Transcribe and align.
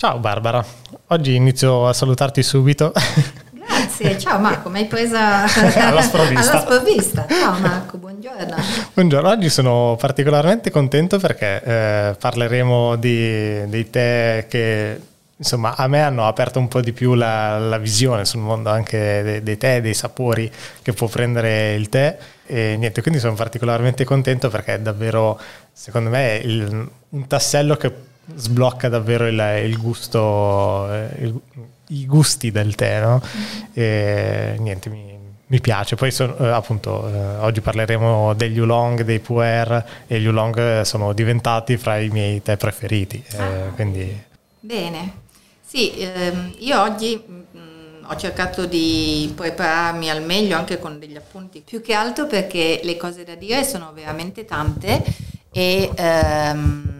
Ciao 0.00 0.20
Barbara, 0.20 0.64
oggi 1.08 1.34
inizio 1.34 1.88
a 1.88 1.92
salutarti 1.92 2.40
subito. 2.44 2.92
Grazie, 3.50 4.16
ciao 4.16 4.38
Marco, 4.38 4.68
mi 4.68 4.78
hai 4.78 4.84
presa 4.84 5.42
alla 5.74 6.02
sprovvista. 6.02 6.52
alla 6.52 6.60
sprovvista. 6.60 7.26
Ciao 7.28 7.58
Marco, 7.58 7.96
buongiorno. 7.96 8.54
Buongiorno, 8.94 9.28
oggi 9.28 9.48
sono 9.48 9.96
particolarmente 9.98 10.70
contento 10.70 11.18
perché 11.18 11.60
eh, 11.64 12.16
parleremo 12.16 12.94
di, 12.94 13.68
dei 13.68 13.90
tè 13.90 14.46
che 14.48 15.00
insomma 15.34 15.74
a 15.74 15.88
me 15.88 16.00
hanno 16.00 16.28
aperto 16.28 16.60
un 16.60 16.68
po' 16.68 16.80
di 16.80 16.92
più 16.92 17.14
la, 17.14 17.58
la 17.58 17.78
visione 17.78 18.24
sul 18.24 18.38
mondo 18.38 18.70
anche 18.70 19.22
dei, 19.24 19.42
dei 19.42 19.56
tè, 19.56 19.80
dei 19.80 19.94
sapori 19.94 20.48
che 20.80 20.92
può 20.92 21.08
prendere 21.08 21.74
il 21.74 21.88
tè 21.88 22.16
e 22.46 22.76
niente, 22.78 23.02
quindi 23.02 23.18
sono 23.18 23.34
particolarmente 23.34 24.04
contento 24.04 24.48
perché 24.48 24.74
è 24.74 24.78
davvero, 24.78 25.40
secondo 25.72 26.08
me, 26.08 26.40
il, 26.44 26.88
un 27.08 27.26
tassello 27.26 27.76
che 27.76 28.06
sblocca 28.34 28.88
davvero 28.88 29.26
il, 29.26 29.62
il 29.64 29.78
gusto, 29.78 30.92
eh, 30.92 31.08
il, 31.20 31.40
i 31.88 32.06
gusti 32.06 32.50
del 32.50 32.74
tè, 32.74 33.00
no? 33.00 33.22
E 33.72 34.56
niente, 34.58 34.90
mi, 34.90 35.16
mi 35.48 35.60
piace. 35.60 35.96
Poi 35.96 36.10
sono, 36.10 36.36
eh, 36.38 36.48
appunto 36.48 37.08
eh, 37.08 37.36
oggi 37.38 37.60
parleremo 37.60 38.34
degli 38.34 38.60
oolong, 38.60 39.02
dei 39.02 39.18
puer 39.20 40.04
e 40.06 40.20
gli 40.20 40.26
oolong 40.26 40.82
sono 40.82 41.12
diventati 41.12 41.76
fra 41.76 41.98
i 41.98 42.08
miei 42.08 42.42
tè 42.42 42.56
preferiti. 42.56 43.22
Eh, 43.32 43.42
ah. 43.42 43.72
quindi... 43.74 44.26
Bene, 44.60 45.12
sì, 45.64 45.92
ehm, 45.98 46.54
io 46.58 46.80
oggi 46.80 47.22
mh, 47.24 47.58
mm, 47.58 48.04
ho 48.06 48.16
cercato 48.16 48.66
di 48.66 49.32
prepararmi 49.34 50.10
al 50.10 50.22
meglio 50.22 50.56
anche 50.56 50.78
con 50.78 50.98
degli 50.98 51.16
appunti, 51.16 51.62
più 51.64 51.80
che 51.80 51.94
altro 51.94 52.26
perché 52.26 52.80
le 52.82 52.96
cose 52.96 53.24
da 53.24 53.34
dire 53.34 53.64
sono 53.64 53.92
veramente 53.94 54.44
tante 54.44 55.02
e... 55.50 55.90
Ehm, 55.94 56.96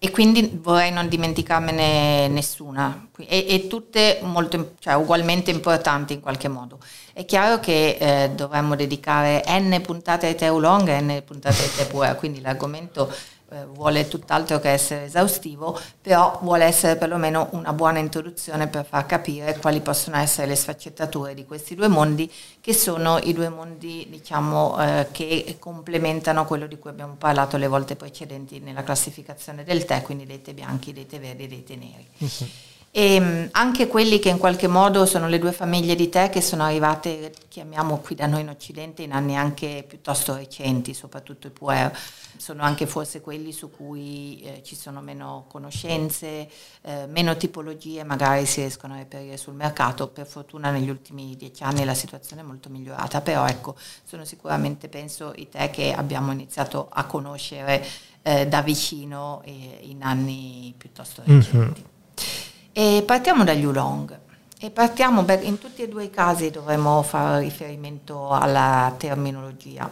e 0.00 0.10
quindi 0.12 0.58
vorrei 0.62 0.92
non 0.92 1.08
dimenticarmene 1.08 2.28
nessuna 2.28 3.08
e, 3.16 3.46
e 3.48 3.66
tutte 3.66 4.20
molto, 4.22 4.74
cioè, 4.78 4.94
ugualmente 4.94 5.50
importanti 5.50 6.12
in 6.12 6.20
qualche 6.20 6.46
modo. 6.46 6.78
È 7.12 7.24
chiaro 7.24 7.58
che 7.58 7.96
eh, 7.98 8.30
dovremmo 8.30 8.76
dedicare 8.76 9.42
n 9.48 9.80
puntate 9.82 10.26
ai 10.26 10.36
Teulong 10.36 10.88
e 10.88 11.00
n 11.00 11.22
puntate 11.24 11.62
ai 11.64 11.70
Tepuer, 11.74 12.14
quindi 12.14 12.40
l'argomento 12.40 13.12
eh, 13.50 13.64
vuole 13.64 14.08
tutt'altro 14.08 14.60
che 14.60 14.70
essere 14.70 15.04
esaustivo, 15.04 15.78
però 16.00 16.38
vuole 16.42 16.64
essere 16.64 16.96
perlomeno 16.96 17.48
una 17.52 17.72
buona 17.72 17.98
introduzione 17.98 18.68
per 18.68 18.84
far 18.84 19.06
capire 19.06 19.58
quali 19.58 19.80
possono 19.80 20.16
essere 20.16 20.46
le 20.46 20.56
sfaccettature 20.56 21.34
di 21.34 21.46
questi 21.46 21.74
due 21.74 21.88
mondi, 21.88 22.30
che 22.60 22.74
sono 22.74 23.18
i 23.18 23.32
due 23.32 23.48
mondi 23.48 24.06
diciamo, 24.10 24.80
eh, 24.82 25.08
che 25.12 25.56
complementano 25.58 26.44
quello 26.44 26.66
di 26.66 26.78
cui 26.78 26.90
abbiamo 26.90 27.14
parlato 27.16 27.56
le 27.56 27.68
volte 27.68 27.96
precedenti 27.96 28.60
nella 28.60 28.82
classificazione 28.82 29.64
del 29.64 29.84
tè, 29.84 30.02
quindi 30.02 30.26
dei 30.26 30.42
tè 30.42 30.52
bianchi, 30.52 30.92
dei 30.92 31.06
tè 31.06 31.18
verdi 31.18 31.44
e 31.44 31.48
dei 31.48 31.64
tè 31.64 31.74
neri. 31.74 32.06
Uh-huh. 32.18 32.48
E 32.90 33.20
mm, 33.20 33.46
anche 33.52 33.86
quelli 33.86 34.18
che 34.18 34.30
in 34.30 34.38
qualche 34.38 34.66
modo 34.66 35.04
sono 35.04 35.28
le 35.28 35.38
due 35.38 35.52
famiglie 35.52 35.94
di 35.94 36.08
tè 36.08 36.30
che 36.30 36.40
sono 36.40 36.64
arrivate, 36.64 37.32
chiamiamo 37.48 37.98
qui 37.98 38.14
da 38.14 38.26
noi 38.26 38.40
in 38.40 38.48
Occidente, 38.48 39.02
in 39.02 39.12
anni 39.12 39.36
anche 39.36 39.84
piuttosto 39.86 40.34
recenti, 40.34 40.94
soprattutto 40.94 41.46
i 41.46 41.50
puer, 41.50 41.96
sono 42.38 42.62
anche 42.62 42.86
forse 42.86 43.20
quelli 43.20 43.52
su 43.52 43.70
cui 43.70 44.40
eh, 44.40 44.62
ci 44.64 44.74
sono 44.74 45.02
meno 45.02 45.44
conoscenze, 45.48 46.48
eh, 46.80 47.06
meno 47.06 47.36
tipologie, 47.36 48.04
magari 48.04 48.46
si 48.46 48.60
riescono 48.60 48.94
a 48.94 48.98
reperire 48.98 49.36
sul 49.36 49.54
mercato. 49.54 50.08
Per 50.08 50.26
fortuna 50.26 50.70
negli 50.70 50.88
ultimi 50.88 51.36
dieci 51.36 51.64
anni 51.64 51.84
la 51.84 51.94
situazione 51.94 52.40
è 52.40 52.44
molto 52.44 52.70
migliorata, 52.70 53.20
però 53.20 53.46
ecco, 53.46 53.76
sono 54.02 54.24
sicuramente, 54.24 54.88
penso, 54.88 55.32
i 55.36 55.48
tè 55.48 55.68
che 55.70 55.92
abbiamo 55.92 56.32
iniziato 56.32 56.88
a 56.90 57.04
conoscere 57.04 57.84
eh, 58.22 58.46
da 58.46 58.62
vicino 58.62 59.42
in 59.44 60.02
anni 60.02 60.74
piuttosto 60.76 61.22
recenti. 61.24 61.56
Mm-hmm. 61.56 61.96
E 62.78 63.02
partiamo 63.04 63.42
dagli 63.42 63.64
Oolong. 63.64 64.16
E 64.60 64.70
partiamo, 64.70 65.24
in 65.40 65.58
tutti 65.58 65.82
e 65.82 65.88
due 65.88 66.04
i 66.04 66.10
casi 66.10 66.52
dovremmo 66.52 67.02
fare 67.02 67.40
riferimento 67.40 68.30
alla 68.30 68.94
terminologia. 68.96 69.90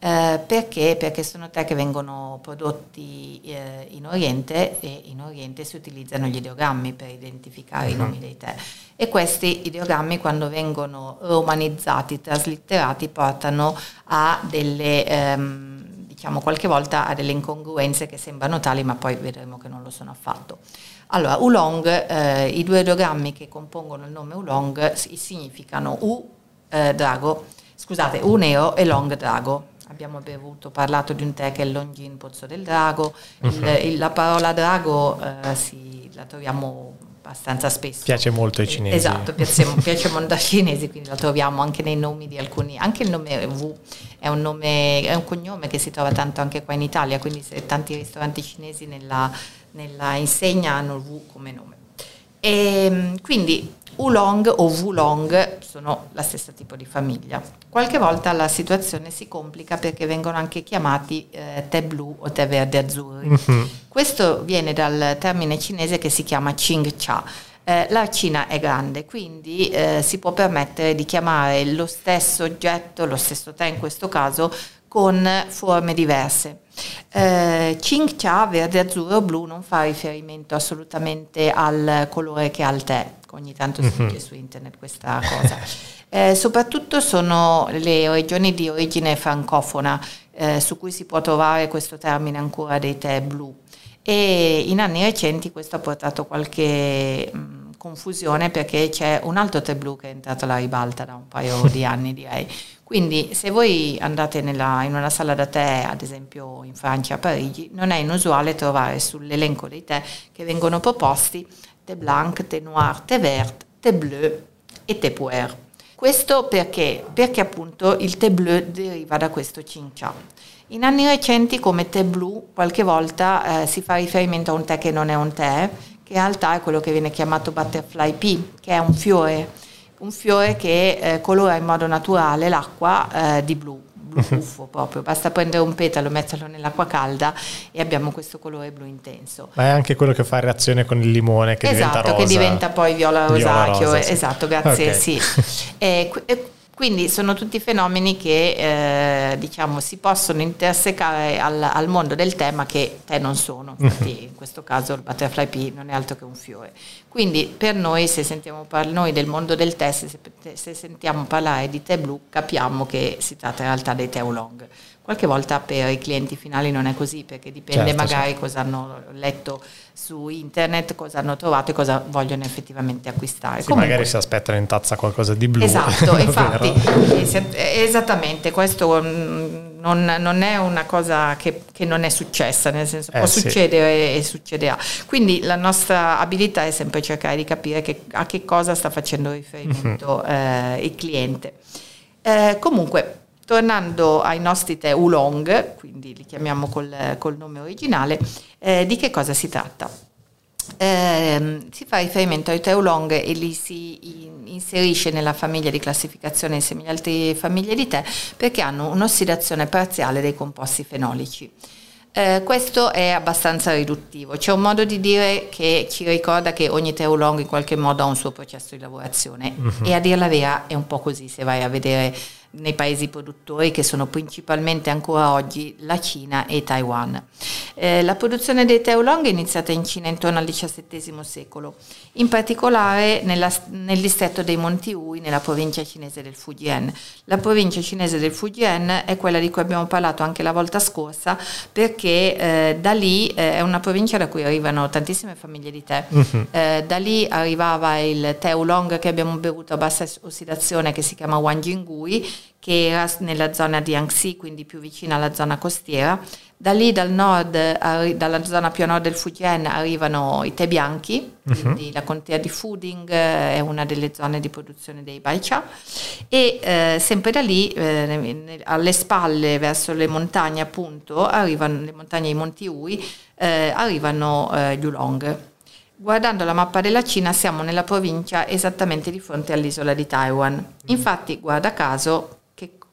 Eh, 0.00 0.40
perché? 0.44 0.96
Perché 0.98 1.22
sono 1.22 1.50
tè 1.50 1.64
che 1.64 1.76
vengono 1.76 2.40
prodotti 2.42 3.40
eh, 3.44 3.86
in 3.90 4.08
Oriente 4.08 4.80
e 4.80 5.02
in 5.04 5.20
Oriente 5.20 5.62
si 5.62 5.76
utilizzano 5.76 6.26
gli 6.26 6.34
ideogrammi 6.34 6.94
per 6.94 7.10
identificare 7.10 7.86
uh-huh. 7.86 7.92
i 7.92 7.94
mhm. 7.94 8.02
nomi 8.02 8.18
dei 8.18 8.36
tè. 8.36 8.56
E 8.96 9.08
questi 9.08 9.64
ideogrammi 9.68 10.18
quando 10.18 10.48
vengono 10.48 11.18
romanizzati, 11.20 12.20
traslitterati, 12.20 13.06
portano 13.06 13.78
a 14.06 14.40
delle... 14.42 15.06
Ehm, 15.06 15.76
diciamo 16.16 16.40
qualche 16.40 16.66
volta 16.66 17.06
a 17.06 17.14
delle 17.14 17.30
incongruenze 17.30 18.06
che 18.06 18.16
sembrano 18.16 18.58
tali 18.58 18.82
ma 18.82 18.94
poi 18.94 19.16
vedremo 19.16 19.58
che 19.58 19.68
non 19.68 19.82
lo 19.82 19.90
sono 19.90 20.10
affatto. 20.10 20.58
Allora, 21.08 21.40
Oolong, 21.40 22.06
eh, 22.08 22.48
i 22.48 22.64
due 22.64 22.80
ideogrammi 22.80 23.32
che 23.32 23.48
compongono 23.48 24.06
il 24.06 24.12
nome 24.12 24.34
Oolong 24.34 24.92
significano 24.94 25.98
U 26.00 26.28
eh, 26.68 26.94
drago, 26.94 27.46
scusate, 27.74 28.18
U 28.22 28.36
nero 28.36 28.74
e 28.74 28.84
Long 28.84 29.14
drago. 29.14 29.74
Abbiamo 29.88 30.18
bevuto, 30.18 30.70
parlato 30.70 31.12
di 31.12 31.22
un 31.22 31.32
tè 31.32 31.52
che 31.52 31.62
è 31.62 31.64
il 31.64 31.72
Longin 31.72 32.16
Pozzo 32.16 32.46
del 32.46 32.64
Drago. 32.64 33.14
Il, 33.42 33.62
uh-huh. 33.62 33.86
il, 33.86 33.98
la 33.98 34.10
parola 34.10 34.52
drago 34.52 35.18
eh, 35.20 35.54
si, 35.54 36.10
la 36.14 36.24
troviamo 36.24 36.96
abbastanza 37.22 37.68
spesso. 37.68 38.02
Piace 38.04 38.30
molto 38.30 38.60
ai 38.60 38.68
cinesi. 38.68 38.96
Esatto, 38.96 39.32
piace, 39.32 39.64
piace 39.82 40.08
molto 40.08 40.34
ai 40.34 40.40
cinesi, 40.40 40.88
quindi 40.90 41.08
la 41.08 41.16
troviamo 41.16 41.62
anche 41.62 41.82
nei 41.82 41.96
nomi 41.96 42.28
di 42.28 42.38
alcuni, 42.38 42.78
anche 42.78 43.02
il 43.04 43.10
nome 43.10 43.46
V 43.46 43.74
è 44.18 44.28
un, 44.28 44.40
nome, 44.40 45.02
è 45.02 45.14
un 45.14 45.24
cognome 45.24 45.66
che 45.66 45.78
si 45.78 45.90
trova 45.90 46.12
tanto 46.12 46.40
anche 46.40 46.64
qua 46.64 46.74
in 46.74 46.82
Italia, 46.82 47.18
quindi 47.18 47.42
se 47.42 47.66
tanti 47.66 47.94
ristoranti 47.94 48.42
cinesi 48.42 48.86
nella 48.86 49.30
nella 49.76 50.14
insegna 50.16 50.72
hanno 50.72 50.96
il 50.96 51.02
V 51.02 51.32
come 51.32 51.52
nome. 51.52 51.76
E, 52.40 52.84
ehm, 52.86 53.20
quindi 53.20 53.74
Oolong 53.96 54.52
o 54.58 54.68
Wulong 54.68 55.58
sono 55.60 56.08
la 56.12 56.22
stessa 56.22 56.52
tipo 56.52 56.76
di 56.76 56.84
famiglia. 56.84 57.40
Qualche 57.68 57.98
volta 57.98 58.32
la 58.32 58.48
situazione 58.48 59.10
si 59.10 59.28
complica 59.28 59.78
perché 59.78 60.06
vengono 60.06 60.36
anche 60.36 60.62
chiamati 60.62 61.28
eh, 61.30 61.64
tè 61.68 61.82
blu 61.82 62.14
o 62.18 62.30
tè 62.30 62.46
verde 62.46 62.78
azzurri. 62.78 63.28
Mm-hmm. 63.28 63.66
Questo 63.88 64.42
viene 64.42 64.72
dal 64.72 65.16
termine 65.18 65.58
cinese 65.58 65.98
che 65.98 66.10
si 66.10 66.24
chiama 66.24 66.52
Qing 66.54 66.94
Cha. 66.96 67.24
Eh, 67.64 67.86
la 67.90 68.08
Cina 68.08 68.46
è 68.46 68.60
grande, 68.60 69.04
quindi 69.04 69.68
eh, 69.70 70.00
si 70.00 70.18
può 70.18 70.32
permettere 70.32 70.94
di 70.94 71.04
chiamare 71.04 71.64
lo 71.64 71.86
stesso 71.86 72.44
oggetto, 72.44 73.06
lo 73.06 73.16
stesso 73.16 73.54
tè 73.54 73.64
in 73.64 73.78
questo 73.78 74.08
caso, 74.08 74.52
con 74.96 75.28
forme 75.48 75.92
diverse. 75.92 76.60
Eh, 77.12 77.76
Ching 77.78 78.16
Cha, 78.16 78.46
verde, 78.46 78.78
azzurro, 78.78 79.20
blu, 79.20 79.44
non 79.44 79.62
fa 79.62 79.82
riferimento 79.82 80.54
assolutamente 80.54 81.50
al 81.50 82.08
colore 82.08 82.50
che 82.50 82.62
ha 82.62 82.70
il 82.72 82.82
tè, 82.82 83.06
ogni 83.32 83.52
tanto 83.52 83.82
si 83.82 83.92
mhm. 83.94 84.08
dice 84.08 84.20
su 84.20 84.34
internet 84.34 84.78
questa 84.78 85.20
cosa. 85.20 85.58
Eh, 86.08 86.36
soprattutto 86.36 87.00
sono 87.00 87.66
le 87.72 88.08
regioni 88.08 88.54
di 88.54 88.68
origine 88.68 89.16
francofona 89.16 90.00
eh, 90.30 90.60
su 90.60 90.78
cui 90.78 90.92
si 90.92 91.04
può 91.04 91.20
trovare 91.20 91.66
questo 91.66 91.98
termine 91.98 92.38
ancora 92.38 92.78
dei 92.78 92.96
tè 92.96 93.20
blu 93.20 93.52
e 94.02 94.64
in 94.68 94.78
anni 94.78 95.02
recenti 95.02 95.50
questo 95.50 95.74
ha 95.74 95.78
portato 95.80 96.24
qualche 96.24 97.28
mh, 97.30 97.38
mm, 97.38 97.70
confusione 97.76 98.50
perché 98.50 98.88
c'è 98.88 99.20
un 99.24 99.36
altro 99.36 99.60
tè 99.60 99.74
blu 99.74 99.96
che 99.96 100.06
è 100.06 100.10
entrato 100.12 100.44
alla 100.44 100.58
ribalta 100.58 101.04
da 101.04 101.16
un 101.16 101.26
paio 101.26 101.66
di 101.68 101.84
anni 101.84 102.14
direi 102.14 102.46
quindi 102.86 103.34
se 103.34 103.50
voi 103.50 103.98
andate 104.00 104.40
nella, 104.42 104.84
in 104.84 104.94
una 104.94 105.10
sala 105.10 105.34
da 105.34 105.46
tè, 105.46 105.84
ad 105.90 106.02
esempio 106.02 106.62
in 106.62 106.76
Francia, 106.76 107.14
a 107.14 107.18
Parigi, 107.18 107.68
non 107.72 107.90
è 107.90 107.96
inusuale 107.96 108.54
trovare 108.54 109.00
sull'elenco 109.00 109.66
dei 109.66 109.82
tè 109.82 110.00
che 110.30 110.44
vengono 110.44 110.78
proposti 110.78 111.44
tè 111.84 111.96
blanc, 111.96 112.46
tè 112.46 112.60
noir, 112.60 113.00
tè 113.00 113.18
vert, 113.18 113.66
tè 113.80 113.92
bleu 113.92 114.40
e 114.84 114.98
tè 114.98 115.10
puer. 115.10 115.56
Questo 115.96 116.44
perché? 116.44 117.04
Perché 117.12 117.40
appunto 117.40 117.96
il 117.98 118.16
tè 118.18 118.30
bleu 118.30 118.70
deriva 118.70 119.16
da 119.16 119.30
questo 119.30 119.64
cincia. 119.64 120.14
In 120.68 120.84
anni 120.84 121.06
recenti 121.06 121.58
come 121.58 121.88
tè 121.88 122.04
blu 122.04 122.50
qualche 122.54 122.84
volta 122.84 123.62
eh, 123.62 123.66
si 123.66 123.82
fa 123.82 123.96
riferimento 123.96 124.52
a 124.52 124.54
un 124.54 124.64
tè 124.64 124.78
che 124.78 124.92
non 124.92 125.08
è 125.08 125.14
un 125.16 125.32
tè, 125.32 125.68
che 126.04 126.12
in 126.12 126.20
realtà 126.20 126.54
è 126.54 126.60
quello 126.60 126.78
che 126.78 126.92
viene 126.92 127.10
chiamato 127.10 127.50
butterfly 127.50 128.12
pea, 128.12 128.38
che 128.60 128.70
è 128.70 128.78
un 128.78 128.94
fiore 128.94 129.64
un 129.98 130.10
fiore 130.10 130.56
che 130.56 130.98
eh, 131.00 131.20
colora 131.20 131.56
in 131.56 131.64
modo 131.64 131.86
naturale 131.86 132.48
l'acqua 132.48 133.36
eh, 133.38 133.44
di 133.44 133.54
blu, 133.54 133.80
blu 133.92 134.22
buffo 134.28 134.64
proprio, 134.64 135.02
basta 135.02 135.30
prendere 135.30 135.62
un 135.62 135.74
petalo, 135.74 136.10
metterlo 136.10 136.46
nell'acqua 136.46 136.86
calda 136.86 137.34
e 137.70 137.80
abbiamo 137.80 138.10
questo 138.10 138.38
colore 138.38 138.70
blu 138.72 138.84
intenso. 138.84 139.50
Ma 139.54 139.64
è 139.64 139.68
anche 139.68 139.94
quello 139.94 140.12
che 140.12 140.24
fa 140.24 140.40
reazione 140.40 140.84
con 140.84 141.00
il 141.00 141.10
limone 141.10 141.56
che 141.56 141.68
esatto, 141.68 141.76
diventa 141.76 142.00
rosa. 142.02 142.14
che 142.14 142.26
diventa 142.26 142.68
poi 142.70 142.94
viola 142.94 143.26
rosacchio, 143.26 143.78
viola 143.78 143.96
rosa, 143.96 144.02
sì. 144.02 144.12
esatto, 144.12 144.46
grazie, 144.48 144.88
okay. 144.88 145.00
sì. 145.00 145.20
E, 145.78 146.10
e, 146.24 146.50
quindi 146.76 147.08
sono 147.08 147.32
tutti 147.32 147.58
fenomeni 147.58 148.18
che 148.18 149.30
eh, 149.30 149.38
diciamo, 149.38 149.80
si 149.80 149.96
possono 149.96 150.42
intersecare 150.42 151.40
al, 151.40 151.62
al, 151.62 151.88
mondo 151.88 152.14
del 152.14 152.34
tè, 152.34 152.50
ma 152.50 152.66
che 152.66 152.98
tè 153.06 153.18
non 153.18 153.34
sono. 153.34 153.76
Infatti, 153.78 154.24
in 154.24 154.34
questo 154.34 154.62
caso 154.62 154.92
il 154.92 155.00
butterfly 155.00 155.46
pea 155.46 155.70
non 155.74 155.88
è 155.88 155.94
altro 155.94 156.16
che 156.16 156.24
un 156.24 156.34
fiore. 156.34 156.74
Quindi, 157.08 157.46
per 157.46 157.76
noi, 157.76 158.06
se 158.08 158.22
sentiamo 158.22 158.64
parlare 158.64 158.94
noi 158.94 159.12
del 159.12 159.24
mondo 159.24 159.54
del 159.54 159.74
tè, 159.74 159.90
se, 159.90 160.06
se, 160.52 160.74
sentiamo 160.74 161.24
parlare 161.24 161.70
di 161.70 161.82
tè 161.82 161.96
blu, 161.96 162.24
capiamo 162.28 162.84
che 162.84 163.16
si 163.20 163.36
tratta 163.36 163.62
in 163.62 163.70
realtà 163.70 163.94
dei 163.94 164.10
tè 164.10 164.22
oolong. 164.22 164.68
Qualche 165.06 165.28
volta 165.28 165.60
per 165.60 165.88
i 165.88 165.98
clienti 165.98 166.34
finali 166.34 166.72
non 166.72 166.86
è 166.86 166.94
così 166.96 167.22
perché 167.22 167.52
dipende 167.52 167.90
certo, 167.92 168.02
magari 168.02 168.30
certo. 168.30 168.40
cosa 168.40 168.58
hanno 168.58 169.02
letto 169.12 169.62
su 169.92 170.28
internet, 170.28 170.96
cosa 170.96 171.20
hanno 171.20 171.36
trovato 171.36 171.70
e 171.70 171.74
cosa 171.74 172.04
vogliono 172.08 172.42
effettivamente 172.42 173.08
acquistare. 173.08 173.60
Sì, 173.60 173.68
Comunque, 173.68 173.88
magari 173.88 174.08
si 174.08 174.16
aspettano 174.16 174.58
in 174.58 174.66
tazza 174.66 174.96
qualcosa 174.96 175.34
di 175.34 175.46
blu. 175.46 175.62
Esatto, 175.62 176.18
infatti, 176.18 176.72
esattamente, 177.54 178.50
questo 178.50 179.00
mm, 179.00 179.78
non, 179.78 180.16
non, 180.18 180.42
è 180.42 180.56
una 180.56 180.86
cosa 180.86 181.36
che, 181.36 181.62
che, 181.70 181.84
non 181.84 182.02
è 182.02 182.08
successa, 182.08 182.70
nel 182.70 182.88
senso 182.88 183.12
eh, 183.12 183.18
può 183.18 183.28
sì. 183.28 183.42
succedere 183.42 184.14
e, 184.14 184.16
e 184.16 184.24
succederà. 184.24 184.76
Quindi 185.06 185.40
la 185.44 185.54
nostra 185.54 186.18
abilità 186.18 186.64
è 186.64 186.72
sempre 186.72 187.00
cercare 187.00 187.36
di 187.36 187.44
capire 187.44 187.80
che, 187.80 188.00
a 188.10 188.26
che 188.26 188.44
cosa 188.44 188.74
sta 188.74 188.90
facendo 188.90 189.30
riferimento 189.30 190.20
mm-hmm. 190.26 190.74
eh, 190.74 190.84
il 190.84 190.96
cliente. 190.96 191.52
Eh, 192.22 192.56
comunque, 192.58 193.25
Tornando 193.46 194.22
ai 194.22 194.40
nostri 194.40 194.76
tè 194.76 194.92
oolong, 194.92 195.76
quindi 195.76 196.16
li 196.16 196.26
chiamiamo 196.26 196.68
col, 196.68 197.14
col 197.16 197.36
nome 197.36 197.60
originale, 197.60 198.18
eh, 198.58 198.84
di 198.86 198.96
che 198.96 199.08
cosa 199.10 199.32
si 199.34 199.48
tratta? 199.48 199.88
Eh, 200.76 201.68
si 201.70 201.84
fa 201.86 201.98
riferimento 201.98 202.50
ai 202.50 202.60
tè 202.60 202.74
oolong 202.74 203.12
e 203.12 203.32
li 203.34 203.52
si 203.52 204.26
inserisce 204.46 205.10
nella 205.10 205.32
famiglia 205.32 205.70
di 205.70 205.78
classificazione 205.78 206.56
insieme 206.56 206.82
alle 206.82 206.90
altre 206.90 207.34
famiglie 207.36 207.76
di 207.76 207.86
tè 207.86 208.02
perché 208.36 208.62
hanno 208.62 208.90
un'ossidazione 208.90 209.66
parziale 209.66 210.20
dei 210.20 210.34
composti 210.34 210.82
fenolici. 210.82 211.48
Eh, 212.10 212.42
questo 212.44 212.92
è 212.92 213.10
abbastanza 213.10 213.74
riduttivo. 213.74 214.38
C'è 214.38 214.50
un 214.50 214.60
modo 214.60 214.84
di 214.84 215.00
dire 215.00 215.48
che 215.50 215.86
ci 215.90 216.02
ricorda 216.08 216.54
che 216.54 216.70
ogni 216.70 216.94
tè 216.94 217.06
oolong 217.06 217.40
in 217.40 217.46
qualche 217.46 217.76
modo 217.76 218.02
ha 218.02 218.06
un 218.06 218.16
suo 218.16 218.30
processo 218.30 218.74
di 218.74 218.80
lavorazione 218.80 219.54
uh-huh. 219.54 219.84
e 219.84 219.92
a 219.92 220.00
dire 220.00 220.16
la 220.16 220.26
vera 220.26 220.66
è 220.66 220.72
un 220.72 220.86
po' 220.86 220.98
così 220.98 221.28
se 221.28 221.44
vai 221.44 221.62
a 221.62 221.68
vedere 221.68 222.16
nei 222.52 222.74
paesi 222.74 223.08
produttori 223.08 223.70
che 223.70 223.82
sono 223.82 224.06
principalmente 224.06 224.90
ancora 224.90 225.32
oggi 225.32 225.76
la 225.80 226.00
Cina 226.00 226.46
e 226.46 226.62
Taiwan. 226.62 227.22
Eh, 227.74 228.02
la 228.02 228.14
produzione 228.14 228.64
dei 228.64 228.80
tè 228.80 228.96
oolong 228.96 229.26
è 229.26 229.28
iniziata 229.28 229.72
in 229.72 229.84
Cina 229.84 230.08
intorno 230.08 230.38
al 230.38 230.46
XVII 230.46 231.14
secolo, 231.22 231.74
in 232.12 232.28
particolare 232.28 233.20
nella, 233.22 233.52
nel 233.70 234.00
distretto 234.00 234.42
dei 234.42 234.56
Monti 234.56 234.94
Ui, 234.94 235.20
nella 235.20 235.40
provincia 235.40 235.84
cinese 235.84 236.22
del 236.22 236.34
Fujian. 236.34 236.92
La 237.24 237.36
provincia 237.38 237.80
cinese 237.80 238.18
del 238.18 238.32
Fujian 238.32 239.02
è 239.04 239.16
quella 239.16 239.38
di 239.38 239.50
cui 239.50 239.62
abbiamo 239.62 239.86
parlato 239.86 240.22
anche 240.22 240.42
la 240.42 240.52
volta 240.52 240.78
scorsa 240.78 241.36
perché 241.70 242.36
eh, 242.36 242.78
da 242.80 242.92
lì 242.92 243.28
eh, 243.28 243.54
è 243.54 243.60
una 243.60 243.80
provincia 243.80 244.16
da 244.16 244.28
cui 244.28 244.42
arrivano 244.42 244.88
tantissime 244.88 245.34
famiglie 245.34 245.70
di 245.70 245.82
tè. 245.82 246.04
Uh-huh. 246.08 246.46
da 246.50 246.96
lì 246.98 247.26
arrivava 247.28 247.98
il 247.98 248.36
tè 248.38 248.54
oolong 248.54 248.98
che 248.98 249.08
abbiamo 249.08 249.36
bevuto 249.36 249.74
a 249.74 249.76
bassa 249.76 250.06
ossidazione 250.22 250.92
che 250.92 251.02
si 251.02 251.14
chiama 251.14 251.36
Wanjingui 251.36 252.26
che 252.58 252.88
era 252.88 253.08
nella 253.20 253.52
zona 253.52 253.80
di 253.80 253.94
Anxi, 253.94 254.36
quindi 254.36 254.64
più 254.64 254.80
vicina 254.80 255.14
alla 255.14 255.32
zona 255.32 255.56
costiera. 255.56 256.18
Da 256.58 256.72
lì 256.72 256.90
dal 256.90 257.10
nord, 257.10 258.14
dalla 258.16 258.42
zona 258.42 258.70
più 258.70 258.84
a 258.84 258.86
nord 258.86 259.02
del 259.02 259.14
Fujian 259.14 259.66
arrivano 259.66 260.42
i 260.42 260.54
tè 260.54 260.66
bianchi, 260.66 261.32
uh-huh. 261.42 261.54
quindi 261.54 261.92
la 261.92 262.02
contea 262.02 262.38
di 262.38 262.48
Fuding 262.48 263.10
eh, 263.10 263.56
è 263.56 263.60
una 263.60 263.84
delle 263.84 264.14
zone 264.14 264.40
di 264.40 264.48
produzione 264.48 265.04
dei 265.04 265.20
Baicha 265.20 265.64
e 266.28 266.58
eh, 266.62 266.96
sempre 266.98 267.30
da 267.30 267.42
lì 267.42 267.68
eh, 267.68 268.62
alle 268.64 268.92
spalle 268.92 269.58
verso 269.58 269.92
le 269.92 270.06
montagne 270.06 270.62
appunto, 270.62 271.26
arrivano 271.26 271.82
le 271.82 271.92
montagne 271.92 272.24
dei 272.24 272.34
Monti 272.34 272.66
Ui, 272.66 273.04
eh, 273.34 273.70
arrivano 273.76 274.50
eh, 274.54 274.76
gli 274.78 274.86
Ulong. 274.86 275.38
Guardando 275.98 276.44
la 276.44 276.52
mappa 276.52 276.80
della 276.80 277.02
Cina 277.02 277.32
siamo 277.32 277.62
nella 277.62 277.82
provincia 277.82 278.46
esattamente 278.46 279.10
di 279.10 279.18
fronte 279.18 279.52
all'isola 279.52 279.94
di 279.94 280.06
Taiwan. 280.06 280.74
Infatti, 280.86 281.40
guarda 281.40 281.72
caso, 281.72 282.36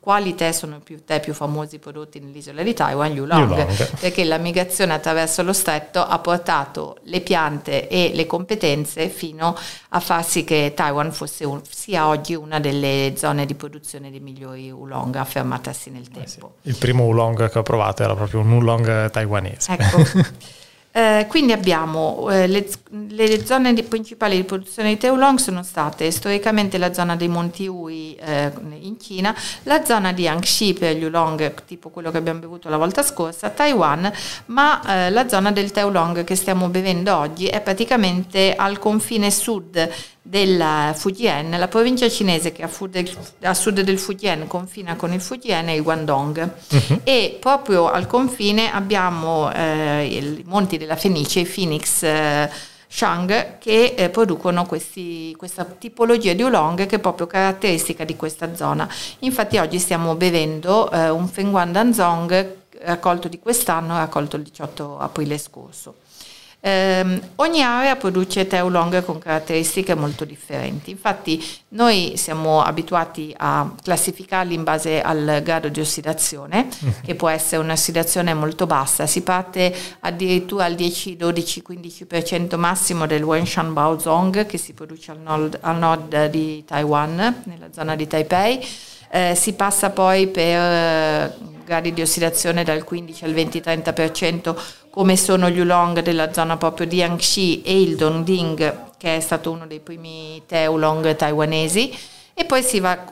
quali 0.04 0.36
tè 0.36 0.52
sono 0.52 0.82
i 0.86 1.04
tè 1.06 1.22
più 1.22 1.34
famosi 1.34 1.80
prodotti 1.80 2.20
nell'isola 2.20 2.62
di 2.62 2.74
Taiwan? 2.74 3.12
Gli 3.12 3.20
oolong, 3.20 3.52
oolong, 3.52 4.00
perché 4.02 4.26
la 4.26 4.38
migrazione 4.38 4.94
attraverso 4.94 5.44
lo 5.44 5.54
stretto 5.54 6.06
ha 6.06 6.20
portato 6.20 6.98
le 7.04 7.22
piante 7.22 7.88
e 7.88 8.12
le 8.14 8.26
competenze 8.26 9.08
fino 9.08 9.56
a 9.90 10.00
far 10.02 10.26
sì 10.26 10.44
che 10.44 10.74
Taiwan 10.76 11.14
fosse 11.14 11.46
un, 11.46 11.62
sia 11.70 12.10
oggi 12.10 12.36
una 12.36 12.60
delle 12.60 13.14
zone 13.16 13.46
di 13.46 13.56
produzione 13.56 14.12
dei 14.12 14.20
migliori 14.20 14.70
oolong 14.72 15.16
affermatasi 15.16 15.90
nel 15.90 16.10
tempo. 16.10 16.22
Eh 16.22 16.28
sì. 16.28 16.40
Il 16.64 16.76
primo 16.76 17.04
oolong 17.04 17.50
che 17.50 17.60
ho 17.60 17.64
provato 17.64 18.04
era 18.04 18.14
proprio 18.14 18.42
un 18.42 18.52
oolong 18.52 19.10
taiwanese. 19.10 19.72
Ecco. 19.72 20.04
Eh, 20.95 21.25
quindi 21.28 21.54
abbiamo 21.54 22.30
eh, 22.30 22.45
le, 22.45 22.69
le, 22.92 23.45
zone 23.48 23.74
di, 23.74 23.81
principali 23.81 24.36
di 24.36 24.44
produzione 24.44 24.90
di 24.90 24.98
Teulong 24.98 25.40
sono 25.40 25.63
state 25.63 26.12
storicamente 26.12 26.78
la 26.78 26.94
zona 26.94 27.16
dei 27.16 27.30
Monti 27.30 27.66
Ui 27.66 28.13
eh, 28.13 28.51
in 28.80 29.00
Cina, 29.00 29.36
la 29.63 29.84
zona 29.84 30.13
di 30.13 30.28
Angxi 30.28 30.75
per 30.75 30.95
gli 30.95 31.04
Oolong, 31.04 31.63
tipo 31.66 31.90
quello 31.90 32.12
che 32.12 32.18
abbiamo 32.18 32.42
bevuto 32.42 32.69
la 32.69 32.78
volta 32.78 33.01
scorsa, 33.01 33.50
Taiwan, 33.50 34.12
ma 34.48 35.07
eh, 35.07 35.10
la 35.10 35.28
zona 35.28 35.51
del 35.51 35.72
Teulong 35.72 36.24
che 36.24 36.36
stiamo 36.36 36.69
bevendo 36.69 37.18
oggi 37.18 37.48
è 37.48 37.60
praticamente 37.60 38.54
al 38.54 38.78
confine 38.78 39.31
sud 39.31 39.89
della 40.25 40.94
Fujian, 40.96 41.50
la 41.50 41.68
provincia 41.68 42.10
cinese 42.10 42.54
che 42.54 42.64
a, 42.64 42.70
a, 43.42 43.54
sud 43.54 43.81
del 43.81 44.00
Fujian 44.00 44.48
confina 44.48 44.96
con 44.96 45.12
il 45.12 45.20
Fujian 45.20 45.68
è 45.68 45.74
il 45.74 45.84
Guangdong 45.84 46.50
uh-huh. 46.72 47.02
e 47.04 47.38
proprio 47.42 47.92
al 47.92 48.08
confine 48.08 48.72
abbiamo 48.72 49.52
eh, 49.54 50.06
i 50.06 50.44
monti 50.48 50.78
della 50.78 50.96
Fenice, 50.96 51.42
i 51.42 51.46
Phoenix 51.46 52.04
eh, 52.04 52.50
Shang 52.88 53.58
che 53.58 53.96
eh, 53.98 54.10
producono 54.10 54.66
questi, 54.66 55.36
questa 55.36 55.66
tipologia 55.66 56.31
di 56.31 56.44
oolong 56.44 56.86
che 56.86 56.96
è 56.96 57.00
proprio 57.00 57.28
caratteristica 57.28 58.06
di 58.06 58.16
questa 58.16 58.56
zona. 58.56 58.88
Infatti 59.20 59.58
oggi 59.58 59.78
stiamo 59.78 60.16
bevendo 60.16 60.90
eh, 60.90 61.10
un 61.10 61.28
Fengguan 61.28 61.74
Danzong 61.74 62.62
raccolto 62.84 63.28
di 63.28 63.40
quest'anno, 63.40 63.98
raccolto 63.98 64.38
il 64.38 64.44
18 64.44 65.00
aprile 65.00 65.38
scorso. 65.38 65.96
Eh, 66.65 67.19
ogni 67.36 67.62
area 67.62 67.98
produce 67.98 68.48
tè 68.48 68.63
oolong 68.63 69.04
con 69.04 69.19
caratteristiche 69.19 69.95
molto 69.95 70.24
differenti, 70.24 70.92
infatti 70.92 71.45
noi 71.69 72.13
siamo 72.15 72.62
abituati 72.62 73.36
a 73.38 73.69
classificarli 73.83 74.54
in 74.54 74.63
base 74.63 75.01
al 75.01 75.42
grado 75.44 75.68
di 75.68 75.81
ossidazione, 75.81 76.68
mm. 76.68 76.89
che 77.04 77.15
può 77.15 77.27
essere 77.27 77.62
un'ossidazione 77.62 78.33
molto 78.33 78.65
bassa, 78.65 79.07
si 79.07 79.24
parte 79.24 79.75
addirittura 80.00 80.63
al 80.63 80.75
10, 80.75 81.18
12, 81.18 81.63
15% 81.68 82.56
massimo 82.56 83.07
del 83.07 83.24
Wenshan 83.24 83.74
Baozong 83.74 84.45
che 84.45 84.57
si 84.57 84.71
produce 84.71 85.12
al 85.12 85.19
nord, 85.19 85.57
al 85.60 85.77
nord 85.77 86.27
di 86.27 86.63
Taiwan, 86.63 87.42
nella 87.44 87.74
zona 87.74 87.98
di 87.98 88.07
Taipei, 88.07 88.65
eh, 89.10 89.36
si 89.36 89.51
passa 89.51 89.89
poi 89.89 90.27
per 90.27 90.62
eh, 90.62 91.36
gradi 91.65 91.94
di 91.94 92.01
ossidazione 92.01 92.63
dal 92.63 92.86
15 92.86 93.25
al 93.25 93.31
20-30% 93.31 94.56
come 94.94 95.18
sono 95.18 95.50
gli 95.50 95.60
oolong 95.60 96.01
della 96.01 96.31
zona 96.31 96.56
proprio 96.56 96.86
di 96.86 97.01
Anxi 97.01 97.63
e 97.63 97.81
il 97.81 97.95
Dongding, 97.95 98.92
che 99.00 99.16
è 99.16 99.19
stato 99.22 99.50
uno 99.50 99.66
dei 99.66 99.79
primi 99.79 100.44
tè 100.46 100.70
oolong 100.70 101.15
taiwanesi, 101.15 101.91
e 102.36 102.46
poi 102.46 102.63
si 102.63 102.80
va 102.80 103.06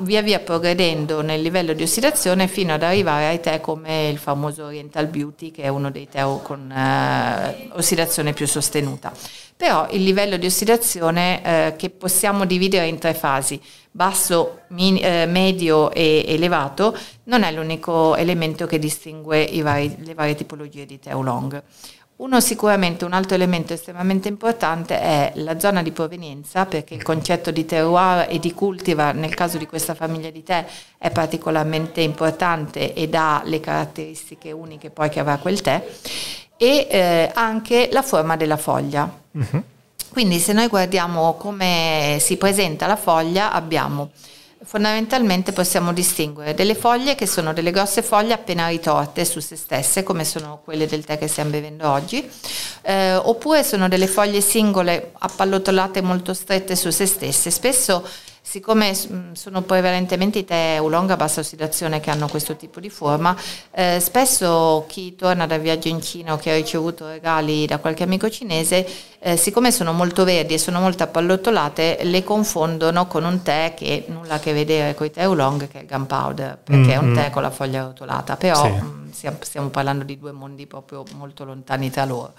via 0.00 0.20
via 0.20 0.38
progredendo 0.40 1.22
nel 1.22 1.40
livello 1.40 1.72
di 1.72 1.82
ossidazione 1.82 2.46
fino 2.46 2.74
ad 2.74 2.82
arrivare 2.82 3.26
ai 3.26 3.40
tè 3.40 3.60
come 3.60 4.08
il 4.08 4.18
famoso 4.18 4.64
Oriental 4.64 5.06
Beauty, 5.06 5.50
che 5.50 5.62
è 5.62 5.68
uno 5.68 5.90
dei 5.90 6.08
tè 6.08 6.22
con 6.42 6.70
eh, 6.70 7.68
ossidazione 7.72 8.34
più 8.34 8.46
sostenuta. 8.46 9.12
Però 9.56 9.88
il 9.90 10.02
livello 10.02 10.36
di 10.36 10.44
ossidazione 10.44 11.42
eh, 11.42 11.74
che 11.76 11.88
possiamo 11.88 12.44
dividere 12.44 12.86
in 12.86 12.98
tre 12.98 13.14
fasi, 13.14 13.58
basso, 13.90 14.64
min, 14.68 14.98
eh, 15.00 15.24
medio 15.24 15.90
e 15.92 16.26
elevato, 16.28 16.94
non 17.24 17.42
è 17.44 17.52
l'unico 17.52 18.14
elemento 18.16 18.66
che 18.66 18.78
distingue 18.78 19.50
vari, 19.62 19.96
le 20.04 20.12
varie 20.12 20.34
tipologie 20.34 20.84
di 20.84 20.98
tè 20.98 21.14
oolong. 21.14 21.62
Uno 22.18 22.40
sicuramente, 22.40 23.04
un 23.04 23.12
altro 23.12 23.34
elemento 23.34 23.74
estremamente 23.74 24.28
importante 24.28 24.98
è 24.98 25.32
la 25.34 25.58
zona 25.58 25.82
di 25.82 25.90
provenienza, 25.90 26.64
perché 26.64 26.94
il 26.94 27.02
concetto 27.02 27.50
di 27.50 27.66
terroir 27.66 28.26
e 28.30 28.38
di 28.38 28.54
cultivar 28.54 29.14
nel 29.14 29.34
caso 29.34 29.58
di 29.58 29.66
questa 29.66 29.94
famiglia 29.94 30.30
di 30.30 30.42
tè 30.42 30.64
è 30.96 31.10
particolarmente 31.10 32.00
importante 32.00 32.94
e 32.94 33.08
dà 33.10 33.42
le 33.44 33.60
caratteristiche 33.60 34.50
uniche 34.50 34.88
poi 34.88 35.10
che 35.10 35.20
avrà 35.20 35.36
quel 35.36 35.60
tè, 35.60 35.86
e 36.56 36.86
eh, 36.90 37.30
anche 37.34 37.90
la 37.92 38.02
forma 38.02 38.36
della 38.36 38.56
foglia. 38.56 39.10
Uh-huh. 39.32 39.62
Quindi 40.08 40.38
se 40.38 40.54
noi 40.54 40.68
guardiamo 40.68 41.34
come 41.34 42.16
si 42.20 42.38
presenta 42.38 42.86
la 42.86 42.96
foglia 42.96 43.52
abbiamo 43.52 44.12
fondamentalmente 44.68 45.52
possiamo 45.52 45.92
distinguere 45.92 46.52
delle 46.52 46.74
foglie 46.74 47.14
che 47.14 47.26
sono 47.26 47.52
delle 47.52 47.70
grosse 47.70 48.02
foglie 48.02 48.32
appena 48.32 48.66
ritorte 48.66 49.24
su 49.24 49.38
se 49.38 49.54
stesse 49.54 50.02
come 50.02 50.24
sono 50.24 50.60
quelle 50.64 50.86
del 50.86 51.04
tè 51.04 51.18
che 51.18 51.28
stiamo 51.28 51.50
bevendo 51.50 51.88
oggi 51.88 52.28
eh, 52.82 53.14
oppure 53.14 53.62
sono 53.62 53.88
delle 53.88 54.08
foglie 54.08 54.40
singole 54.40 55.12
appallotolate 55.18 56.00
molto 56.02 56.34
strette 56.34 56.76
su 56.76 56.90
se 56.90 57.06
stesse. 57.06 57.50
Spesso 57.50 58.06
siccome 58.48 58.96
mm, 58.96 59.32
sono 59.32 59.62
prevalentemente 59.62 60.38
i 60.38 60.44
tè 60.44 60.78
oolong 60.80 61.10
a 61.10 61.16
bassa 61.16 61.40
ossidazione 61.40 61.98
che 61.98 62.10
hanno 62.10 62.28
questo 62.28 62.54
tipo 62.54 62.78
di 62.78 62.88
forma, 62.88 63.36
eh, 63.72 63.98
spesso 63.98 64.84
chi 64.86 65.16
torna 65.16 65.48
da 65.48 65.58
viaggio 65.58 65.88
in 65.88 66.00
Cina 66.00 66.32
o 66.32 66.36
che 66.36 66.52
ha 66.52 66.54
ricevuto 66.54 67.08
regali 67.08 67.66
da 67.66 67.78
qualche 67.78 68.04
amico 68.04 68.30
cinese, 68.30 68.86
eh, 69.18 69.36
siccome 69.36 69.72
sono 69.72 69.92
molto 69.92 70.22
verdi 70.22 70.54
e 70.54 70.58
sono 70.58 70.78
molto 70.78 71.02
appallottolate, 71.02 71.98
le 72.02 72.22
confondono 72.22 73.08
con 73.08 73.24
un 73.24 73.42
tè 73.42 73.74
che 73.76 74.04
nulla 74.06 74.34
a 74.34 74.38
che 74.38 74.52
vedere 74.52 74.94
con 74.94 75.06
i 75.06 75.10
tè 75.10 75.26
oolong, 75.26 75.66
che 75.66 75.80
è 75.80 75.82
il 75.82 75.88
gunpowder, 75.88 76.56
perché 76.62 76.80
mm-hmm. 76.80 76.90
è 76.90 76.96
un 76.98 77.14
tè 77.14 77.30
con 77.30 77.42
la 77.42 77.50
foglia 77.50 77.82
rotolata, 77.82 78.36
però 78.36 78.62
sì. 78.62 78.68
mh, 78.70 79.10
mm, 79.26 79.40
stiamo 79.40 79.70
parlando 79.70 80.04
di 80.04 80.16
due 80.16 80.30
mondi 80.30 80.68
proprio 80.68 81.02
molto 81.16 81.44
lontani 81.44 81.90
tra 81.90 82.04
loro. 82.04 82.34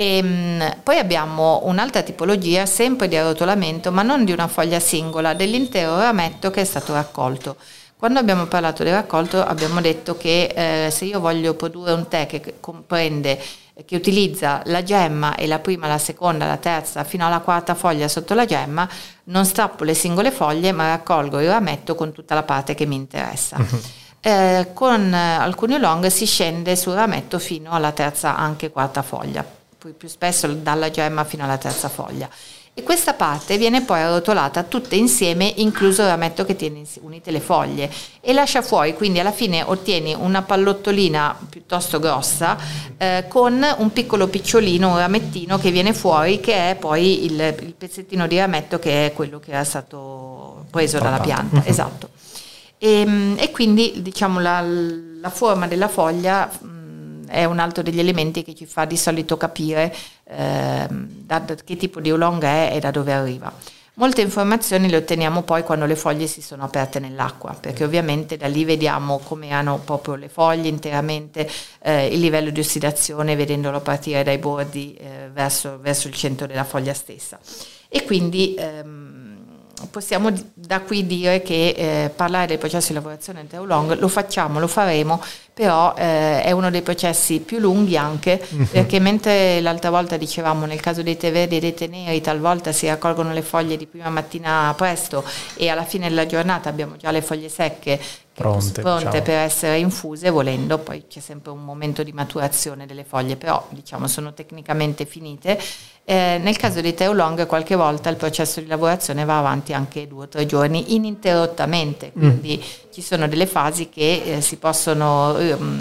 E, 0.00 0.16
ehm, 0.16 0.76
poi 0.82 0.96
abbiamo 0.96 1.60
un'altra 1.64 2.00
tipologia, 2.00 2.64
sempre 2.64 3.06
di 3.06 3.16
arrotolamento, 3.16 3.92
ma 3.92 4.00
non 4.00 4.24
di 4.24 4.32
una 4.32 4.48
foglia 4.48 4.80
singola, 4.80 5.34
dell'intero 5.34 5.98
rametto 5.98 6.50
che 6.50 6.62
è 6.62 6.64
stato 6.64 6.94
raccolto. 6.94 7.56
Quando 7.98 8.18
abbiamo 8.18 8.46
parlato 8.46 8.82
di 8.82 8.88
raccolto 8.88 9.44
abbiamo 9.44 9.82
detto 9.82 10.16
che 10.16 10.86
eh, 10.86 10.90
se 10.90 11.04
io 11.04 11.20
voglio 11.20 11.52
produrre 11.52 11.92
un 11.92 12.08
tè 12.08 12.26
che 12.26 12.54
comprende 12.60 13.38
che 13.84 13.96
utilizza 13.96 14.62
la 14.66 14.82
gemma 14.82 15.34
e 15.34 15.46
la 15.46 15.58
prima, 15.58 15.86
la 15.86 15.98
seconda, 15.98 16.46
la 16.46 16.56
terza 16.56 17.04
fino 17.04 17.26
alla 17.26 17.40
quarta 17.40 17.74
foglia 17.74 18.08
sotto 18.08 18.32
la 18.32 18.46
gemma, 18.46 18.88
non 19.24 19.44
strappo 19.44 19.84
le 19.84 19.92
singole 19.92 20.30
foglie 20.30 20.72
ma 20.72 20.88
raccolgo 20.88 21.40
il 21.40 21.48
rametto 21.48 21.94
con 21.94 22.12
tutta 22.12 22.34
la 22.34 22.42
parte 22.42 22.74
che 22.74 22.86
mi 22.86 22.96
interessa. 22.96 23.56
Uh-huh. 23.58 23.80
Eh, 24.20 24.70
con 24.72 25.12
alcuni 25.12 25.78
long 25.78 26.06
si 26.06 26.24
scende 26.24 26.76
sul 26.76 26.94
rametto 26.94 27.38
fino 27.38 27.72
alla 27.72 27.92
terza, 27.92 28.34
anche 28.36 28.70
quarta 28.70 29.02
foglia 29.02 29.58
poi 29.80 29.92
più 29.92 30.08
spesso 30.08 30.46
dalla 30.46 30.90
gemma 30.90 31.24
fino 31.24 31.42
alla 31.42 31.56
terza 31.56 31.88
foglia. 31.88 32.28
E 32.74 32.82
questa 32.82 33.14
parte 33.14 33.56
viene 33.56 33.80
poi 33.82 34.00
arrotolata 34.00 34.62
tutte 34.62 34.94
insieme, 34.94 35.50
incluso 35.56 36.02
il 36.02 36.08
rametto 36.08 36.44
che 36.44 36.54
tiene 36.54 36.82
unite 37.00 37.30
le 37.30 37.40
foglie, 37.40 37.90
e 38.20 38.34
lascia 38.34 38.60
fuori, 38.60 38.94
quindi 38.94 39.18
alla 39.18 39.32
fine 39.32 39.62
ottieni 39.62 40.14
una 40.14 40.42
pallottolina 40.42 41.34
piuttosto 41.48 41.98
grossa 41.98 42.58
eh, 42.98 43.24
con 43.26 43.66
un 43.78 43.92
piccolo 43.92 44.28
picciolino, 44.28 44.90
un 44.90 44.98
ramettino 44.98 45.58
che 45.58 45.70
viene 45.70 45.94
fuori, 45.94 46.40
che 46.40 46.70
è 46.72 46.76
poi 46.76 47.24
il, 47.24 47.40
il 47.60 47.74
pezzettino 47.76 48.26
di 48.26 48.38
rametto 48.38 48.78
che 48.78 49.06
è 49.06 49.12
quello 49.14 49.40
che 49.40 49.52
era 49.52 49.64
stato 49.64 50.66
preso 50.70 50.98
dalla 50.98 51.20
pianta. 51.20 51.64
Esatto. 51.64 52.10
E, 52.76 53.00
ehm, 53.00 53.36
e, 53.38 53.50
quindi 53.50 54.02
diciamo 54.02 54.40
la, 54.40 54.60
la 54.60 55.30
forma 55.30 55.66
della 55.66 55.88
foglia 55.88 56.50
è 57.30 57.44
un 57.44 57.60
altro 57.60 57.82
degli 57.82 58.00
elementi 58.00 58.42
che 58.42 58.54
ci 58.54 58.66
fa 58.66 58.84
di 58.84 58.96
solito 58.96 59.36
capire 59.36 59.94
eh, 60.24 60.86
da, 60.88 61.38
da 61.38 61.54
che 61.54 61.76
tipo 61.76 62.00
di 62.00 62.10
oolong 62.10 62.42
è 62.42 62.72
e 62.74 62.80
da 62.80 62.90
dove 62.90 63.12
arriva. 63.12 63.52
Molte 63.94 64.22
informazioni 64.22 64.88
le 64.88 64.96
otteniamo 64.96 65.42
poi 65.42 65.62
quando 65.62 65.84
le 65.84 65.94
foglie 65.94 66.26
si 66.26 66.40
sono 66.40 66.64
aperte 66.64 67.00
nell'acqua, 67.00 67.54
perché 67.60 67.84
ovviamente 67.84 68.38
da 68.38 68.46
lì 68.46 68.64
vediamo 68.64 69.18
come 69.18 69.50
hanno 69.50 69.78
proprio 69.84 70.14
le 70.14 70.30
foglie 70.30 70.68
interamente, 70.68 71.46
eh, 71.82 72.06
il 72.06 72.18
livello 72.18 72.48
di 72.48 72.60
ossidazione, 72.60 73.36
vedendolo 73.36 73.80
partire 73.80 74.22
dai 74.22 74.38
bordi 74.38 74.94
eh, 74.94 75.28
verso, 75.30 75.78
verso, 75.80 76.08
il 76.08 76.14
centro 76.14 76.46
della 76.46 76.64
foglia 76.64 76.94
stessa. 76.94 77.38
E 77.88 78.04
quindi 78.04 78.54
ehm, 78.56 79.09
possiamo 79.90 80.32
da 80.54 80.80
qui 80.80 81.06
dire 81.06 81.42
che 81.42 81.74
eh, 81.76 82.10
parlare 82.10 82.46
del 82.46 82.58
processo 82.58 82.88
di 82.88 82.94
lavorazione 82.94 83.40
del 83.40 83.48
Teulong 83.48 83.98
lo 83.98 84.08
facciamo, 84.08 84.58
lo 84.58 84.66
faremo, 84.66 85.22
però 85.52 85.94
eh, 85.96 86.42
è 86.42 86.52
uno 86.52 86.70
dei 86.70 86.82
processi 86.82 87.40
più 87.40 87.58
lunghi 87.58 87.96
anche, 87.96 88.40
uh-huh. 88.48 88.68
perché 88.70 88.98
mentre 88.98 89.60
l'altra 89.60 89.90
volta 89.90 90.16
dicevamo 90.16 90.66
nel 90.66 90.80
caso 90.80 91.02
dei 91.02 91.16
tè 91.16 91.30
verdi 91.32 91.56
e 91.56 91.60
dei 91.60 91.74
tè 91.74 91.86
neri 91.86 92.20
talvolta 92.20 92.72
si 92.72 92.86
raccolgono 92.86 93.32
le 93.32 93.42
foglie 93.42 93.76
di 93.76 93.86
prima 93.86 94.10
mattina 94.10 94.72
presto 94.76 95.24
e 95.54 95.68
alla 95.68 95.84
fine 95.84 96.08
della 96.08 96.26
giornata 96.26 96.68
abbiamo 96.68 96.96
già 96.96 97.10
le 97.10 97.22
foglie 97.22 97.48
secche 97.48 98.00
pronte, 98.40 98.80
pronte 98.80 99.22
per 99.22 99.38
essere 99.38 99.78
infuse, 99.78 100.30
volendo, 100.30 100.78
poi 100.78 101.04
c'è 101.08 101.20
sempre 101.20 101.52
un 101.52 101.62
momento 101.62 102.02
di 102.02 102.12
maturazione 102.12 102.86
delle 102.86 103.04
foglie, 103.04 103.36
però 103.36 103.66
diciamo 103.70 104.06
sono 104.06 104.32
tecnicamente 104.32 105.04
finite. 105.04 105.60
Eh, 106.10 106.38
nel 106.38 106.56
caso 106.56 106.80
di 106.80 106.92
Teolong 106.92 107.46
qualche 107.46 107.76
volta 107.76 108.10
il 108.10 108.16
processo 108.16 108.58
di 108.58 108.66
lavorazione 108.66 109.24
va 109.24 109.38
avanti 109.38 109.72
anche 109.72 110.08
due 110.08 110.24
o 110.24 110.28
tre 110.28 110.44
giorni 110.44 110.96
ininterrottamente, 110.96 112.08
mm. 112.08 112.18
quindi 112.18 112.60
mm. 112.60 112.90
ci 112.92 113.00
sono 113.00 113.28
delle 113.28 113.46
fasi 113.46 113.88
che 113.88 114.22
eh, 114.24 114.40
si 114.40 114.56
possono 114.56 115.36
um, 115.36 115.78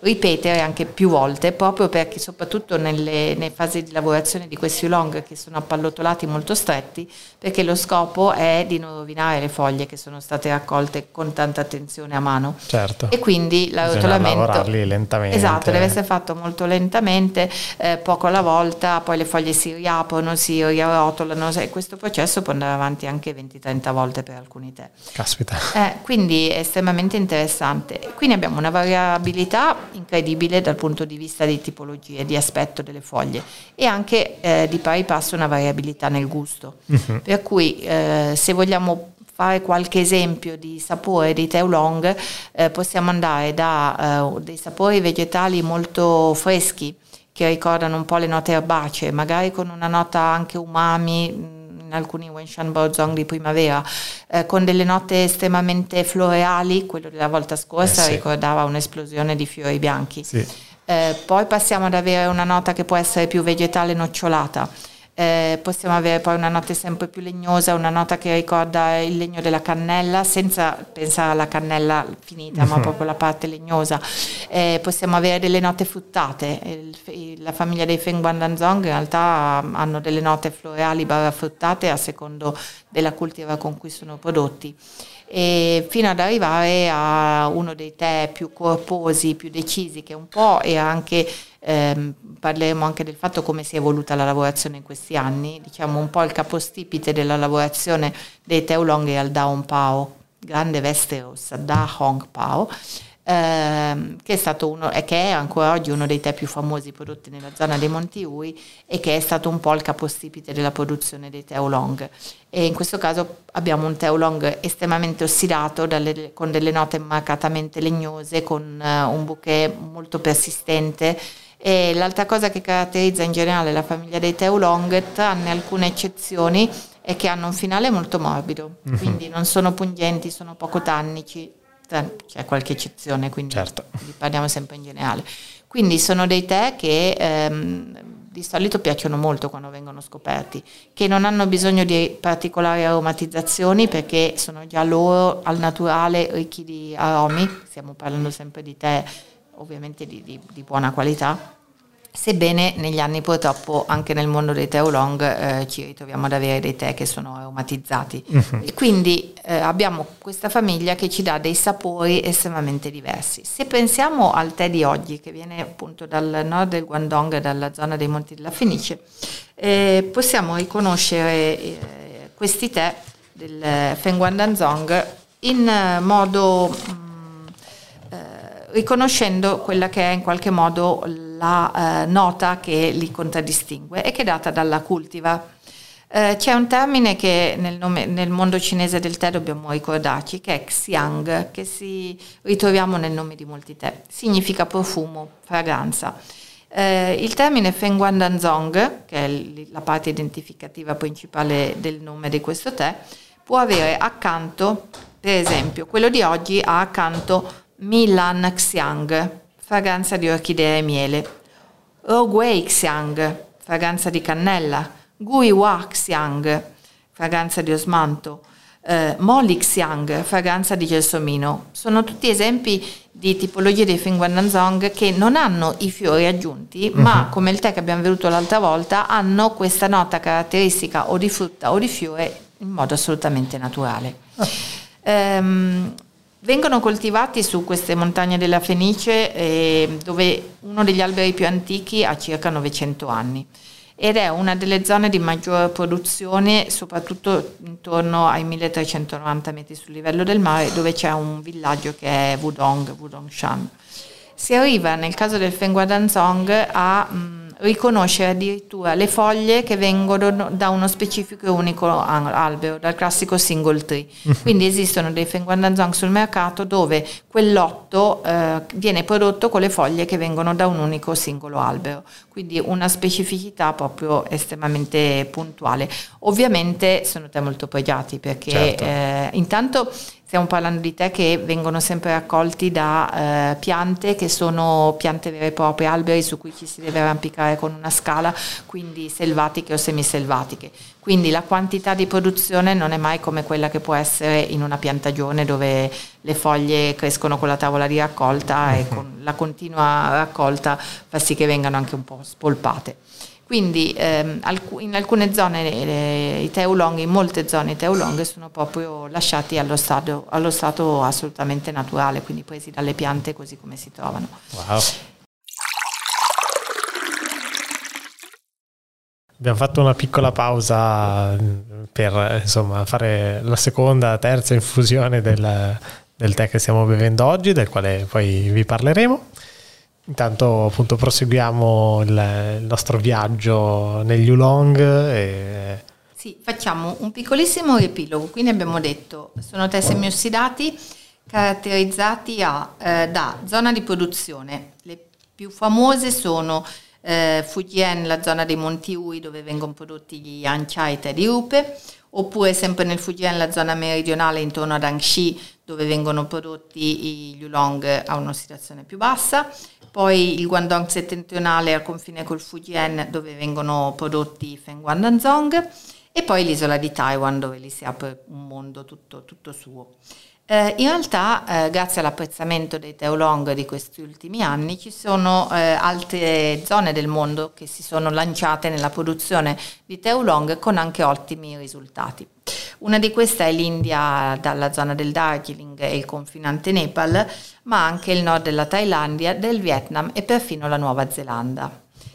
ripetere 0.00 0.60
anche 0.60 0.86
più 0.86 1.10
volte, 1.10 1.52
proprio 1.52 1.88
perché 1.88 2.18
soprattutto 2.18 2.76
nelle, 2.76 3.34
nelle 3.34 3.50
fasi 3.50 3.82
di 3.82 3.92
lavorazione 3.92 4.48
di 4.48 4.56
questi 4.56 4.86
long 4.88 5.22
che 5.22 5.36
sono 5.36 5.58
appallottolati 5.58 6.26
molto 6.26 6.54
stretti, 6.54 7.10
perché 7.38 7.62
lo 7.62 7.74
scopo 7.74 8.32
è 8.32 8.64
di 8.66 8.78
non 8.78 8.96
rovinare 8.96 9.40
le 9.40 9.48
foglie 9.48 9.86
che 9.86 9.96
sono 9.96 10.20
state 10.20 10.48
raccolte 10.48 11.08
con 11.10 11.32
tanta 11.32 11.60
attenzione 11.60 12.16
a 12.16 12.20
mano. 12.20 12.56
Certo. 12.66 13.10
E 13.10 13.18
quindi 13.18 13.70
l'arrotolamento... 13.70 14.38
lavorarli 14.40 14.86
lentamente. 14.86 15.36
Esatto, 15.36 15.70
deve 15.70 15.84
essere 15.84 16.04
fatto 16.04 16.34
molto 16.34 16.64
lentamente, 16.64 17.50
eh, 17.76 17.98
poco 17.98 18.26
alla 18.26 18.42
volta, 18.42 19.00
poi 19.00 19.18
le 19.18 19.24
foglie 19.24 19.52
si 19.52 19.74
riaprono, 19.74 20.34
si 20.34 20.64
riarrotolano 20.64 21.50
e 21.50 21.68
questo 21.68 21.96
processo 21.96 22.42
può 22.42 22.52
andare 22.52 22.72
avanti 22.72 23.06
anche 23.06 23.34
20-30 23.34 23.92
volte 23.92 24.22
per 24.22 24.36
alcuni 24.36 24.72
tè. 24.72 24.88
Caspita. 25.12 25.56
Eh, 25.74 25.96
quindi 26.02 26.48
è 26.48 26.58
estremamente 26.58 27.16
interessante. 27.16 28.12
Quindi 28.14 28.34
abbiamo 28.34 28.58
una 28.58 28.70
variabilità 28.70 29.76
incredibile 29.92 30.60
dal 30.60 30.74
punto 30.74 31.04
di 31.04 31.16
vista 31.16 31.44
di 31.44 31.60
tipologie, 31.60 32.24
di 32.24 32.36
aspetto 32.36 32.82
delle 32.82 33.00
foglie 33.00 33.42
e 33.74 33.86
anche 33.86 34.40
eh, 34.40 34.66
di 34.68 34.78
pari 34.78 35.04
passo 35.04 35.34
una 35.34 35.46
variabilità 35.46 36.08
nel 36.08 36.26
gusto. 36.26 36.76
Uh-huh. 36.86 37.20
Per 37.22 37.42
cui 37.42 37.80
eh, 37.80 38.34
se 38.36 38.52
vogliamo 38.52 39.12
fare 39.32 39.62
qualche 39.62 40.00
esempio 40.00 40.58
di 40.58 40.78
sapore 40.78 41.32
di 41.32 41.46
tè 41.46 41.62
oolong 41.62 42.14
eh, 42.52 42.68
possiamo 42.70 43.08
andare 43.08 43.54
da 43.54 44.34
eh, 44.36 44.40
dei 44.42 44.58
sapori 44.58 45.00
vegetali 45.00 45.62
molto 45.62 46.34
freschi 46.34 46.94
che 47.32 47.48
ricordano 47.48 47.96
un 47.96 48.04
po' 48.04 48.18
le 48.18 48.26
note 48.26 48.52
erbacee, 48.52 49.12
magari 49.12 49.50
con 49.50 49.70
una 49.70 49.86
nota 49.86 50.20
anche 50.20 50.58
umami 50.58 51.28
in 51.28 51.59
alcuni 51.92 52.28
Wenshan 52.28 52.72
Baozong 52.72 53.14
di 53.14 53.24
primavera, 53.24 53.82
eh, 54.28 54.46
con 54.46 54.64
delle 54.64 54.84
note 54.84 55.24
estremamente 55.24 56.04
floreali, 56.04 56.86
quello 56.86 57.10
della 57.10 57.28
volta 57.28 57.56
scorsa 57.56 58.02
eh 58.02 58.06
sì. 58.06 58.10
ricordava 58.12 58.64
un'esplosione 58.64 59.36
di 59.36 59.46
fiori 59.46 59.78
bianchi. 59.78 60.24
Sì. 60.24 60.46
Eh, 60.84 61.16
poi 61.24 61.46
passiamo 61.46 61.86
ad 61.86 61.94
avere 61.94 62.26
una 62.26 62.44
nota 62.44 62.72
che 62.72 62.84
può 62.84 62.96
essere 62.96 63.26
più 63.28 63.42
vegetale 63.42 63.94
nocciolata 63.94 64.68
eh, 65.20 65.58
possiamo 65.58 65.94
avere 65.94 66.20
poi 66.20 66.34
una 66.34 66.48
nota 66.48 66.72
sempre 66.72 67.06
più 67.06 67.20
legnosa, 67.20 67.74
una 67.74 67.90
nota 67.90 68.16
che 68.16 68.32
ricorda 68.34 68.96
il 69.00 69.18
legno 69.18 69.42
della 69.42 69.60
cannella, 69.60 70.24
senza 70.24 70.72
pensare 70.90 71.32
alla 71.32 71.46
cannella 71.46 72.06
finita, 72.20 72.64
ma 72.64 72.80
proprio 72.80 73.04
la 73.04 73.14
parte 73.14 73.46
legnosa. 73.46 74.00
Eh, 74.48 74.80
possiamo 74.82 75.16
avere 75.16 75.38
delle 75.38 75.60
note 75.60 75.84
fruttate, 75.84 76.58
il, 77.04 77.42
la 77.42 77.52
famiglia 77.52 77.84
dei 77.84 77.98
Feng 77.98 78.20
Guandanzong 78.22 78.76
in 78.76 78.90
realtà 78.90 79.62
hanno 79.72 80.00
delle 80.00 80.22
note 80.22 80.50
floreali 80.50 81.04
barra 81.04 81.30
fruttate 81.32 81.90
a 81.90 81.98
secondo 81.98 82.56
della 82.88 83.12
cultura 83.12 83.58
con 83.58 83.76
cui 83.76 83.90
sono 83.90 84.16
prodotti 84.16 84.74
fino 85.32 86.10
ad 86.10 86.18
arrivare 86.18 86.90
a 86.90 87.46
uno 87.46 87.74
dei 87.74 87.94
tè 87.94 88.30
più 88.32 88.52
corposi, 88.52 89.36
più 89.36 89.48
decisi 89.48 90.02
che 90.02 90.12
un 90.12 90.26
po' 90.26 90.60
e 90.60 90.76
anche 90.76 91.24
ehm, 91.60 92.14
parleremo 92.40 92.84
anche 92.84 93.04
del 93.04 93.14
fatto 93.14 93.42
come 93.42 93.62
si 93.62 93.76
è 93.76 93.78
evoluta 93.78 94.14
la 94.14 94.24
lavorazione 94.24 94.78
in 94.78 94.82
questi 94.82 95.16
anni, 95.16 95.60
diciamo 95.62 95.98
un 95.98 96.10
po' 96.10 96.22
il 96.22 96.32
capostipite 96.32 97.12
della 97.12 97.36
lavorazione 97.36 98.12
dei 98.44 98.64
tè 98.64 98.76
oolong 98.76 99.08
è 99.08 99.16
al 99.16 99.30
Daon 99.30 99.64
Pao, 99.64 100.16
grande 100.38 100.80
veste 100.80 101.20
rossa, 101.20 101.56
Da 101.56 101.88
Hong 101.98 102.26
Pao 102.30 102.68
ehm, 103.30 104.16
che 104.22 104.34
è 104.34 104.36
stato 104.36 104.68
uno 104.68 104.90
e 104.90 105.04
che 105.04 105.16
è 105.16 105.30
ancora 105.30 105.72
oggi 105.72 105.90
uno 105.90 106.06
dei 106.06 106.20
tè 106.20 106.34
più 106.34 106.46
famosi 106.46 106.92
prodotti 106.92 107.30
nella 107.30 107.50
zona 107.54 107.78
dei 107.78 107.88
Monti 107.88 108.24
Ui 108.24 108.58
e 108.86 108.98
che 109.00 109.16
è 109.16 109.20
stato 109.20 109.48
un 109.48 109.60
po' 109.60 109.72
il 109.74 109.82
capostipite 109.82 110.52
della 110.52 110.72
produzione 110.72 111.30
dei 111.30 111.44
tè 111.44 111.58
oolong. 111.58 112.08
E 112.48 112.64
in 112.64 112.74
questo 112.74 112.98
caso 112.98 113.42
abbiamo 113.52 113.86
un 113.86 113.96
tè 113.96 114.10
oolong 114.10 114.58
estremamente 114.60 115.24
ossidato 115.24 115.86
dalle, 115.86 116.32
con 116.32 116.50
delle 116.50 116.72
note 116.72 116.98
marcatamente 116.98 117.80
legnose, 117.80 118.42
con 118.42 118.80
uh, 118.82 119.12
un 119.12 119.24
bouquet 119.24 119.72
molto 119.78 120.18
persistente 120.18 121.18
e 121.62 121.92
l'altra 121.94 122.24
cosa 122.24 122.48
che 122.48 122.62
caratterizza 122.62 123.22
in 123.22 123.32
generale 123.32 123.70
la 123.70 123.82
famiglia 123.82 124.18
dei 124.18 124.34
oolong, 124.38 125.12
tranne 125.12 125.50
alcune 125.50 125.86
eccezioni, 125.86 126.70
è 127.02 127.16
che 127.16 127.28
hanno 127.28 127.46
un 127.46 127.52
finale 127.52 127.90
molto 127.90 128.18
morbido, 128.18 128.76
mm-hmm. 128.88 128.98
quindi 128.98 129.28
non 129.28 129.44
sono 129.44 129.72
pungenti, 129.72 130.30
sono 130.30 130.54
poco 130.54 130.80
tannici, 130.80 131.52
c'è 131.86 132.44
qualche 132.46 132.72
eccezione, 132.72 133.30
quindi 133.30 133.52
certo. 133.52 133.84
parliamo 134.16 134.48
sempre 134.48 134.76
in 134.76 134.84
generale. 134.84 135.22
Quindi 135.66 135.98
sono 135.98 136.26
dei 136.26 136.46
tè 136.46 136.74
che 136.76 137.10
ehm, 137.18 137.98
di 138.32 138.42
solito 138.42 138.78
piacciono 138.78 139.16
molto 139.16 139.50
quando 139.50 139.70
vengono 139.70 140.00
scoperti, 140.00 140.62
che 140.94 141.08
non 141.08 141.24
hanno 141.24 141.46
bisogno 141.46 141.84
di 141.84 142.16
particolari 142.18 142.84
aromatizzazioni 142.84 143.86
perché 143.86 144.34
sono 144.36 144.66
già 144.66 144.82
loro 144.84 145.40
al 145.42 145.58
naturale 145.58 146.28
ricchi 146.32 146.64
di 146.64 146.94
aromi, 146.96 147.48
stiamo 147.66 147.92
parlando 147.92 148.30
sempre 148.30 148.62
di 148.62 148.76
tè 148.76 149.04
ovviamente 149.60 150.06
di, 150.06 150.22
di, 150.22 150.40
di 150.52 150.62
buona 150.62 150.92
qualità 150.92 151.58
Sebbene 152.12 152.74
negli 152.76 152.98
anni 152.98 153.22
purtroppo 153.22 153.84
anche 153.86 154.14
nel 154.14 154.26
mondo 154.26 154.52
dei 154.52 154.66
tè 154.66 154.82
oolong 154.82 155.22
eh, 155.22 155.68
ci 155.68 155.84
ritroviamo 155.84 156.26
ad 156.26 156.32
avere 156.32 156.58
dei 156.58 156.74
tè 156.74 156.92
che 156.92 157.06
sono 157.06 157.36
aromatizzati. 157.36 158.24
Uh-huh. 158.26 158.62
E 158.64 158.74
quindi 158.74 159.32
eh, 159.44 159.54
abbiamo 159.54 160.04
questa 160.18 160.48
famiglia 160.48 160.96
che 160.96 161.08
ci 161.08 161.22
dà 161.22 161.38
dei 161.38 161.54
sapori 161.54 162.20
estremamente 162.20 162.90
diversi. 162.90 163.42
Se 163.44 163.64
pensiamo 163.64 164.32
al 164.32 164.54
tè 164.54 164.70
di 164.70 164.82
oggi, 164.82 165.20
che 165.20 165.30
viene 165.30 165.60
appunto 165.60 166.06
dal 166.06 166.42
nord 166.44 166.70
del 166.70 166.84
Guangdong, 166.84 167.38
dalla 167.38 167.72
zona 167.72 167.96
dei 167.96 168.08
Monti 168.08 168.34
della 168.34 168.50
Fenice, 168.50 169.02
eh, 169.54 170.10
possiamo 170.12 170.56
riconoscere 170.56 171.60
eh, 171.60 171.78
questi 172.34 172.70
tè 172.70 172.92
del 173.32 173.96
Feng 173.96 174.16
Guangdanzong 174.16 175.06
in 175.40 175.98
modo... 176.02 177.08
Riconoscendo 178.72 179.58
quella 179.58 179.88
che 179.88 180.02
è 180.02 180.12
in 180.12 180.22
qualche 180.22 180.50
modo 180.50 181.02
la 181.06 182.02
eh, 182.02 182.06
nota 182.06 182.60
che 182.60 182.90
li 182.90 183.10
contraddistingue 183.10 184.02
e 184.02 184.12
che 184.12 184.22
è 184.22 184.24
data 184.24 184.50
dalla 184.50 184.80
cultiva. 184.80 185.58
Eh, 186.12 186.36
c'è 186.36 186.52
un 186.52 186.66
termine 186.66 187.14
che 187.14 187.54
nel, 187.58 187.76
nome, 187.76 188.04
nel, 188.06 188.30
mondo 188.30 188.58
cinese 188.58 188.98
del 188.98 189.16
tè 189.16 189.30
dobbiamo 189.30 189.70
ricordarci, 189.70 190.40
che 190.40 190.54
è 190.54 190.64
xiang, 190.64 191.50
che 191.50 191.64
si 191.64 192.18
ritroviamo 192.42 192.96
nel 192.96 193.12
nome 193.12 193.36
di 193.36 193.44
molti 193.44 193.76
tè. 193.76 194.02
Significa 194.08 194.66
profumo, 194.66 195.28
fragranza. 195.44 196.18
Eh, 196.68 197.14
il 197.14 197.34
termine 197.34 197.72
Feng 197.72 197.96
Guandanzong, 197.96 199.04
che 199.06 199.24
è 199.24 199.28
la 199.70 199.80
parte 199.80 200.10
identificativa 200.10 200.94
principale 200.94 201.74
del 201.78 202.00
nome 202.00 202.28
di 202.28 202.40
questo 202.40 202.74
tè, 202.74 202.96
può 203.42 203.58
avere 203.58 203.96
accanto, 203.96 204.88
per 205.18 205.34
esempio, 205.34 205.86
quello 205.86 206.08
di 206.08 206.22
oggi 206.22 206.60
ha 206.64 206.80
accanto 206.80 207.59
Milan 207.82 208.52
Xiang, 208.54 209.30
fragranza 209.56 210.16
di 210.16 210.28
orchidea 210.28 210.76
e 210.76 210.82
miele. 210.82 211.28
Rogwei 212.02 212.64
Xiang, 212.64 213.44
fragranza 213.62 214.10
di 214.10 214.20
cannella. 214.20 214.90
Gui 215.16 215.50
Wa 215.50 215.86
Xiang, 215.88 216.62
fragranza 217.10 217.62
di 217.62 217.72
osmanto. 217.72 218.42
Eh, 218.82 219.16
Molly 219.18 219.56
Xiang, 219.56 220.22
fragranza 220.22 220.74
di 220.74 220.86
gelsomino. 220.86 221.66
Sono 221.72 222.04
tutti 222.04 222.28
esempi 222.28 222.86
di 223.10 223.36
tipologie 223.36 223.84
di 223.84 223.96
Fingguandanzong 223.96 224.90
che 224.92 225.10
non 225.12 225.36
hanno 225.36 225.74
i 225.78 225.90
fiori 225.90 226.26
aggiunti, 226.26 226.90
uh-huh. 226.92 227.00
ma 227.00 227.28
come 227.30 227.50
il 227.50 227.60
tè 227.60 227.72
che 227.72 227.78
abbiamo 227.78 228.02
veduto 228.02 228.28
l'altra 228.28 228.58
volta, 228.58 229.06
hanno 229.06 229.52
questa 229.52 229.86
nota 229.86 230.20
caratteristica 230.20 231.10
o 231.10 231.16
di 231.16 231.28
frutta 231.28 231.72
o 231.72 231.78
di 231.78 231.88
fiore 231.88 232.40
in 232.58 232.68
modo 232.68 232.92
assolutamente 232.92 233.56
naturale. 233.56 234.16
Oh. 234.36 234.48
Um, 235.02 235.94
Vengono 236.42 236.80
coltivati 236.80 237.42
su 237.42 237.64
queste 237.64 237.94
montagne 237.94 238.38
della 238.38 238.60
Fenice 238.60 239.34
eh, 239.34 239.98
dove 240.02 240.54
uno 240.60 240.82
degli 240.84 241.02
alberi 241.02 241.34
più 241.34 241.46
antichi 241.46 242.02
ha 242.02 242.16
circa 242.16 242.48
900 242.48 243.06
anni 243.08 243.46
ed 243.94 244.16
è 244.16 244.28
una 244.28 244.56
delle 244.56 244.82
zone 244.82 245.10
di 245.10 245.18
maggior 245.18 245.70
produzione 245.70 246.70
soprattutto 246.70 247.56
intorno 247.66 248.26
ai 248.26 248.44
1390 248.44 249.52
metri 249.52 249.74
sul 249.74 249.92
livello 249.92 250.24
del 250.24 250.40
mare 250.40 250.72
dove 250.72 250.94
c'è 250.94 251.12
un 251.12 251.42
villaggio 251.42 251.94
che 251.94 252.06
è 252.32 252.38
Wudong, 252.40 252.96
Wudongshan. 252.98 253.68
Si 254.34 254.54
arriva 254.54 254.94
nel 254.94 255.14
caso 255.14 255.36
del 255.36 255.52
Fengguadanzong 255.52 256.68
a 256.72 257.04
mh, 257.04 257.49
riconoscere 257.60 258.30
addirittura 258.30 258.94
le 258.94 259.06
foglie 259.06 259.62
che 259.62 259.76
vengono 259.76 260.50
da 260.50 260.68
uno 260.68 260.88
specifico 260.88 261.46
e 261.46 261.50
unico 261.50 261.86
albero, 261.88 262.78
dal 262.78 262.94
classico 262.94 263.38
single 263.38 263.84
tree. 263.84 264.06
Quindi 264.42 264.66
esistono 264.66 265.10
dei 265.12 265.24
Fengguandanzong 265.24 265.92
sul 265.92 266.10
mercato 266.10 266.64
dove 266.64 267.06
quel 267.26 267.52
lotto 267.52 268.22
eh, 268.24 268.62
viene 268.74 269.04
prodotto 269.04 269.48
con 269.48 269.60
le 269.60 269.70
foglie 269.70 270.04
che 270.04 270.16
vengono 270.16 270.54
da 270.54 270.66
un 270.66 270.78
unico 270.78 271.14
singolo 271.14 271.58
albero. 271.58 272.04
Quindi 272.28 272.60
una 272.64 272.88
specificità 272.88 273.72
proprio 273.72 274.28
estremamente 274.28 275.28
puntuale. 275.30 275.88
Ovviamente 276.20 277.04
sono 277.04 277.28
tè 277.28 277.40
molto 277.40 277.66
pregiati 277.66 278.18
perché 278.18 278.50
certo. 278.50 278.84
eh, 278.84 279.30
intanto 279.32 279.92
Stiamo 280.30 280.46
parlando 280.46 280.78
di 280.80 280.94
tè 280.94 281.10
che 281.10 281.42
vengono 281.44 281.80
sempre 281.80 282.12
raccolti 282.12 282.70
da 282.70 283.50
eh, 283.50 283.56
piante 283.56 284.14
che 284.14 284.28
sono 284.28 284.94
piante 284.96 285.32
vere 285.32 285.46
e 285.46 285.50
proprie, 285.50 285.88
alberi 285.88 286.22
su 286.22 286.38
cui 286.38 286.52
ci 286.56 286.66
si 286.66 286.80
deve 286.80 287.00
arrampicare 287.00 287.56
con 287.56 287.74
una 287.76 287.90
scala, 287.90 288.32
quindi 288.64 289.08
selvatiche 289.08 289.72
o 289.72 289.76
semiselvatiche. 289.76 290.70
Quindi 291.00 291.30
la 291.30 291.42
quantità 291.42 291.94
di 291.94 292.06
produzione 292.06 292.74
non 292.74 292.92
è 292.92 292.96
mai 292.96 293.18
come 293.18 293.42
quella 293.42 293.70
che 293.70 293.80
può 293.80 293.94
essere 293.94 294.38
in 294.38 294.62
una 294.62 294.78
piantagione 294.78 295.44
dove 295.44 295.90
le 296.20 296.34
foglie 296.36 296.94
crescono 296.94 297.36
con 297.36 297.48
la 297.48 297.56
tavola 297.56 297.88
di 297.88 297.98
raccolta 297.98 298.76
e 298.76 298.86
con 298.94 299.18
la 299.22 299.32
continua 299.32 300.10
raccolta 300.10 300.76
fa 300.76 301.18
sì 301.18 301.34
che 301.34 301.46
vengano 301.46 301.76
anche 301.76 301.96
un 301.96 302.04
po' 302.04 302.20
spolpate. 302.22 302.96
Quindi 303.50 303.92
ehm, 303.96 304.40
in 304.78 304.94
alcune 304.94 305.34
zone 305.34 306.40
i 306.40 306.50
teulonghi, 306.52 307.02
in 307.02 307.10
molte 307.10 307.48
zone 307.48 307.72
i 307.72 307.76
teulonghi 307.76 308.24
sono 308.24 308.48
proprio 308.48 309.08
lasciati 309.08 309.58
allo 309.58 309.74
stato, 309.76 310.26
allo 310.28 310.52
stato, 310.52 311.02
assolutamente 311.02 311.72
naturale, 311.72 312.22
quindi 312.22 312.44
presi 312.44 312.70
dalle 312.70 312.94
piante 312.94 313.32
così 313.32 313.58
come 313.58 313.74
si 313.74 313.90
trovano. 313.90 314.28
Wow. 314.50 314.80
Abbiamo 319.36 319.56
fatto 319.56 319.80
una 319.80 319.94
piccola 319.94 320.30
pausa 320.30 321.36
per 321.90 322.40
insomma, 322.42 322.84
fare 322.84 323.40
la 323.42 323.56
seconda, 323.56 324.16
terza 324.18 324.54
infusione 324.54 325.20
del, 325.20 325.76
del 326.14 326.34
tè 326.34 326.48
che 326.48 326.60
stiamo 326.60 326.84
bevendo 326.84 327.24
oggi, 327.24 327.52
del 327.52 327.68
quale 327.68 328.06
poi 328.08 328.48
vi 328.50 328.64
parleremo. 328.64 329.26
Intanto 330.06 330.66
appunto 330.66 330.96
proseguiamo 330.96 332.02
il, 332.02 332.56
il 332.60 332.66
nostro 332.66 332.98
viaggio 332.98 334.02
negli 334.02 334.28
Ulong. 334.28 334.78
E... 334.78 335.84
Sì, 336.14 336.36
facciamo 336.42 336.96
un 337.00 337.12
piccolissimo 337.12 337.76
riepilogo. 337.76 338.26
Quindi 338.26 338.50
abbiamo 338.50 338.80
detto 338.80 339.32
sono 339.40 339.68
tè 339.68 339.80
semiossidati 339.80 340.76
caratterizzati 341.30 342.42
a, 342.42 342.74
eh, 342.76 343.08
da 343.08 343.38
zona 343.44 343.72
di 343.72 343.82
produzione. 343.82 344.72
Le 344.82 344.98
più 345.34 345.48
famose 345.48 346.10
sono 346.10 346.64
eh, 347.02 347.44
Fujian, 347.46 348.06
la 348.06 348.20
zona 348.22 348.44
dei 348.44 348.56
Monti 348.56 348.94
Ui 348.94 349.20
dove 349.20 349.42
vengono 349.42 349.72
prodotti 349.72 350.20
gli 350.20 350.40
Yanchai 350.40 350.98
tè 350.98 351.14
di 351.14 351.26
rupe, 351.26 351.78
oppure 352.10 352.52
sempre 352.54 352.84
nel 352.84 352.98
Fujian, 352.98 353.38
la 353.38 353.50
zona 353.50 353.74
meridionale 353.74 354.40
intorno 354.40 354.74
ad 354.74 354.84
Anxi 354.84 355.40
dove 355.64 355.86
vengono 355.86 356.26
prodotti 356.26 357.36
gli 357.36 357.44
Ulong 357.44 358.02
a 358.06 358.16
una 358.16 358.32
situazione 358.32 358.84
più 358.84 358.96
bassa 358.96 359.48
poi 359.90 360.38
il 360.38 360.46
Guangdong 360.46 360.86
settentrionale 360.86 361.74
al 361.74 361.82
confine 361.82 362.22
col 362.22 362.40
Fujian 362.40 363.08
dove 363.10 363.34
vengono 363.34 363.94
prodotti 363.96 364.52
i 364.52 364.56
Feng 364.56 364.80
Guangdanzong 364.80 365.68
e 366.12 366.22
poi 366.22 366.44
l'isola 366.44 366.76
di 366.76 366.92
Taiwan 366.92 367.40
dove 367.40 367.58
lì 367.58 367.70
si 367.70 367.84
apre 367.84 368.22
un 368.28 368.46
mondo 368.46 368.84
tutto, 368.84 369.24
tutto 369.24 369.52
suo. 369.52 369.96
Eh, 370.52 370.74
in 370.78 370.88
realtà, 370.88 371.66
eh, 371.66 371.70
grazie 371.70 372.00
all'apprezzamento 372.00 372.76
dei 372.76 372.96
Teolong 372.96 373.52
di 373.52 373.64
questi 373.64 374.00
ultimi 374.00 374.42
anni, 374.42 374.80
ci 374.80 374.90
sono 374.90 375.48
eh, 375.52 375.60
altre 375.60 376.64
zone 376.64 376.92
del 376.92 377.06
mondo 377.06 377.52
che 377.54 377.68
si 377.68 377.84
sono 377.84 378.10
lanciate 378.10 378.68
nella 378.68 378.90
produzione 378.90 379.56
di 379.86 380.00
Teolong 380.00 380.58
con 380.58 380.76
anche 380.76 381.04
ottimi 381.04 381.56
risultati. 381.56 382.26
Una 382.78 382.98
di 382.98 383.12
queste 383.12 383.46
è 383.46 383.52
l'India 383.52 384.36
dalla 384.40 384.72
zona 384.72 384.96
del 384.96 385.12
Darjeeling 385.12 385.78
e 385.78 385.96
il 385.96 386.04
confinante 386.04 386.72
Nepal, 386.72 387.24
ma 387.64 387.86
anche 387.86 388.10
il 388.10 388.24
nord 388.24 388.42
della 388.42 388.66
Thailandia, 388.66 389.36
del 389.36 389.60
Vietnam 389.60 390.10
e 390.14 390.22
perfino 390.22 390.66
la 390.66 390.78
Nuova 390.78 391.08
Zelanda. 391.08 391.70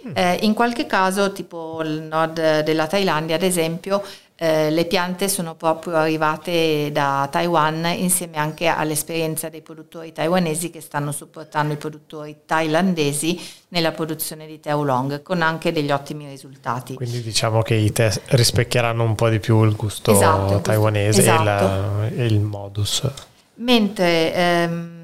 Mm. 0.07 0.11
Eh, 0.13 0.39
in 0.41 0.53
qualche 0.53 0.85
caso, 0.85 1.31
tipo 1.31 1.81
il 1.83 2.01
nord 2.01 2.63
della 2.63 2.87
Thailandia, 2.87 3.35
ad 3.35 3.43
esempio, 3.43 4.03
eh, 4.37 4.69
le 4.69 4.85
piante 4.85 5.29
sono 5.29 5.55
proprio 5.55 5.95
arrivate 5.95 6.89
da 6.91 7.27
Taiwan 7.31 7.85
insieme 7.95 8.35
anche 8.35 8.67
all'esperienza 8.67 9.47
dei 9.47 9.61
produttori 9.61 10.11
taiwanesi 10.11 10.69
che 10.69 10.81
stanno 10.81 11.13
supportando 11.13 11.73
i 11.73 11.77
produttori 11.77 12.41
thailandesi 12.45 13.39
nella 13.69 13.93
produzione 13.93 14.45
di 14.45 14.59
tè 14.59 14.75
oolong 14.75 15.21
con 15.21 15.41
anche 15.41 15.71
degli 15.71 15.89
ottimi 15.89 16.27
risultati. 16.27 16.95
Quindi 16.95 17.21
diciamo 17.21 17.61
che 17.61 17.75
i 17.75 17.93
tè 17.93 18.11
rispecchieranno 18.25 19.03
un 19.03 19.15
po' 19.15 19.29
di 19.29 19.39
più 19.39 19.63
il 19.63 19.73
gusto 19.73 20.11
esatto, 20.11 20.59
taiwanese 20.59 21.21
esatto. 21.21 21.41
e, 21.41 21.45
la, 21.45 22.07
e, 22.09 22.25
il 22.25 22.41
modus. 22.41 23.09
Mentre 23.55 24.33
ehm, 24.33 24.94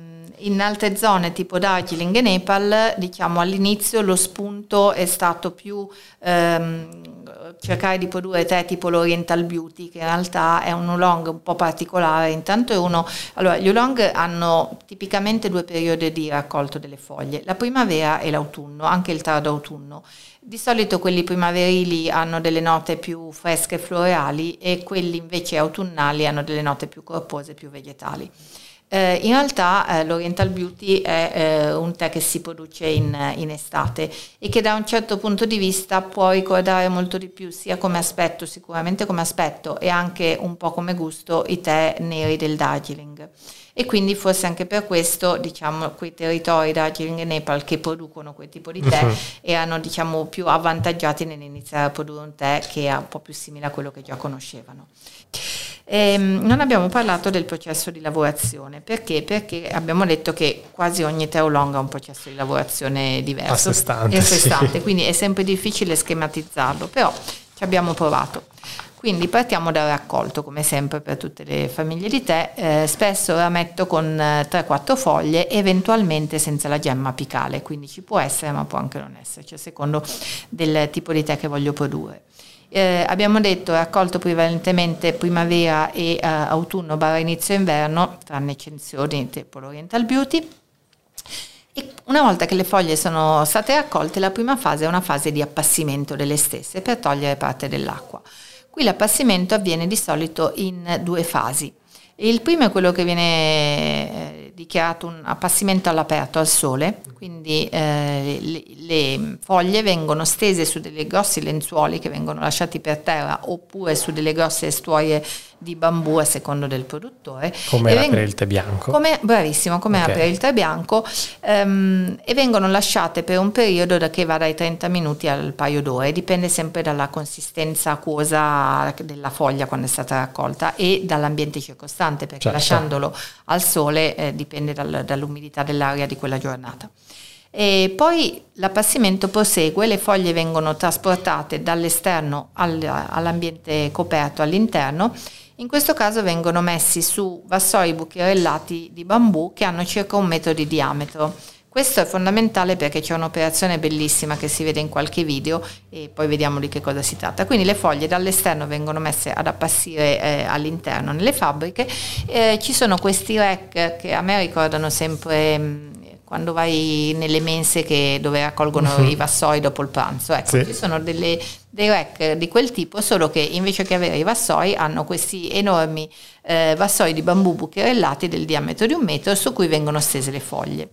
in 0.42 0.62
altre 0.62 0.96
zone 0.96 1.34
tipo 1.34 1.60
Darjeeling 1.60 2.16
e 2.16 2.22
Nepal, 2.22 2.94
diciamo 2.98 3.40
all'inizio 3.40 4.02
lo 4.02 4.16
spunto 4.16 4.92
è 4.92 5.06
stato 5.06 5.52
più 5.52 5.88
ehm, 6.20 7.22
cercare 7.60 7.98
di 7.98 8.08
produrre 8.08 8.46
tè 8.46 8.66
tipo 8.66 8.90
l'Oriental 8.90 9.44
Beauty, 9.44 9.90
che 9.90 10.00
in 10.00 10.06
realtà 10.06 10.64
è 10.64 10.72
un 10.72 10.90
oolong 10.90 11.28
un 11.28 11.44
po' 11.44 11.56
particolare. 11.56 12.32
Intanto 12.32 12.74
è 12.74 12.78
uno. 12.78 13.06
Allora, 13.36 13.58
gli 13.58 13.68
oolong 13.68 14.12
hanno 14.14 14.78
tipicamente 14.86 15.50
due 15.50 15.64
periodi 15.64 16.12
di 16.12 16.30
raccolto 16.30 16.80
delle 16.80 16.98
foglie, 16.98 17.42
la 17.46 17.56
primavera 17.56 18.20
e 18.20 18.32
l'autunno, 18.32 18.84
anche 18.84 19.12
il 19.12 19.22
tardo 19.22 19.50
autunno. 19.50 20.04
Di 20.40 20.58
solito 20.58 21.00
quelli 21.00 21.24
primaverili 21.24 22.10
hanno 22.10 22.42
delle 22.42 22.62
note 22.62 22.98
più 22.98 23.32
fresche 23.32 23.76
e 23.76 23.80
floreali 23.80 24.58
e 24.58 24.82
quelli 24.84 25.18
invece 25.18 25.58
autunnali 25.58 26.26
hanno 26.26 26.44
delle 26.44 26.64
note 26.64 26.88
più 26.88 27.04
corpose, 27.04 27.54
più 27.54 27.70
vegetali. 27.70 28.30
Eh, 28.94 29.22
in 29.24 29.32
realtà 29.32 29.88
eh, 29.88 30.04
l'Oriental 30.04 30.50
Beauty 30.50 31.00
è 31.00 31.32
eh, 31.34 31.74
un 31.74 31.96
tè 31.96 32.10
che 32.10 32.20
si 32.20 32.42
produce 32.42 32.88
in, 32.88 33.18
in, 33.38 33.50
estate 33.50 34.12
e 34.38 34.50
che 34.50 34.60
da 34.60 34.74
un 34.74 34.86
certo 34.86 35.18
punto 35.18 35.46
di 35.46 35.58
vista 35.58 36.02
può 36.02 36.32
ricordare 36.32 36.90
molto 36.90 37.18
di 37.18 37.30
più 37.30 37.52
sia 37.52 37.78
come 37.78 38.00
aspetto, 38.00 38.46
sicuramente 38.46 39.06
come 39.06 39.22
aspetto 39.22 39.80
e 39.80 39.88
anche 39.88 40.38
un 40.38 40.58
po' 40.58 40.74
come 40.74 40.94
gusto 40.94 41.46
i 41.48 41.62
tè 41.62 42.00
neri 42.00 42.36
del 42.36 42.58
Darjeeling. 42.58 43.30
E 43.72 43.86
quindi 43.86 44.14
forse 44.14 44.48
anche 44.48 44.66
per 44.66 44.86
questo 44.86 45.38
diciamo, 45.38 45.92
quei 45.92 46.14
territori 46.14 46.74
Darjeeling 46.74 47.20
e 47.20 47.24
Nepal 47.24 47.64
che 47.64 47.78
producono 47.78 48.34
quel 48.34 48.50
tipo 48.50 48.74
di 48.74 48.82
tè 48.82 49.04
uh-huh. 49.06 49.16
erano 49.40 49.80
diciamo, 49.80 50.26
più 50.26 50.48
avvantaggiati 50.48 51.24
nell'iniziare 51.24 51.86
a 51.86 51.90
produrre 51.92 52.26
un 52.26 52.36
tè 52.36 52.62
che 52.70 52.88
è 52.88 52.94
un 52.98 53.08
po' 53.08 53.20
più 53.20 53.34
simile 53.34 53.68
a 53.68 53.70
quello 53.70 53.90
che 53.90 54.02
già 54.02 54.18
conoscevano. 54.18 54.88
E 55.94 56.14
ehm, 56.14 56.46
non 56.46 56.62
abbiamo 56.62 56.88
parlato 56.88 57.30
del 57.30 57.44
processo 57.44 57.92
di 57.92 58.00
lavorazione, 58.00 58.80
perché? 58.80 59.24
Perché 59.24 59.68
abbiamo 59.68 60.06
detto 60.06 60.32
che 60.32 60.64
quasi 60.72 61.04
ogni 61.04 61.28
teolonga 61.28 61.80
ha 61.80 61.82
un 61.82 61.90
processo 61.90 62.30
di 62.30 62.36
lavorazione 62.36 63.22
diverso. 63.24 63.52
A 63.52 63.58
sé 63.58 63.74
stante, 63.74 64.18
a 64.18 64.22
sé 64.22 64.36
stante 64.38 64.78
sì. 64.78 64.82
quindi 64.84 65.04
è 65.04 65.12
sempre 65.12 65.44
difficile 65.44 65.98
schematizzarlo, 65.98 66.88
però 66.88 67.14
ci 67.54 67.64
abbiamo 67.66 67.94
provato. 67.94 68.46
Quindi 68.96 69.28
partiamo 69.28 69.70
dal 69.74 69.90
raccolto, 69.90 70.44
come 70.46 70.64
sempre 70.64 71.02
per 71.02 71.18
tutte 71.18 71.44
le 71.44 71.68
famiglie 71.68 72.08
di 72.08 72.24
tè, 72.24 72.54
eh, 72.56 72.88
spesso 72.88 73.36
la 73.36 73.50
metto 73.50 73.86
con 73.86 74.16
3-4 74.16 74.92
eh, 74.94 74.96
foglie, 74.96 75.50
eventualmente 75.50 76.40
senza 76.40 76.70
la 76.70 76.80
gemma 76.80 77.10
apicale, 77.10 77.62
quindi 77.62 77.90
ci 77.90 78.02
può 78.02 78.18
essere 78.18 78.54
ma 78.54 78.64
può 78.64 78.78
anche 78.78 78.98
non 78.98 79.18
esserci, 79.20 79.56
a 79.56 79.58
secondo 79.58 80.02
del 80.48 80.90
tipo 80.90 81.12
di 81.12 81.22
tè 81.24 81.38
che 81.38 81.50
voglio 81.50 81.74
produrre. 81.74 82.22
Eh, 82.74 83.06
abbiamo 83.06 83.42
detto 83.42 83.74
raccolto 83.74 84.18
prevalentemente 84.18 85.12
primavera 85.12 85.92
e 85.92 86.14
eh, 86.14 86.26
autunno 86.26 86.96
barra 86.96 87.18
inizio 87.18 87.54
inverno, 87.54 88.18
tranne 88.24 88.54
eccezioni 88.54 89.30
tipo 89.30 89.60
l'Oriental 89.60 90.06
Beauty. 90.06 90.48
E 91.74 91.92
una 92.06 92.22
volta 92.22 92.46
che 92.46 92.56
le 92.56 92.64
foglie 92.64 92.96
sono 92.96 93.44
state 93.44 93.76
raccolte, 93.76 94.22
la 94.22 94.32
prima 94.32 94.56
fase 94.56 94.86
è 94.86 94.88
una 94.88 95.02
fase 95.02 95.34
di 95.34 95.42
appassimento 95.42 96.16
delle 96.16 96.38
stesse 96.38 96.80
per 96.80 96.96
togliere 96.96 97.36
parte 97.36 97.68
dell'acqua. 97.68 98.22
Qui 98.70 98.84
l'appassimento 98.84 99.54
avviene 99.54 99.86
di 99.86 99.98
solito 99.98 100.54
in 100.56 101.02
due 101.04 101.26
fasi. 101.26 101.74
Il 102.16 102.42
primo 102.42 102.64
è 102.64 102.72
quello 102.72 102.94
che 102.94 103.04
viene 103.04 104.12
eh, 104.46 104.51
dichiarato 104.54 105.08
un 105.08 105.22
appassimento 105.24 105.90
all'aperto 105.90 106.40
al 106.40 106.48
sole, 106.48 107.02
quindi 107.14 107.68
eh, 107.70 108.38
le, 108.42 108.64
le, 108.78 109.38
foglie 109.44 109.84
vengono 109.84 110.26
stese 110.26 110.66
su 110.66 110.80
delle 110.80 111.08
grossi 111.08 111.42
lenzuoli 111.42 112.00
che 112.00 112.10
vengono 112.10 112.40
lasciati 112.40 112.80
per 112.80 112.98
terra 112.98 113.40
oppure 113.44 113.96
su 113.96 114.12
delle 114.12 114.34
grosse 114.34 114.72
stuoie 114.72 115.24
di 115.62 115.76
bambù 115.76 116.18
a 116.18 116.24
secondo 116.24 116.66
del 116.66 116.86
produttore. 116.86 117.54
Come 117.70 117.94
veng- 117.94 118.10
per 118.10 118.24
il 118.24 118.34
tè 118.34 118.48
bianco. 118.48 118.90
Come, 118.90 119.20
bravissimo, 119.22 119.78
come 119.78 120.02
okay. 120.02 120.16
per 120.16 120.28
il 120.28 120.40
tè 120.40 120.54
bianco 120.54 121.06
ehm, 121.42 122.20
e 122.26 122.34
vengono 122.34 122.68
lasciate 122.68 123.22
per 123.22 123.38
un 123.38 123.52
periodo 123.52 124.00
da 124.00 124.10
che 124.10 124.26
va 124.26 124.40
dai 124.40 124.56
30 124.56 124.88
minuti 124.88 125.28
al 125.28 125.54
paio 125.54 125.84
d'ore, 125.84 126.12
dipende 126.12 126.50
sempre 126.50 126.82
dalla 126.82 127.10
consistenza 127.10 127.92
acquosa 127.92 128.92
della 129.04 129.30
foglia 129.30 129.68
quando 129.68 129.86
è 129.86 129.90
stata 129.90 130.16
raccolta 130.16 130.74
e 130.74 131.02
dall'ambiente 131.04 131.62
circostante 131.62 132.26
perché 132.26 132.50
certo. 132.50 132.58
lasciandolo 132.58 133.16
al 133.46 133.62
sole 133.62 134.16
eh, 134.16 134.36
dipende 134.42 134.74
dal, 134.74 135.04
dall'umidità 135.06 135.64
dell'aria 135.64 136.06
di 136.06 136.16
quella 136.16 136.38
giornata. 136.38 136.90
E 137.50 137.94
poi 137.96 138.42
l'appassimento 138.54 139.28
prosegue, 139.28 139.86
le 139.86 139.98
foglie 139.98 140.32
vengono 140.32 140.76
trasportate 140.76 141.62
dall'esterno 141.62 142.50
al, 142.54 142.82
all'ambiente 142.84 143.90
coperto 143.92 144.42
all'interno 144.42 145.14
in 145.62 145.68
questo 145.68 145.94
caso 145.94 146.24
vengono 146.24 146.60
messi 146.62 147.04
su 147.04 147.44
vassoi 147.46 147.94
bucherellati 147.94 148.90
di 148.94 149.06
bambù 149.06 149.54
che 149.54 149.64
hanno 149.64 149.86
circa 149.86 150.16
un 150.16 150.26
metro 150.26 150.54
di 150.54 150.66
diametro. 150.66 151.36
Questo 151.72 152.02
è 152.02 152.06
fondamentale 152.06 152.76
perché 152.76 153.00
c'è 153.00 153.14
un'operazione 153.14 153.80
bellissima 153.80 154.36
che 154.36 154.50
si 154.50 154.66
vede 154.66 154.82
in 154.82 154.90
qualche 154.90 155.24
video 155.24 155.66
e 155.90 156.10
poi 156.14 156.28
vediamo 156.28 156.60
di 156.60 156.68
che 156.68 156.82
cosa 156.82 157.02
si 157.02 157.16
tratta. 157.16 157.46
Quindi 157.46 157.64
le 157.64 157.76
foglie 157.76 158.08
dall'esterno 158.08 158.68
vengono 158.68 159.00
messe 159.00 159.32
ad 159.32 159.48
appassire 159.48 160.22
eh, 160.22 160.44
all'interno 160.44 161.14
nelle 161.14 161.32
fabbriche. 161.32 161.88
Eh, 162.26 162.60
ci 162.62 162.74
sono 162.74 162.98
questi 162.98 163.38
rack 163.38 163.96
che 163.96 164.14
a 164.14 164.20
me 164.20 164.38
ricordano 164.42 164.90
sempre 164.90 165.58
mh, 165.58 165.64
mm, 165.64 165.92
quando 166.26 166.52
vai 166.52 167.16
nelle 167.16 167.40
mense 167.40 167.84
che, 167.84 168.20
dove 168.22 168.42
raccolgono 168.42 168.94
uh-huh. 168.94 169.08
i 169.08 169.16
vassoi 169.16 169.62
dopo 169.62 169.82
il 169.82 169.88
pranzo. 169.88 170.34
Ecco, 170.34 170.58
sì. 170.58 170.66
ci 170.66 170.74
sono 170.74 171.00
delle, 171.00 171.40
dei 171.70 171.88
rack 171.88 172.34
di 172.34 172.50
quel 172.50 172.72
tipo, 172.72 173.00
solo 173.00 173.30
che 173.30 173.40
invece 173.40 173.86
che 173.86 173.94
avere 173.94 174.18
i 174.18 174.24
vassoi 174.24 174.76
hanno 174.76 175.06
questi 175.06 175.50
enormi 175.50 176.10
eh, 176.42 176.76
vassoi 176.78 177.14
di 177.14 177.22
bambù 177.22 177.56
bucherellati 177.56 178.28
del 178.28 178.44
diametro 178.44 178.86
di 178.88 178.94
un 178.94 179.06
metro 179.06 179.34
su 179.36 179.54
cui 179.54 179.68
vengono 179.68 180.02
stese 180.02 180.32
le 180.32 180.42
foglie. 180.42 180.90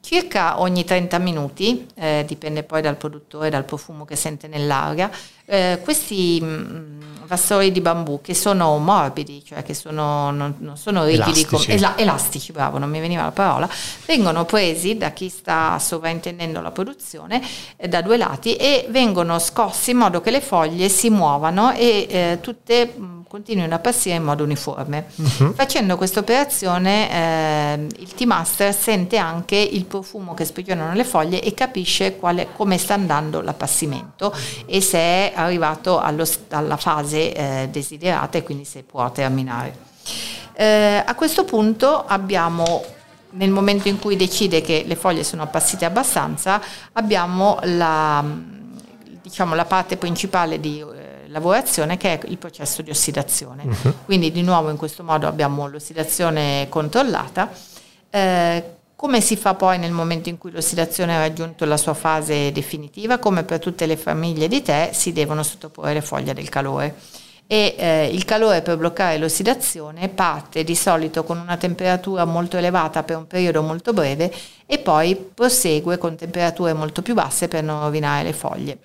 Circa 0.00 0.60
ogni 0.60 0.84
30 0.84 1.18
minuti, 1.18 1.86
eh, 1.94 2.24
dipende 2.26 2.62
poi 2.62 2.80
dal 2.80 2.96
produttore, 2.96 3.50
dal 3.50 3.64
profumo 3.64 4.04
che 4.04 4.16
sente 4.16 4.48
nell'aria, 4.48 5.10
eh, 5.50 5.80
questi 5.82 6.40
mh, 6.40 6.46
mm, 6.46 7.00
vassoi 7.30 7.70
di 7.70 7.80
bambù 7.80 8.20
che 8.20 8.34
sono 8.34 8.76
morbidi, 8.78 9.44
cioè 9.44 9.62
che 9.62 9.72
sono, 9.72 10.32
non, 10.32 10.56
non, 10.58 10.76
sono 10.76 11.04
rigidi, 11.04 11.22
elastici. 11.22 11.46
Com- 11.46 11.76
ela- 11.76 11.96
elastici, 11.96 12.52
bravo, 12.52 12.78
non 12.78 12.90
mi 12.90 12.98
veniva 12.98 13.22
la 13.22 13.30
parola, 13.30 13.68
vengono 14.04 14.44
presi 14.44 14.96
da 14.96 15.10
chi 15.10 15.28
sta 15.28 15.78
sovrintendendo 15.78 16.60
la 16.60 16.72
produzione 16.72 17.40
eh, 17.76 17.86
da 17.86 18.02
due 18.02 18.16
lati 18.16 18.56
e 18.56 18.86
vengono 18.90 19.38
scossi 19.38 19.92
in 19.92 19.98
modo 19.98 20.20
che 20.20 20.32
le 20.32 20.40
foglie 20.40 20.88
si 20.88 21.08
muovano 21.08 21.72
e 21.72 22.06
eh, 22.08 22.38
tutte 22.40 22.94
mm, 22.98 23.20
continuino 23.28 23.76
a 23.76 23.78
passare 23.78 24.16
in 24.16 24.24
modo 24.24 24.42
uniforme. 24.42 25.06
Uh-huh. 25.14 25.54
Facendo 25.54 25.96
questa 25.96 26.18
operazione 26.18 27.12
eh, 27.12 27.86
il 28.00 28.12
T-Master 28.12 28.74
sente 28.74 29.18
anche 29.18 29.54
il 29.54 29.84
profumo 29.84 30.34
che 30.34 30.44
sprigionano 30.44 30.94
le 30.94 31.04
foglie 31.04 31.40
e 31.40 31.54
capisce 31.54 32.16
quale, 32.16 32.48
come 32.56 32.76
sta 32.76 32.94
andando 32.94 33.40
l'appassimento 33.40 34.34
e 34.66 34.80
se 34.80 34.98
è 34.98 35.32
arrivato 35.42 35.98
allo, 35.98 36.24
alla 36.50 36.76
fase 36.76 37.34
eh, 37.34 37.68
desiderata 37.70 38.38
e 38.38 38.42
quindi 38.42 38.64
se 38.64 38.82
può 38.82 39.10
terminare. 39.10 39.88
Eh, 40.54 41.02
a 41.04 41.14
questo 41.14 41.44
punto 41.44 42.04
abbiamo 42.06 42.84
nel 43.32 43.50
momento 43.50 43.88
in 43.88 43.98
cui 43.98 44.16
decide 44.16 44.60
che 44.60 44.84
le 44.86 44.96
foglie 44.96 45.24
sono 45.24 45.42
appassite 45.42 45.84
abbastanza, 45.84 46.60
abbiamo 46.92 47.58
la, 47.62 48.24
diciamo, 49.22 49.54
la 49.54 49.64
parte 49.64 49.96
principale 49.96 50.58
di 50.58 50.80
eh, 50.80 51.28
lavorazione 51.28 51.96
che 51.96 52.18
è 52.18 52.26
il 52.26 52.38
processo 52.38 52.82
di 52.82 52.90
ossidazione. 52.90 53.64
Uh-huh. 53.64 53.94
Quindi 54.04 54.32
di 54.32 54.42
nuovo 54.42 54.70
in 54.70 54.76
questo 54.76 55.04
modo 55.04 55.26
abbiamo 55.26 55.68
l'ossidazione 55.68 56.66
controllata. 56.68 57.50
Eh, 58.10 58.74
come 59.00 59.22
si 59.22 59.34
fa 59.34 59.54
poi 59.54 59.78
nel 59.78 59.92
momento 59.92 60.28
in 60.28 60.36
cui 60.36 60.50
l'ossidazione 60.50 61.16
ha 61.16 61.20
raggiunto 61.20 61.64
la 61.64 61.78
sua 61.78 61.94
fase 61.94 62.52
definitiva? 62.52 63.18
Come 63.18 63.44
per 63.44 63.58
tutte 63.58 63.86
le 63.86 63.96
famiglie 63.96 64.46
di 64.46 64.60
tè 64.60 64.90
si 64.92 65.14
devono 65.14 65.42
sottoporre 65.42 65.94
le 65.94 66.02
foglie 66.02 66.34
del 66.34 66.50
calore 66.50 66.96
e 67.46 67.76
eh, 67.78 68.10
il 68.12 68.26
calore 68.26 68.60
per 68.60 68.76
bloccare 68.76 69.16
l'ossidazione 69.16 70.10
parte 70.10 70.64
di 70.64 70.74
solito 70.74 71.24
con 71.24 71.38
una 71.38 71.56
temperatura 71.56 72.26
molto 72.26 72.58
elevata 72.58 73.02
per 73.02 73.16
un 73.16 73.26
periodo 73.26 73.62
molto 73.62 73.94
breve 73.94 74.30
e 74.66 74.78
poi 74.80 75.16
prosegue 75.16 75.96
con 75.96 76.16
temperature 76.16 76.74
molto 76.74 77.00
più 77.00 77.14
basse 77.14 77.48
per 77.48 77.62
non 77.62 77.80
rovinare 77.80 78.24
le 78.24 78.34
foglie 78.34 78.80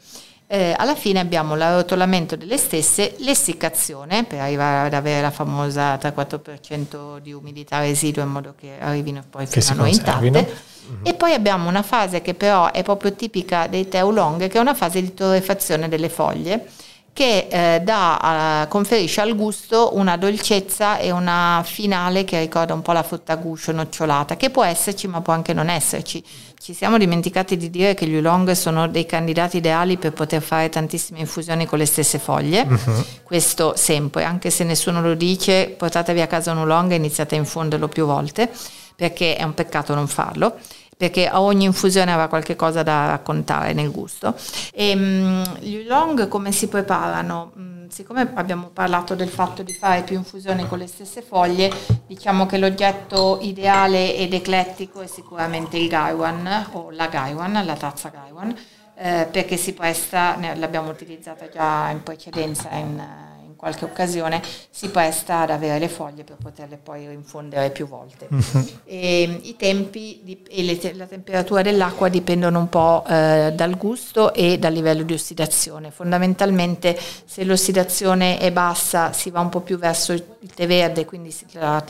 eh, 0.47 0.75
alla 0.77 0.95
fine 0.95 1.19
abbiamo 1.19 1.55
l'arrotolamento 1.55 2.36
delle 2.36 2.58
stesse, 2.58 3.15
l'essiccazione 3.19 4.25
per 4.25 4.39
arrivare 4.39 4.88
ad 4.88 4.93
avere 4.93 5.21
la 5.21 5.31
famosa 5.31 5.95
3-4% 5.95 7.19
di 7.19 7.34
umidità 7.34 7.79
residua 7.79 8.23
in 8.23 8.29
modo 8.29 8.53
che 8.58 8.77
arrivino 8.79 9.23
poi 9.29 9.47
fino 9.47 9.65
a 9.69 9.73
noi 9.73 9.91
intatte. 9.91 10.29
Mm-hmm. 10.29 11.01
E 11.03 11.13
poi 11.15 11.34
abbiamo 11.34 11.67
una 11.67 11.81
fase 11.81 12.21
che 12.21 12.36
però 12.36 12.71
è 12.71 12.84
proprio 12.84 13.13
tipica 13.13 13.65
dei 13.65 13.88
tè 13.88 14.03
oolong, 14.03 14.47
che 14.47 14.58
è 14.58 14.62
una 14.62 14.75
fase 14.75 15.01
di 15.01 15.13
torrefazione 15.15 15.89
delle 15.89 16.10
foglie 16.10 16.69
che 17.15 17.47
eh, 17.49 17.80
dà, 17.80 18.65
uh, 18.65 18.67
conferisce 18.67 19.21
al 19.21 19.38
gusto 19.38 19.91
una 19.93 20.17
dolcezza 20.17 20.97
e 20.97 21.12
una 21.12 21.63
finale 21.65 22.25
che 22.25 22.38
ricorda 22.41 22.73
un 22.73 22.82
po' 22.82 22.91
la 22.91 23.04
frutta 23.04 23.38
guscio 23.38 23.71
nocciolata, 23.71 24.36
che 24.36 24.49
può 24.49 24.65
esserci 24.65 25.08
ma 25.08 25.21
può 25.21 25.32
anche 25.32 25.54
non 25.54 25.69
esserci. 25.69 26.21
Ci 26.60 26.73
siamo 26.73 26.97
dimenticati 26.97 27.56
di 27.56 27.69
dire 27.69 27.93
che 27.93 28.06
gli 28.06 28.15
oolong 28.17 28.51
sono 28.51 28.89
dei 28.89 29.06
candidati 29.06 29.58
ideali 29.58 29.95
per 29.95 30.12
poter 30.12 30.41
fare 30.41 30.67
tantissime 30.67 31.19
infusioni 31.19 31.65
con 31.65 31.80
le 31.80 31.86
stesse 31.86 32.19
foglie, 32.19 32.67
uh-huh. 32.67 33.06
questo 33.23 33.75
sempre, 33.78 34.25
anche 34.25 34.49
se 34.49 34.65
nessuno 34.65 34.99
lo 34.99 35.13
dice, 35.13 35.73
portatevi 35.78 36.19
a 36.19 36.28
casa 36.28 36.51
un 36.51 36.58
oolong 36.58 36.91
e 36.91 36.95
iniziate 36.95 37.36
a 37.36 37.38
infonderlo 37.38 37.88
più 37.88 38.06
volte, 38.06 38.51
perché 38.93 39.38
è 39.38 39.43
un 39.43 39.54
peccato 39.54 39.95
non 39.95 40.10
farlo 40.10 40.56
perché 40.97 41.27
a 41.27 41.41
ogni 41.41 41.65
infusione 41.65 42.12
aveva 42.12 42.27
qualche 42.27 42.55
cosa 42.55 42.84
da 42.84 43.08
raccontare 43.08 43.73
nel 43.73 43.91
gusto. 43.91 44.36
E, 44.73 44.93
um, 44.93 45.58
gli 45.60 45.77
oolong 45.77 46.27
come 46.27 46.51
si 46.51 46.67
preparano? 46.67 47.51
Um, 47.55 47.89
siccome 47.89 48.31
abbiamo 48.34 48.69
parlato 48.73 49.15
del 49.15 49.29
fatto 49.29 49.63
di 49.63 49.73
fare 49.73 50.03
più 50.03 50.15
infusioni 50.15 50.67
con 50.67 50.77
le 50.77 50.88
stesse 50.88 51.21
foglie, 51.21 51.71
diciamo 52.08 52.45
che 52.45 52.58
l'oggetto 52.58 53.39
ideale 53.41 54.15
ed 54.15 54.34
eclettico 54.34 55.01
è 55.01 55.08
sicuramente 55.08 55.77
il 55.77 55.88
Gaiwan 55.88 56.67
o 56.73 56.91
la 56.91 57.08
Gaiwan, 57.08 57.63
la 57.65 57.75
tazza 57.75 58.10
Gaiwan, 58.10 58.55
eh, 58.97 59.27
perché 59.29 59.58
si 59.58 59.73
presta, 59.73 60.38
l'abbiamo 60.55 60.89
utilizzata 60.89 61.47
già 61.49 61.89
in 61.89 62.03
precedenza 62.03 62.69
in 62.71 63.35
qualche 63.65 63.86
occasione 63.86 64.43
si 64.69 64.89
presta 64.89 65.39
ad 65.39 65.49
avere 65.49 65.80
le 65.80 65.89
foglie 65.89 66.23
per 66.23 66.36
poterle 66.36 66.78
poi 66.78 67.08
rinfondere 67.08 67.71
più 67.71 67.88
volte. 67.88 68.28
e, 68.86 69.39
I 69.41 69.56
tempi 69.58 70.19
di, 70.21 70.43
e 70.47 70.62
le, 70.62 70.93
la 70.93 71.08
temperatura 71.08 71.63
dell'acqua 71.63 72.08
dipendono 72.08 72.60
un 72.60 72.69
po' 72.69 73.04
eh, 73.08 73.54
dal 73.56 73.75
gusto 73.75 74.36
e 74.36 74.60
dal 74.60 74.71
livello 74.71 75.01
di 75.01 75.13
ossidazione. 75.13 75.89
Fondamentalmente 75.89 76.95
se 77.25 77.43
l'ossidazione 77.43 78.38
è 78.38 78.51
bassa 78.51 79.13
si 79.13 79.32
va 79.32 79.39
un 79.39 79.49
po' 79.49 79.62
più 79.62 79.80
verso 79.80 80.13
il 80.13 80.54
tè 80.54 80.67
verde, 80.67 81.06
quindi 81.06 81.36
la, 81.54 81.84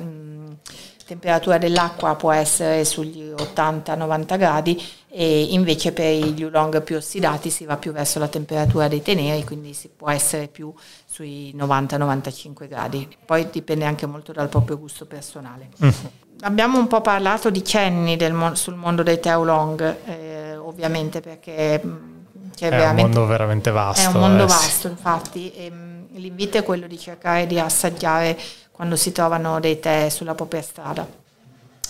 temperatura 1.06 1.58
dell'acqua 1.58 2.16
può 2.16 2.32
essere 2.32 2.84
sugli 2.84 3.32
80-90 3.32 4.38
gradi 4.38 4.84
e 5.08 5.44
invece 5.52 5.92
per 5.92 6.12
gli 6.14 6.44
oolong 6.44 6.82
più 6.82 6.98
ossidati 6.98 7.50
si 7.50 7.66
va 7.66 7.78
più 7.78 7.92
verso 7.92 8.20
la 8.20 8.28
temperatura 8.28 8.88
dei 8.88 9.02
teneri, 9.02 9.44
quindi 9.44 9.74
si 9.74 9.90
può 9.96 10.10
essere 10.10 10.48
più 10.48 10.74
sui 11.06 11.54
90-95 11.56 12.68
gradi. 12.68 13.08
Poi 13.26 13.48
dipende 13.50 13.86
anche 13.86 14.06
molto 14.06 14.34
dal 14.34 14.50
proprio 14.50 14.78
gusto 14.78 15.06
personale. 15.06 15.70
Mm. 15.84 15.90
Abbiamo 16.42 16.78
un 16.78 16.88
po' 16.88 17.02
parlato 17.02 17.50
di 17.50 17.64
cenni 17.64 18.18
mon- 18.32 18.58
sul 18.58 18.76
mondo 18.76 19.04
dei 19.04 19.20
tè 19.20 19.38
oolong, 19.38 19.96
eh, 20.06 20.58
ovviamente 20.58 21.22
perché 21.22 21.82
cioè 22.56 22.70
è 22.70 22.90
un 22.90 22.96
mondo 22.96 23.26
veramente 23.26 23.72
vasto. 23.72 24.10
È 24.10 24.14
un 24.14 24.20
mondo 24.20 24.44
eh, 24.44 24.48
vasto, 24.48 24.88
infatti. 24.88 25.52
E, 25.54 25.72
l'invito 26.16 26.58
è 26.58 26.64
quello 26.64 26.88
di 26.88 26.98
cercare 26.98 27.46
di 27.46 27.60
assaggiare 27.60 28.38
quando 28.76 28.98
si 28.98 29.14
trovano 29.14 29.62
dei 29.62 29.80
tè 29.80 30.10
sulla 30.10 30.36
propria 30.36 30.62
strada. 30.62 31.08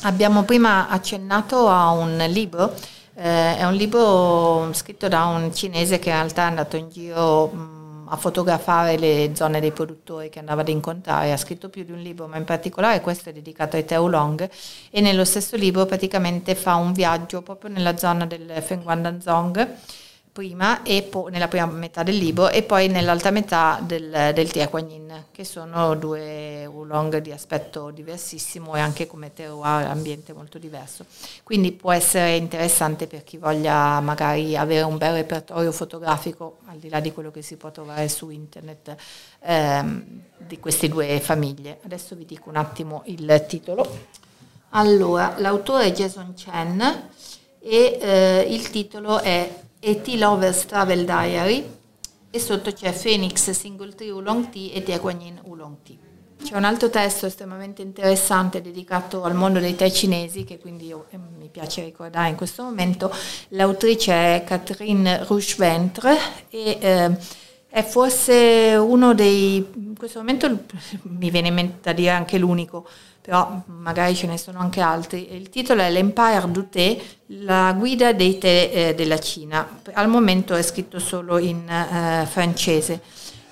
Abbiamo 0.03 0.43
prima 0.43 0.87
accennato 0.87 1.67
a 1.67 1.89
un 1.89 2.23
libro, 2.27 2.75
eh, 3.15 3.57
è 3.57 3.65
un 3.65 3.73
libro 3.73 4.69
scritto 4.73 5.07
da 5.07 5.25
un 5.25 5.51
cinese 5.51 5.97
che 5.97 6.09
in 6.09 6.15
realtà 6.15 6.43
è 6.43 6.45
andato 6.45 6.75
in 6.75 6.89
giro 6.89 7.47
mh, 7.47 8.07
a 8.09 8.17
fotografare 8.17 8.99
le 8.99 9.31
zone 9.33 9.59
dei 9.59 9.71
produttori 9.71 10.29
che 10.29 10.37
andava 10.37 10.61
ad 10.61 10.69
incontrare, 10.69 11.31
ha 11.31 11.37
scritto 11.37 11.69
più 11.69 11.83
di 11.83 11.91
un 11.91 12.01
libro, 12.01 12.27
ma 12.27 12.37
in 12.37 12.43
particolare 12.43 13.01
questo 13.01 13.29
è 13.29 13.33
dedicato 13.33 13.77
ai 13.77 13.85
tè 13.85 13.99
oolong 13.99 14.47
e 14.91 15.01
nello 15.01 15.25
stesso 15.25 15.55
libro 15.55 15.87
praticamente 15.87 16.53
fa 16.53 16.75
un 16.75 16.93
viaggio 16.93 17.41
proprio 17.41 17.71
nella 17.71 17.97
zona 17.97 18.27
del 18.27 18.61
Fengguandanzong 18.61 19.75
prima 20.35 20.83
e 20.83 21.01
poi 21.01 21.31
nella 21.31 21.47
prima 21.47 21.65
metà 21.65 22.03
del 22.03 22.17
libro 22.17 22.49
e 22.49 22.61
poi 22.61 22.89
nell'altra 22.89 23.31
metà 23.31 23.79
del, 23.81 24.31
del 24.33 24.51
Tiaquagnin, 24.51 25.27
che 25.31 25.45
sono 25.45 25.95
due 25.95 26.65
oolong 26.65 27.19
di 27.19 27.31
aspetto 27.31 27.89
diversissimo 27.89 28.75
e 28.75 28.81
anche 28.81 29.07
come 29.07 29.31
terroir 29.31 29.85
ambiente 29.87 30.33
molto 30.33 30.57
diverso. 30.57 31.05
Quindi 31.41 31.71
può 31.71 31.93
essere 31.93 32.35
interessante 32.35 33.07
per 33.07 33.23
chi 33.23 33.37
voglia 33.37 34.01
magari 34.01 34.57
avere 34.57 34.83
un 34.83 34.97
bel 34.97 35.13
repertorio 35.13 35.71
fotografico, 35.71 36.57
al 36.65 36.79
di 36.79 36.89
là 36.89 36.99
di 36.99 37.13
quello 37.13 37.31
che 37.31 37.41
si 37.41 37.55
può 37.55 37.71
trovare 37.71 38.09
su 38.09 38.29
internet, 38.29 38.93
ehm, 39.39 40.03
di 40.35 40.59
queste 40.59 40.89
due 40.89 41.17
famiglie. 41.21 41.79
Adesso 41.85 42.13
vi 42.13 42.25
dico 42.25 42.49
un 42.49 42.57
attimo 42.57 43.03
il 43.05 43.45
titolo. 43.47 43.89
Allora, 44.71 45.35
l'autore 45.37 45.85
è 45.85 45.91
Jason 45.93 46.33
Chen 46.33 47.09
e 47.61 47.97
eh, 48.01 48.45
il 48.49 48.69
titolo 48.69 49.21
è 49.21 49.63
E.T. 49.87 50.15
Lovers 50.15 50.65
Travel 50.65 51.05
Diary 51.05 51.63
e 52.31 52.39
sotto 52.39 52.71
c'è 52.71 52.91
Phoenix 52.91 53.51
Single 53.51 53.93
Tree 53.93 54.09
Oolong 54.09 54.49
Tea 54.49 54.73
e 54.73 54.81
Tiaguanyin 54.81 55.41
Oolong 55.43 55.75
Tea. 55.83 55.97
C'è 56.43 56.55
un 56.55 56.63
altro 56.63 56.89
testo 56.89 57.27
estremamente 57.27 57.83
interessante 57.83 58.63
dedicato 58.63 59.21
al 59.21 59.35
mondo 59.35 59.59
dei 59.59 59.75
tè 59.75 59.91
cinesi, 59.91 60.43
che 60.43 60.57
quindi 60.57 60.87
io, 60.87 61.05
eh, 61.11 61.19
mi 61.37 61.49
piace 61.49 61.83
ricordare 61.83 62.29
in 62.29 62.35
questo 62.35 62.63
momento. 62.63 63.13
L'autrice 63.49 64.11
è 64.11 64.43
Catherine 64.43 65.23
Roucheventre 65.23 66.17
e 66.49 66.77
eh, 66.81 67.17
è 67.69 67.83
forse 67.83 68.75
uno 68.79 69.13
dei, 69.13 69.57
in 69.75 69.95
questo 69.97 70.19
momento 70.19 70.47
mi 71.03 71.29
viene 71.29 71.49
in 71.49 71.53
mente 71.53 71.77
da 71.81 71.93
dire 71.93 72.11
anche 72.11 72.37
l'unico, 72.37 72.87
però 73.21 73.61
magari 73.65 74.15
ce 74.15 74.27
ne 74.27 74.37
sono 74.37 74.59
anche 74.59 74.81
altri. 74.81 75.33
Il 75.33 75.49
titolo 75.49 75.81
è 75.81 75.89
L'Empire 75.89 76.49
du 76.51 76.69
Thé, 76.69 77.01
la 77.27 77.73
guida 77.73 78.13
dei 78.13 78.37
tè 78.37 78.71
eh, 78.71 78.95
della 78.95 79.19
Cina. 79.19 79.81
Al 79.93 80.07
momento 80.07 80.53
è 80.53 80.61
scritto 80.61 80.99
solo 80.99 81.37
in 81.37 81.67
eh, 81.67 82.25
francese. 82.27 83.01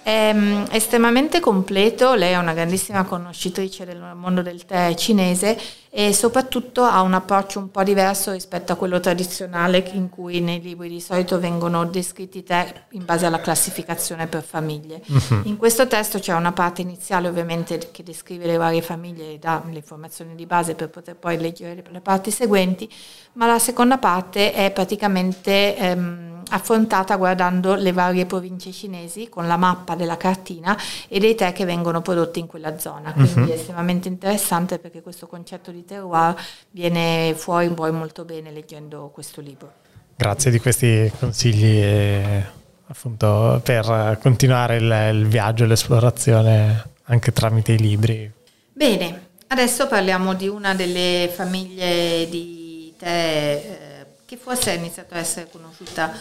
È 0.04 0.32
um, 0.34 0.66
estremamente 0.70 1.40
completo, 1.40 2.14
lei 2.14 2.34
è 2.34 2.38
una 2.38 2.54
grandissima 2.54 3.04
conoscitrice 3.06 3.86
del 3.86 4.00
mondo 4.16 4.42
del 4.42 4.66
tè 4.66 4.94
cinese 4.96 5.58
e 5.96 6.12
soprattutto 6.12 6.82
ha 6.82 7.04
un 7.04 7.14
approccio 7.14 7.60
un 7.60 7.70
po' 7.70 7.84
diverso 7.84 8.32
rispetto 8.32 8.74
a 8.74 8.76
quello 8.76 9.00
tradizionale 9.00 9.88
in 9.94 10.10
cui 10.10 10.42
nei 10.42 10.60
libri 10.60 10.90
di 10.90 11.00
solito 11.00 11.40
vengono 11.40 11.86
descritti 11.86 12.42
tè 12.42 12.86
in 12.94 13.06
base 13.06 13.28
alla 13.28 13.40
classificazione 13.40 14.26
per 14.26 14.42
famiglie. 14.42 15.04
Uh-huh. 15.06 15.42
In 15.44 15.56
questo 15.58 15.86
testo 15.86 16.18
c'è 16.18 16.34
una 16.34 16.52
parte 16.52 16.82
iniziale 16.82 17.28
ovviamente 17.28 17.92
che 17.92 18.02
descrive 18.02 18.48
le 18.48 18.58
varie 18.58 18.82
famiglie 18.82 19.34
e 19.34 19.38
dà 19.38 19.62
le 19.70 19.78
informazioni 19.78 20.34
di 20.34 20.48
base 20.48 20.74
per 20.74 20.90
poter 20.90 21.16
poi 21.16 21.38
leggere 21.38 21.84
le 21.88 22.02
parti 22.02 22.32
seguenti, 22.32 22.92
ma 23.34 23.46
la 23.46 23.60
seconda 23.60 24.00
parte 24.00 24.52
è 24.52 24.72
praticamente... 24.72 25.76
Um, 25.80 26.33
affrontata 26.54 27.16
guardando 27.16 27.74
le 27.74 27.92
varie 27.92 28.26
province 28.26 28.72
cinesi 28.72 29.28
con 29.28 29.48
la 29.48 29.58
mappa 29.58 29.96
della 29.96 30.18
cartina 30.18 30.78
e 31.08 31.20
dei 31.20 31.36
tè 31.36 31.52
che 31.52 31.66
vengono 31.66 32.02
prodotti 32.02 32.40
in 32.40 32.48
quella 32.48 32.78
zona. 32.78 33.12
Quindi 33.12 33.40
uh-huh. 33.40 33.48
è 33.48 33.54
estremamente 33.54 34.08
interessante 34.08 34.78
perché 34.78 35.02
questo 35.02 35.28
concetto 35.28 35.72
di 35.72 35.84
terroir 35.84 36.36
viene 36.72 37.34
fuori 37.36 37.70
poi 37.70 37.92
molto 37.92 38.24
bene 38.24 38.52
leggendo 38.52 39.10
questo 39.14 39.42
libro. 39.42 39.72
Grazie 40.16 40.52
di 40.52 40.60
questi 40.60 41.12
consigli 41.20 41.82
e, 41.82 42.46
appunto, 42.86 43.60
per 43.64 44.20
continuare 44.22 44.78
il, 44.78 45.16
il 45.16 45.28
viaggio 45.28 45.64
e 45.64 45.68
l'esplorazione 45.68 46.92
anche 47.06 47.34
tramite 47.34 47.72
i 47.74 47.80
libri. 47.80 48.32
Bene, 48.72 49.30
adesso 49.48 49.88
parliamo 49.88 50.36
di 50.36 50.48
una 50.48 50.76
delle 50.76 51.32
famiglie 51.34 52.30
di 52.30 52.94
tè 52.98 53.06
eh, 53.06 54.06
che 54.26 54.38
forse 54.38 54.70
ha 54.70 54.74
iniziato 54.74 55.16
a 55.16 55.18
essere 55.18 55.50
conosciuta 55.52 56.12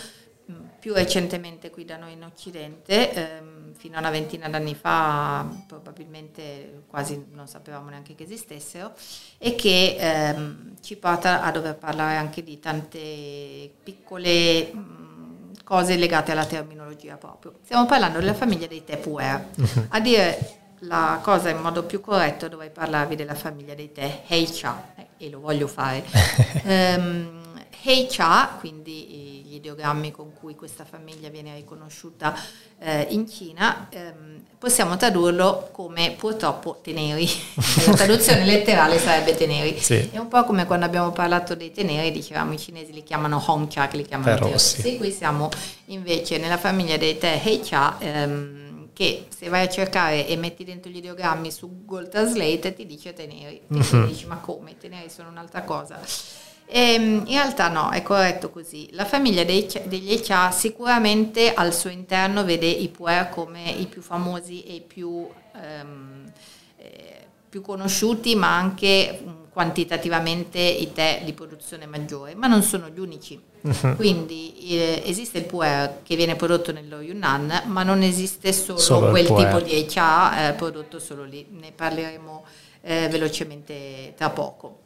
più 0.83 0.95
recentemente 0.95 1.71
qui 1.71 1.85
da 1.85 1.97
noi 1.97 2.15
in 2.15 2.25
Occidente, 2.25 3.13
ehm, 3.13 3.73
fino 3.77 3.95
a 3.95 4.01
una 4.01 4.11
ventina 4.11 4.49
d'anni 4.49 4.75
fa 4.75 5.47
probabilmente 5.69 6.83
quasi 6.89 7.25
non 7.31 7.47
sapevamo 7.47 7.89
neanche 7.89 8.17
che 8.17 8.25
esistessero, 8.25 8.93
e 9.39 9.55
che 9.55 9.95
ehm, 9.97 10.79
ci 10.81 10.97
porta 10.97 11.45
a 11.45 11.53
dover 11.53 11.77
parlare 11.77 12.17
anche 12.17 12.43
di 12.43 12.59
tante 12.59 13.71
piccole 13.81 14.73
mh, 14.73 15.63
cose 15.63 15.95
legate 15.95 16.33
alla 16.33 16.47
terminologia 16.47 17.17
proprio. 17.17 17.55
Stiamo 17.63 17.87
parlando 17.87 18.19
della 18.19 18.35
famiglia 18.35 18.67
dei 18.67 18.83
puer. 19.01 19.51
A 19.91 20.01
dire 20.01 20.59
la 20.81 21.21
cosa 21.23 21.49
in 21.51 21.61
modo 21.61 21.85
più 21.85 22.01
corretto 22.01 22.49
dovrei 22.49 22.71
parlarvi 22.71 23.15
della 23.15 23.37
famiglia 23.37 23.75
dei 23.75 23.93
tè 23.93 24.25
Hei 24.27 24.51
Cha, 24.51 24.95
eh, 24.97 25.27
e 25.27 25.31
lo 25.31 25.39
voglio 25.39 25.69
fare. 25.69 26.03
um, 26.67 27.41
Hei 27.85 28.07
Cha, 28.09 28.57
quindi 28.59 29.32
gli 29.53 29.57
ideogrammi 29.57 30.11
con 30.11 30.33
cui 30.33 30.55
questa 30.55 30.87
famiglia 30.87 31.29
viene 31.29 31.55
riconosciuta 31.55 32.35
eh, 32.79 33.07
in 33.11 33.29
Cina, 33.29 33.89
ehm, 33.91 34.43
possiamo 34.59 34.97
tradurlo 34.97 35.69
come 35.73 36.15
purtroppo 36.17 36.81
teneri. 36.83 37.29
La 37.87 37.93
traduzione 37.93 38.47
letterale 38.47 38.99
sarebbe 38.99 39.35
teneri. 39.35 39.79
Sì. 39.79 40.09
È 40.11 40.17
un 40.17 40.29
po' 40.29 40.45
come 40.45 40.65
quando 40.65 40.87
abbiamo 40.87 41.11
parlato 41.11 41.55
dei 41.55 41.71
teneri, 41.71 42.11
dicevamo 42.11 42.55
i 42.55 42.59
cinesi 42.59 42.93
li 42.93 43.03
chiamano 43.03 43.43
Hong 43.47 43.69
Cha, 43.69 43.89
che 43.89 43.99
li 43.99 44.07
chiamano 44.07 44.35
terrossi. 44.35 44.97
Qui 44.97 45.11
siamo 45.11 45.51
invece 45.87 46.39
nella 46.39 46.59
famiglia 46.59 46.97
dei 46.97 47.19
tè 47.19 47.39
Hei 47.45 47.61
Cha, 47.61 47.97
ehm, 47.99 48.89
che 48.95 49.27
se 49.37 49.49
vai 49.51 49.67
a 49.67 49.69
cercare 49.69 50.27
e 50.27 50.37
metti 50.37 50.65
dentro 50.65 50.91
gli 50.91 50.97
ideogrammi 50.97 51.51
su 51.51 51.85
Google 51.85 52.09
Translate 52.09 52.73
ti 52.73 52.87
dice 52.87 53.13
teneri. 53.13 53.61
E 53.69 53.75
mm-hmm. 53.75 54.07
dici 54.07 54.25
ma 54.25 54.37
come? 54.37 54.79
Teneri 54.79 55.11
sono 55.11 55.29
un'altra 55.29 55.63
cosa. 55.63 56.01
E 56.67 56.95
ehm, 56.95 57.25
in 57.27 57.35
realtà 57.35 57.69
no, 57.69 57.91
è 57.91 58.03
corretto 58.03 58.51
così. 58.51 58.89
La 58.93 59.05
famiglia 59.05 59.45
dei, 59.45 59.69
degli 59.85 60.13
Echa 60.13 60.51
sicuramente 60.51 61.53
al 61.53 61.75
suo 61.75 61.91
interno 61.91 62.45
vede 62.45 62.67
i 62.67 62.89
puer 62.89 63.29
come 63.29 63.71
i 63.71 63.87
più 63.87 64.03
famosi 64.03 64.63
e 64.65 64.75
i 64.75 64.81
più, 64.81 65.29
ehm, 65.55 66.25
eh, 66.77 67.27
più 67.49 67.61
conosciuti, 67.61 68.35
ma 68.35 68.57
anche 68.57 69.21
mm, 69.23 69.31
quantitativamente 69.53 70.59
i 70.59 70.93
tè 70.93 71.23
di 71.25 71.35
produzione 71.35 71.85
maggiore, 71.85 72.35
ma 72.35 72.47
non 72.47 72.63
sono 72.63 72.89
gli 72.89 72.99
unici. 72.99 73.39
Uh-huh. 73.61 73.95
Quindi 73.95 74.55
eh, 74.71 75.03
esiste 75.05 75.39
il 75.39 75.45
puer 75.45 76.01
che 76.03 76.17
viene 76.17 76.37
prodotto 76.37 76.73
nello 76.73 77.01
Yunnan, 77.01 77.65
ma 77.67 77.83
non 77.83 78.03
esiste 78.03 78.53
solo, 78.53 78.79
solo 78.79 79.11
quel 79.11 79.27
tipo 79.27 79.61
di 79.61 79.73
Echa 79.73 80.49
eh, 80.49 80.53
prodotto 80.55 80.99
solo 80.99 81.25
lì. 81.25 81.47
Ne 81.51 81.73
parleremo 81.73 82.45
eh, 82.81 83.09
velocemente 83.09 84.15
tra 84.17 84.31
poco. 84.31 84.82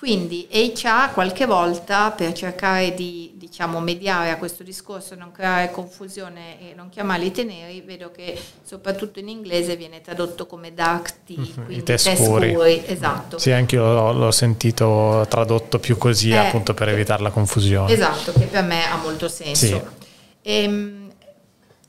Quindi 0.00 0.48
HR 0.50 1.12
qualche 1.12 1.44
volta 1.44 2.10
per 2.10 2.32
cercare 2.32 2.94
di 2.94 3.34
diciamo, 3.36 3.80
mediare 3.80 4.30
a 4.30 4.38
questo 4.38 4.62
discorso, 4.62 5.14
non 5.14 5.30
creare 5.30 5.70
confusione 5.70 6.58
e 6.58 6.74
non 6.74 6.88
chiamarli 6.88 7.30
teneri, 7.30 7.82
vedo 7.82 8.10
che 8.10 8.34
soprattutto 8.62 9.18
in 9.18 9.28
inglese 9.28 9.76
viene 9.76 10.00
tradotto 10.00 10.46
come 10.46 10.72
dark 10.72 11.16
tea, 11.26 11.36
mm-hmm, 11.38 11.64
quindi 11.66 11.82
tè 11.82 11.98
scuri. 11.98 12.54
scuri. 12.54 12.82
Esatto. 12.86 13.36
Sì, 13.36 13.50
anche 13.50 13.74
io 13.74 13.92
l'ho, 13.92 14.12
l'ho 14.14 14.30
sentito 14.30 15.26
tradotto 15.28 15.78
più 15.78 15.98
così 15.98 16.30
eh, 16.30 16.36
appunto 16.36 16.72
per 16.72 16.88
evitare 16.88 17.22
la 17.22 17.30
confusione. 17.30 17.92
Esatto, 17.92 18.32
che 18.32 18.46
per 18.46 18.62
me 18.62 18.88
ha 18.88 18.96
molto 18.96 19.28
senso. 19.28 19.66
Sì. 19.66 19.82
E, 20.40 20.62
ehm, 20.62 21.00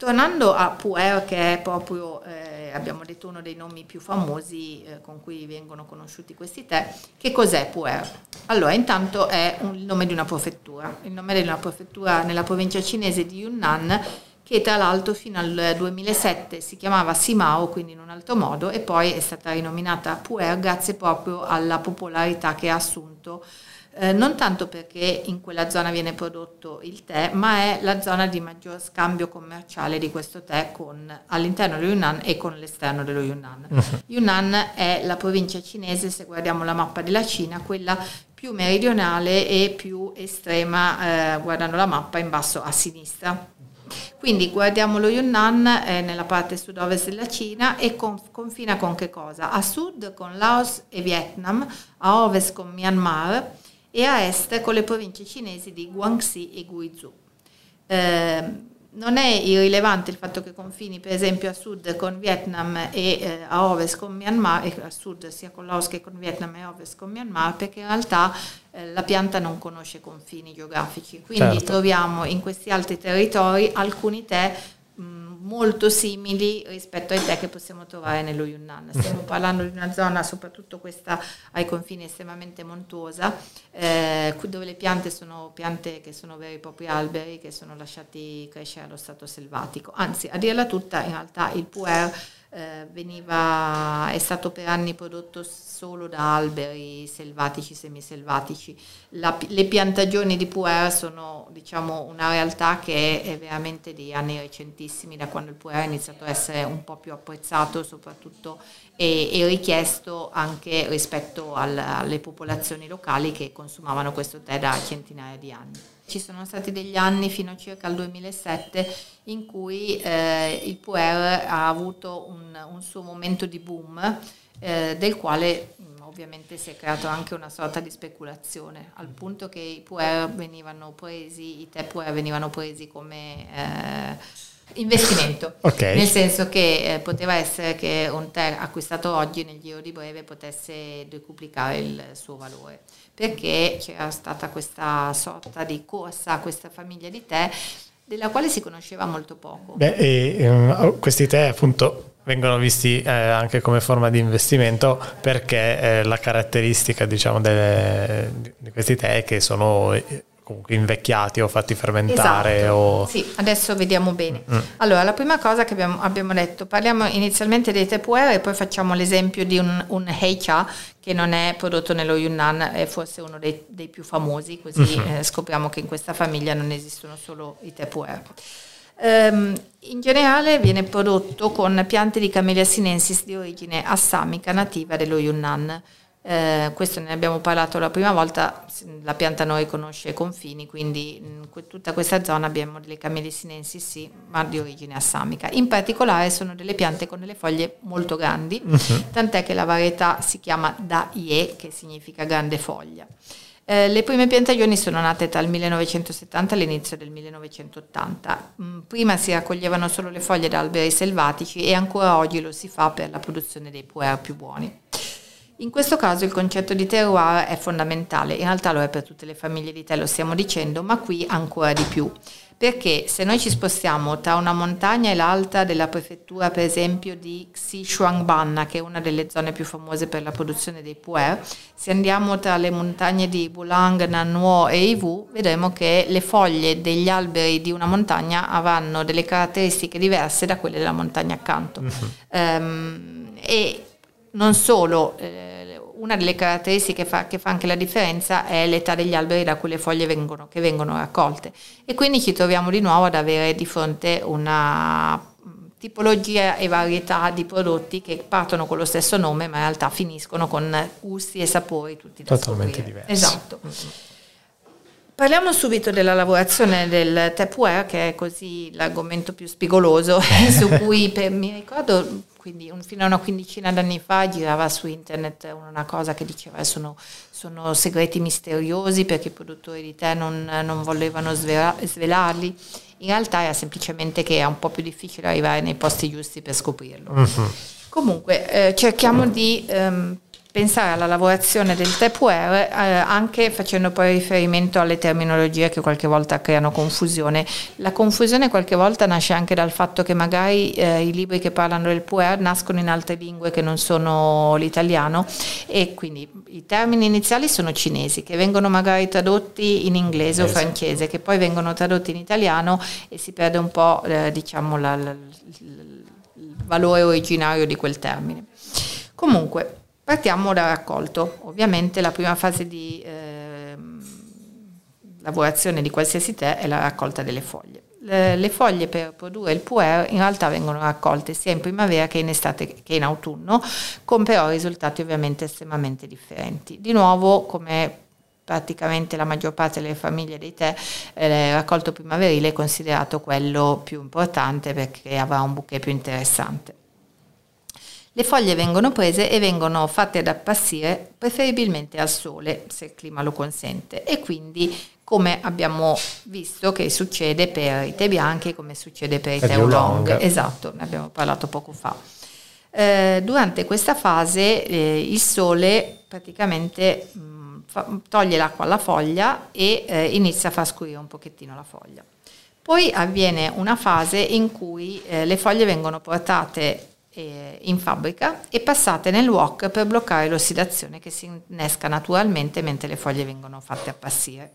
Tornando 0.02 0.56
a 0.56 0.70
Puer, 0.70 1.26
che 1.26 1.54
è 1.54 1.60
proprio, 1.62 2.24
eh, 2.24 2.41
abbiamo 2.74 3.04
detto, 3.06 3.28
uno 3.28 3.42
dei 3.42 3.56
nomi 3.56 3.84
più 3.84 4.00
famosi 4.00 4.84
eh, 4.84 5.02
con 5.02 5.22
cui 5.22 5.46
vengono 5.46 5.86
conosciuti 5.86 6.34
questi 6.34 6.66
tè, 6.66 6.94
che 7.18 7.32
cos'è 7.32 7.70
Puer? 7.70 8.10
Allora, 8.48 8.74
intanto 8.74 9.28
è 9.28 9.58
un, 9.62 9.76
il 9.76 9.84
nome 9.84 10.06
di 10.06 10.14
una 10.14 10.26
prefettura, 10.26 10.98
il 11.04 11.12
nome 11.12 11.34
di 11.34 11.42
una 11.42 11.58
prefettura 11.58 12.24
nella 12.24 12.44
provincia 12.44 12.82
cinese 12.82 13.26
di 13.26 13.40
Yunnan, 13.40 14.00
che 14.44 14.62
tra 14.62 14.76
l'altro 14.76 15.14
fino 15.14 15.40
al 15.40 15.76
2007 15.78 16.60
si 16.60 16.76
chiamava 16.76 17.14
Simao, 17.14 17.70
quindi 17.70 17.94
in 17.94 18.00
un 18.00 18.10
altro 18.10 18.36
modo, 18.36 18.70
e 18.70 18.80
poi 18.80 19.14
è 19.14 19.20
stata 19.20 19.52
rinominata 19.52 20.16
Puer 20.16 20.60
grazie 20.60 20.96
proprio 20.96 21.44
alla 21.44 21.80
popolarità 21.80 22.54
che 22.56 22.70
ha 22.70 22.76
assunto 22.76 23.46
eh, 23.94 24.14
non 24.14 24.38
tanto 24.38 24.68
perché 24.68 25.24
in 25.26 25.42
quella 25.42 25.70
zona 25.70 25.92
viene 25.92 26.14
prodotto 26.14 26.80
il 26.84 27.04
tè, 27.04 27.32
ma 27.34 27.58
è 27.58 27.80
la 27.82 28.02
zona 28.02 28.26
di 28.26 28.40
maggior 28.40 28.82
scambio 28.82 29.28
commerciale 29.28 29.98
di 29.98 30.10
questo 30.10 30.44
tè 30.44 30.72
con, 30.72 31.12
all'interno 31.28 31.76
dello 31.76 31.90
Yunnan 31.90 32.20
e 32.24 32.38
con 32.38 32.58
l'esterno 32.58 33.04
dello 33.04 33.22
Yunnan. 33.22 33.68
Uh-huh. 33.70 34.00
Yunnan 34.06 34.72
è 34.76 35.02
la 35.04 35.18
provincia 35.18 35.62
cinese, 35.62 36.10
se 36.10 36.24
guardiamo 36.24 36.64
la 36.64 36.74
mappa 36.74 37.02
della 37.02 37.26
Cina, 37.26 37.60
quella 37.60 37.98
più 38.34 38.54
meridionale 38.54 39.46
e 39.48 39.74
più 39.76 40.14
estrema, 40.16 41.36
eh, 41.36 41.42
guardando 41.42 41.76
la 41.76 41.86
mappa 41.86 42.18
in 42.18 42.30
basso 42.30 42.64
a 42.64 42.72
sinistra. 42.72 43.50
Quindi 44.18 44.52
guardiamo 44.52 45.00
lo 45.00 45.10
Yunnan 45.10 45.68
eh, 45.68 46.00
nella 46.00 46.24
parte 46.24 46.56
sud-ovest 46.56 47.10
della 47.10 47.28
Cina 47.28 47.76
e 47.76 47.98
conf- 47.98 48.32
confina 48.32 48.78
con 48.78 48.96
che 48.96 49.10
cosa? 49.10 49.52
A 49.52 49.62
sud 49.62 50.14
con 50.14 50.38
Laos 50.38 50.84
e 50.88 51.02
Vietnam, 51.02 51.68
a 51.98 52.24
ovest 52.24 52.54
con 52.54 52.72
Myanmar 52.72 53.60
e 53.92 54.04
a 54.06 54.22
est 54.22 54.62
con 54.62 54.74
le 54.74 54.84
province 54.84 55.26
cinesi 55.26 55.74
di 55.74 55.90
Guangxi 55.92 56.54
e 56.54 56.66
Guizhou. 56.66 57.14
Eh, 57.86 58.70
non 58.94 59.16
è 59.16 59.28
irrilevante 59.28 60.12
il 60.12 60.18
fatto 60.18 60.44
che 60.44 60.54
confini 60.54 61.00
per 61.00 61.14
esempio 61.14 61.50
a 61.50 61.54
sud 61.54 61.96
con 61.96 62.20
Vietnam 62.20 62.76
e 62.92 63.20
eh, 63.22 63.46
a 63.48 63.66
ovest 63.66 63.98
con 63.98 64.14
Myanmar, 64.14 64.66
e 64.66 64.74
a 64.82 64.90
sud 64.90 65.28
sia 65.28 65.50
con 65.50 65.66
Laos 65.66 65.88
che 65.88 66.02
con 66.02 66.18
Vietnam 66.18 66.56
e 66.56 66.62
a 66.62 66.70
ovest 66.70 66.98
con 66.98 67.10
Myanmar, 67.10 67.56
perché 67.56 67.80
in 67.80 67.88
realtà 67.88 68.34
eh, 68.72 68.92
la 68.92 69.04
pianta 69.04 69.40
non 69.40 69.58
conosce 69.60 70.02
confini 70.02 70.54
geografici, 70.54 71.22
quindi 71.22 71.58
certo. 71.58 71.72
troviamo 71.72 72.26
in 72.26 72.42
questi 72.42 72.70
altri 72.70 72.98
territori 72.98 73.72
alcuni 73.74 74.26
tè 74.26 74.58
molto 75.42 75.90
simili 75.90 76.64
rispetto 76.68 77.14
ai 77.14 77.24
tè 77.24 77.38
che 77.40 77.48
possiamo 77.48 77.86
trovare 77.86 78.22
nello 78.22 78.46
Yunnan. 78.46 78.92
Stiamo 78.94 79.22
parlando 79.26 79.64
di 79.64 79.70
una 79.70 79.92
zona, 79.92 80.24
soprattutto 80.24 80.80
questa 80.80 81.20
ai 81.52 81.66
confini 81.66 82.04
estremamente 82.04 82.64
montuosa, 82.64 83.36
eh, 83.72 84.36
dove 84.48 84.66
le 84.66 84.76
piante 84.76 85.10
sono 85.10 85.52
piante 85.54 86.02
che 86.02 86.14
sono 86.14 86.38
veri 86.38 86.56
e 86.56 86.60
propri 86.60 86.88
alberi 86.88 87.40
che 87.40 87.52
sono 87.52 87.76
lasciati 87.76 88.48
crescere 88.52 88.86
allo 88.86 88.98
stato 88.98 89.26
selvatico. 89.26 89.92
Anzi, 89.96 90.28
a 90.28 90.38
dirla 90.38 90.66
tutta, 90.66 91.04
in 91.04 91.12
realtà 91.12 91.52
il 91.52 91.66
puer 91.66 92.14
eh, 92.54 92.86
veniva, 92.92 94.10
è 94.12 94.18
stato 94.18 94.52
per 94.52 94.68
anni 94.68 94.94
prodotto 94.94 95.42
solo 95.42 96.08
da 96.08 96.36
alberi 96.36 97.08
selvatici, 97.08 97.74
semiselvatici. 97.74 98.78
La, 99.12 99.38
le 99.48 99.66
piantagioni 99.66 100.36
di 100.36 100.46
puer 100.46 100.92
sono 100.92 101.48
diciamo, 101.52 102.02
una 102.02 102.30
realtà 102.30 102.80
che 102.80 103.22
è 103.22 103.38
veramente 103.40 103.94
di 103.94 104.14
anni 104.14 104.38
recentissimi, 104.38 105.16
da 105.16 105.28
quando 105.28 105.52
il 105.52 105.56
puer 105.56 105.76
ha 105.76 105.84
iniziato 105.84 106.26
a 106.26 106.30
essere 106.30 106.64
un 106.66 106.84
po' 106.84 106.98
più 106.98 107.14
apprezzato 107.14 107.84
soprattutto 107.84 108.60
e, 108.98 109.30
e 109.32 109.46
richiesto 109.48 110.30
anche 110.32 110.88
rispetto 110.90 111.56
al, 111.56 111.78
alle 111.78 112.20
popolazioni 112.20 112.88
locali 112.88 113.32
che 113.32 113.54
consumavano 113.54 114.12
questo 114.12 114.42
tè 114.42 114.60
da 114.60 114.78
centinaia 114.78 115.38
di 115.38 115.52
anni. 115.54 115.91
Ci 116.12 116.20
sono 116.20 116.44
stati 116.44 116.74
degli 116.74 116.98
anni 116.98 117.30
fino 117.30 117.56
circa 117.56 117.88
al 117.88 117.96
2007 117.96 118.96
in 119.24 119.46
cui 119.46 119.96
eh, 120.02 120.62
il 120.66 120.76
puer 120.76 121.46
ha 121.48 121.70
avuto 121.70 122.28
un, 122.28 122.68
un, 122.70 122.82
suo 122.82 123.02
momento 123.02 123.46
di 123.46 123.60
boom 123.60 124.20
eh, 124.60 124.98
del 125.00 125.16
quale 125.16 125.76
ovviamente 126.02 126.58
si 126.58 126.70
è 126.70 126.76
creato 126.76 127.08
anche 127.08 127.34
una 127.34 127.48
sorta 127.48 127.80
di 127.80 127.90
speculazione, 127.90 128.92
al 128.96 129.08
punto 129.08 129.48
che 129.48 129.62
i 129.62 129.80
puer 129.80 130.30
venivano 130.32 130.92
presi, 130.92 131.62
i 131.62 131.70
tè 131.70 131.86
puer 131.86 132.12
venivano 132.12 132.50
presi 132.50 132.88
come 132.90 133.48
eh, 133.56 134.18
investimento, 134.76 135.56
okay. 135.62 135.96
nel 135.96 136.08
senso 136.08 136.50
che 136.50 136.94
eh, 136.94 137.00
poteva 137.00 137.34
essere 137.34 137.76
che 137.76 138.10
un 138.12 138.32
tè 138.32 138.56
acquistato 138.60 139.14
oggi 139.14 139.44
nel 139.44 139.60
giro 139.60 139.82
di 139.82 139.92
breve 139.92 140.24
potesse 140.24 141.08
decuplicare 141.10 141.78
il 141.78 142.04
suo 142.14 142.38
valore, 142.38 142.80
perché 143.14 143.78
c'era 143.80 144.10
stata 144.12 144.50
questa 144.50 145.12
sorta 145.14 145.64
di 145.64 145.84
corsa 145.86 146.34
a 146.34 146.40
questa 146.40 146.70
famiglia 146.70 147.10
di 147.10 147.26
tè 147.26 147.50
della 148.04 148.30
quale 148.30 148.50
si 148.50 148.62
conosceva 148.62 149.06
molto 149.06 149.36
poco. 149.36 149.74
Beh, 149.76 149.96
e, 149.96 150.50
um, 150.50 151.00
questi 151.00 151.28
tè 151.28 151.48
appunto 151.48 152.12
vengono 152.24 152.58
visti 152.58 153.02
eh, 153.02 153.10
anche 153.10 153.62
come 153.62 153.82
forma 153.82 154.10
di 154.10 154.20
investimento 154.20 155.02
perché 155.22 155.80
eh, 155.80 156.04
la 156.04 156.18
caratteristica 156.18 157.06
diciamo 157.06 157.40
delle, 157.40 158.32
di 158.58 158.72
questi 158.72 158.96
tè 158.96 159.18
è 159.18 159.24
che 159.24 159.40
sono 159.40 159.94
eh, 159.94 160.26
comunque 160.52 160.76
invecchiati 160.76 161.42
o 161.42 161.48
fatti 161.48 161.74
fermentare. 161.74 162.58
Esatto. 162.58 162.74
O... 162.74 163.06
Sì, 163.08 163.26
adesso 163.36 163.76
vediamo 163.76 164.12
bene. 164.12 164.44
Mm. 164.52 164.60
Allora, 164.78 165.04
la 165.04 165.14
prima 165.14 165.40
cosa 165.40 165.64
che 165.64 165.74
abbiamo, 165.74 166.02
abbiamo, 166.02 166.34
detto, 166.34 166.66
parliamo 166.66 167.06
inizialmente 167.08 167.72
dei 167.72 167.88
tepuer 167.88 168.34
e 168.34 168.40
poi 168.40 168.54
facciamo 168.54 168.94
l'esempio 168.94 169.46
di 169.46 169.58
un, 169.58 169.84
un 169.88 170.08
heicha 170.08 170.68
che 171.00 171.14
non 171.14 171.32
è 171.32 171.56
prodotto 171.58 171.94
nello 171.94 172.16
Yunnan, 172.16 172.62
è 172.74 172.86
forse 172.86 173.22
uno 173.22 173.40
dei, 173.40 173.64
dei 173.68 173.88
più 173.88 174.04
famosi, 174.04 174.60
così 174.62 174.98
mm-hmm. 174.98 175.16
eh, 175.16 175.24
scopriamo 175.24 175.70
che 175.70 175.80
in 175.80 175.88
questa 175.88 176.14
famiglia 176.14 176.54
non 176.54 176.72
esistono 176.72 177.16
solo 177.16 177.58
i 177.62 177.74
tepuer. 177.74 178.22
Um, 179.04 179.56
in 179.80 180.00
generale 180.00 180.60
viene 180.60 180.84
prodotto 180.84 181.50
con 181.50 181.84
piante 181.88 182.20
di 182.20 182.30
Camellia 182.30 182.64
sinensis 182.64 183.26
di 183.26 183.36
origine 183.36 183.84
assamica 183.84 184.52
nativa 184.52 184.96
dello 184.96 185.18
Yunnan. 185.18 185.82
Eh, 186.24 186.72
questo 186.76 187.00
ne 187.00 187.12
abbiamo 187.12 187.40
parlato 187.40 187.80
la 187.80 187.90
prima 187.90 188.12
volta, 188.12 188.66
la 189.02 189.16
pianta 189.16 189.44
non 189.44 189.58
riconosce 189.58 190.10
i 190.10 190.14
confini, 190.14 190.68
quindi 190.68 191.18
in 191.18 191.48
tutta 191.68 191.94
questa 191.94 192.24
zona 192.24 192.46
abbiamo 192.46 192.80
delle 192.80 192.98
camelie 192.98 193.32
sinensis, 193.32 193.84
sì, 193.84 194.12
ma 194.30 194.44
di 194.44 194.60
origine 194.60 194.94
assamica. 194.94 195.50
In 195.52 195.68
particolare 195.68 196.30
sono 196.30 196.54
delle 196.54 196.76
piante 196.76 197.08
con 197.08 197.20
delle 197.20 197.34
foglie 197.34 197.78
molto 197.82 198.16
grandi, 198.18 198.62
uh-huh. 198.64 199.10
tant'è 199.12 199.44
che 199.44 199.56
la 199.56 199.66
varietà 199.66 200.22
si 200.22 200.40
chiama 200.40 200.76
Da 200.78 201.10
Ye, 201.14 201.56
che 201.58 201.72
significa 201.72 202.24
grande 202.24 202.60
foglia. 202.60 203.08
Eh, 203.66 203.88
le 203.88 204.04
prime 204.04 204.28
piantagioni 204.28 204.76
sono 204.76 205.00
nate 205.00 205.30
tra 205.30 205.40
il 205.40 205.48
1970 205.48 206.54
e 206.54 206.58
l'inizio 206.58 206.98
del 206.98 207.10
1980. 207.10 208.54
Mm, 208.62 208.80
prima 208.82 209.18
si 209.18 209.32
raccoglievano 209.32 209.88
solo 209.88 210.10
le 210.10 210.20
foglie 210.20 210.50
da 210.50 210.60
alberi 210.60 210.92
selvatici 210.92 211.64
e 211.64 211.74
ancora 211.74 212.18
oggi 212.18 212.42
lo 212.42 212.52
si 212.52 212.68
fa 212.68 212.90
per 212.90 213.10
la 213.10 213.20
produzione 213.20 213.72
dei 213.72 213.84
puer 213.84 214.20
più 214.20 214.36
buoni. 214.36 214.80
In 215.62 215.70
questo 215.70 215.96
caso 215.96 216.26
il 216.26 216.32
concetto 216.32 216.74
di 216.74 216.88
terroir 216.88 217.46
è 217.46 217.56
fondamentale, 217.56 218.34
in 218.34 218.46
realtà 218.46 218.72
lo 218.72 218.82
è 218.82 218.90
per 218.90 219.04
tutte 219.04 219.28
le 219.28 219.36
famiglie 219.36 219.72
di 219.72 219.84
tè, 219.84 219.96
lo 219.96 220.08
stiamo 220.08 220.34
dicendo, 220.34 220.82
ma 220.82 220.98
qui 220.98 221.24
ancora 221.30 221.72
di 221.72 221.84
più. 221.84 222.12
Perché 222.58 223.06
se 223.08 223.24
noi 223.24 223.40
ci 223.40 223.50
spostiamo 223.50 224.20
tra 224.22 224.36
una 224.36 224.54
montagna 224.54 225.12
e 225.12 225.16
l'altra 225.16 225.64
della 225.64 225.88
prefettura, 225.88 226.50
per 226.50 226.64
esempio 226.64 227.16
di 227.16 227.48
Xishuangbanna, 227.52 228.66
che 228.66 228.80
è 228.80 228.82
una 228.82 229.00
delle 229.00 229.30
zone 229.30 229.52
più 229.52 229.64
famose 229.64 230.08
per 230.08 230.24
la 230.24 230.32
produzione 230.32 230.82
dei 230.82 230.96
puer, 230.96 231.40
se 231.76 231.92
andiamo 231.92 232.40
tra 232.40 232.58
le 232.58 232.72
montagne 232.72 233.30
di 233.30 233.50
Bulang, 233.50 234.08
Nanhuo 234.08 234.68
e 234.68 234.78
Yiwu, 234.78 235.30
vedremo 235.32 235.72
che 235.74 236.06
le 236.08 236.22
foglie 236.22 236.82
degli 236.82 237.10
alberi 237.10 237.62
di 237.62 237.72
una 237.72 237.86
montagna 237.86 238.50
avranno 238.50 239.04
delle 239.04 239.26
caratteristiche 239.26 240.00
diverse 240.00 240.48
da 240.48 240.58
quelle 240.58 240.80
della 240.80 240.92
montagna 240.92 241.36
accanto. 241.36 241.82
Mm-hmm. 241.82 242.62
Um, 242.62 243.32
e 243.42 243.86
non 244.32 244.54
solo, 244.54 245.18
eh, 245.18 245.80
una 246.02 246.16
delle 246.16 246.36
caratteristiche 246.36 247.06
fa, 247.06 247.28
che 247.28 247.38
fa 247.38 247.50
anche 247.50 247.68
la 247.68 247.76
differenza 247.76 248.46
è 248.46 248.66
l'età 248.68 248.96
degli 248.96 249.14
alberi 249.14 249.44
da 249.44 249.56
cui 249.56 249.70
le 249.70 249.78
foglie 249.78 250.06
vengono, 250.08 250.48
che 250.48 250.60
vengono 250.60 250.98
raccolte 250.98 251.52
e 251.86 251.94
quindi 251.94 252.20
ci 252.20 252.34
troviamo 252.34 252.70
di 252.70 252.80
nuovo 252.80 253.06
ad 253.06 253.16
avere 253.16 253.54
di 253.54 253.66
fronte 253.66 254.22
una 254.24 255.30
tipologia 255.78 256.58
e 256.58 256.68
varietà 256.68 257.32
di 257.32 257.46
prodotti 257.46 258.02
che 258.02 258.24
partono 258.28 258.66
con 258.66 258.78
lo 258.78 258.86
stesso 258.86 259.18
nome 259.18 259.48
ma 259.48 259.58
in 259.58 259.64
realtà 259.64 259.90
finiscono 259.90 260.48
con 260.48 260.90
gusti 261.00 261.40
e 261.40 261.46
sapori 261.46 261.98
tutti 261.98 262.24
totalmente 262.24 262.80
scoprire. 262.80 263.04
diversi. 263.06 263.12
Esatto. 263.12 263.60
Parliamo 265.14 265.52
subito 265.52 265.92
della 265.92 266.16
lavorazione 266.16 266.88
del 266.88 267.34
Tupperware, 267.36 267.86
che 267.86 268.10
è 268.10 268.16
così 268.16 268.72
l'argomento 268.74 269.34
più 269.34 269.46
spigoloso, 269.46 270.20
su 270.50 270.68
cui 270.80 271.10
per, 271.10 271.30
mi 271.30 271.52
ricordo 271.52 272.24
quindi 272.42 272.72
un, 272.72 272.82
fino 272.82 273.04
a 273.04 273.06
una 273.06 273.20
quindicina 273.20 273.72
d'anni 273.72 274.00
fa 274.04 274.28
girava 274.28 274.68
su 274.68 274.88
internet 274.88 275.56
una 275.70 275.86
cosa 275.86 276.16
che 276.16 276.26
diceva 276.26 276.64
sono, 276.64 276.96
sono 277.30 277.76
segreti 277.76 278.20
misteriosi 278.20 279.06
perché 279.06 279.28
i 279.28 279.32
produttori 279.32 279.84
di 279.84 279.94
tè 279.94 280.16
non, 280.16 280.50
non 280.64 280.82
volevano 280.82 281.36
svela, 281.36 281.76
svelarli. 281.84 282.48
In 282.98 283.10
realtà 283.10 283.44
era 283.44 283.54
semplicemente 283.54 284.24
che 284.24 284.40
è 284.40 284.44
un 284.46 284.58
po' 284.58 284.70
più 284.70 284.82
difficile 284.82 285.28
arrivare 285.28 285.62
nei 285.62 285.76
posti 285.76 286.10
giusti 286.10 286.42
per 286.42 286.56
scoprirlo. 286.56 287.12
Uh-huh. 287.12 287.52
Comunque 287.90 288.50
eh, 288.70 288.76
cerchiamo 288.76 289.28
di 289.28 289.64
ehm, 289.68 290.18
pensare 290.52 290.92
alla 290.92 291.06
lavorazione 291.06 291.76
del 291.76 291.88
puer 292.12 292.54
eh, 292.54 292.74
anche 292.74 293.50
facendo 293.52 293.92
poi 293.92 294.14
riferimento 294.14 294.82
alle 294.82 294.98
terminologie 294.98 295.70
che 295.70 295.80
qualche 295.80 296.08
volta 296.08 296.42
creano 296.42 296.72
confusione. 296.72 297.46
La 297.78 297.94
confusione 297.94 298.50
qualche 298.50 298.76
volta 298.76 299.06
nasce 299.06 299.34
anche 299.34 299.56
dal 299.56 299.72
fatto 299.72 300.04
che 300.04 300.14
magari 300.14 300.72
eh, 300.74 301.08
i 301.08 301.14
libri 301.14 301.40
che 301.40 301.52
parlano 301.52 301.88
del 301.88 302.02
puer 302.02 302.40
nascono 302.40 302.80
in 302.80 302.90
altre 302.90 303.16
lingue 303.16 303.50
che 303.50 303.62
non 303.62 303.78
sono 303.78 304.56
l'italiano 304.58 305.26
e 305.68 305.94
quindi 305.94 306.28
i 306.48 306.66
termini 306.66 307.06
iniziali 307.06 307.48
sono 307.48 307.72
cinesi 307.72 308.24
che 308.24 308.36
vengono 308.36 308.68
magari 308.68 309.08
tradotti 309.08 309.88
in 309.88 309.96
inglese 309.96 310.44
o 310.44 310.48
francese 310.48 311.08
che 311.08 311.20
poi 311.20 311.38
vengono 311.38 311.74
tradotti 311.74 312.12
in 312.12 312.18
italiano 312.18 312.82
e 313.08 313.18
si 313.18 313.32
perde 313.32 313.58
un 313.58 313.72
po' 313.72 314.04
eh, 314.04 314.32
diciamo 314.34 314.78
la, 314.78 314.96
la, 314.98 315.12
il 315.60 316.04
valore 316.66 317.04
originario 317.04 317.66
di 317.66 317.76
quel 317.76 318.00
termine. 318.00 318.46
Comunque, 319.16 319.81
Partiamo 320.04 320.54
dal 320.54 320.70
raccolto. 320.70 321.40
Ovviamente 321.42 322.02
la 322.02 322.12
prima 322.12 322.36
fase 322.36 322.68
di 322.68 323.02
eh, 323.02 323.78
lavorazione 325.22 325.82
di 325.82 325.90
qualsiasi 325.90 326.34
tè 326.34 326.58
è 326.58 326.68
la 326.68 326.80
raccolta 326.80 327.24
delle 327.24 327.42
foglie. 327.42 327.84
Le, 328.04 328.36
le, 328.36 328.50
foglie 328.50 328.88
per 328.88 329.14
produrre 329.14 329.52
il 329.52 329.60
puer 329.60 330.12
in 330.12 330.18
realtà 330.18 330.50
vengono 330.50 330.80
raccolte 330.80 331.36
sia 331.36 331.52
in 331.52 331.60
primavera 331.60 332.08
che 332.08 332.18
in 332.18 332.30
estate 332.30 332.82
che 332.82 332.96
in 332.96 333.04
autunno, 333.04 333.62
con 334.04 334.24
però 334.24 334.50
risultati 334.50 335.02
ovviamente 335.02 335.46
estremamente 335.46 336.08
differenti. 336.08 336.82
Di 336.82 336.94
nuovo, 336.94 337.46
come 337.46 337.96
praticamente 338.44 339.16
la 339.16 339.24
maggior 339.24 339.54
parte 339.54 339.82
delle 339.82 339.94
famiglie 339.94 340.40
dei 340.40 340.54
tè, 340.54 340.76
eh, 341.14 341.50
il 341.50 341.54
raccolto 341.54 341.92
primaverile 341.92 342.50
è 342.50 342.54
considerato 342.54 343.22
quello 343.22 343.82
più 343.84 344.02
importante 344.02 344.74
perché 344.74 345.18
avrà 345.18 345.42
un 345.42 345.54
bouquet 345.54 345.80
più 345.80 345.92
interessante. 345.92 346.81
Le 348.14 348.24
foglie 348.26 348.56
vengono 348.56 348.92
prese 348.92 349.30
e 349.30 349.40
vengono 349.40 349.88
fatte 349.88 350.20
ad 350.20 350.28
appassire 350.28 351.14
preferibilmente 351.18 351.98
al 351.98 352.10
sole, 352.10 352.66
se 352.68 352.86
il 352.86 352.96
clima 352.96 353.22
lo 353.22 353.32
consente, 353.32 354.04
e 354.04 354.20
quindi 354.20 354.76
come 355.06 355.40
abbiamo 355.42 355.98
visto 356.24 356.74
che 356.74 356.90
succede 356.90 357.48
per 357.48 357.88
i 357.88 357.96
tè 357.96 358.10
bianchi, 358.10 358.54
come 358.54 358.76
succede 358.76 359.20
per 359.22 359.36
i 359.36 359.40
tè 359.40 359.58
oolong. 359.58 360.18
Esatto, 360.20 360.74
ne 360.76 360.84
abbiamo 360.84 361.08
parlato 361.08 361.48
poco 361.48 361.72
fa. 361.72 361.96
Eh, 362.70 363.22
durante 363.24 363.66
questa 363.66 363.96
fase 363.96 364.66
eh, 364.66 365.02
il 365.02 365.20
sole 365.20 366.04
praticamente 366.08 367.10
mh, 367.12 367.20
mm, 367.20 367.60
fa, 367.66 367.88
toglie 368.08 368.38
l'acqua 368.38 368.64
alla 368.64 368.78
foglia 368.78 369.50
e 369.52 369.86
eh, 369.88 370.06
inizia 370.16 370.50
a 370.50 370.52
far 370.52 370.66
scurire 370.66 370.98
un 370.98 371.08
pochettino 371.08 371.56
la 371.56 371.64
foglia. 371.64 372.04
Poi 372.62 372.92
avviene 372.94 373.52
una 373.56 373.76
fase 373.76 374.18
in 374.18 374.52
cui 374.52 375.02
eh, 375.08 375.26
le 375.26 375.36
foglie 375.36 375.66
vengono 375.66 376.00
portate 376.00 376.91
in 377.14 377.78
fabbrica 377.78 378.42
e 378.50 378.62
passate 378.62 379.12
nel 379.12 379.28
wok 379.28 379.70
per 379.70 379.86
bloccare 379.86 380.30
l'ossidazione 380.30 381.00
che 381.00 381.10
si 381.10 381.26
innesca 381.48 381.90
naturalmente 381.90 382.62
mentre 382.62 382.88
le 382.88 382.96
foglie 382.96 383.26
vengono 383.26 383.60
fatte 383.60 383.90
appassire. 383.90 384.52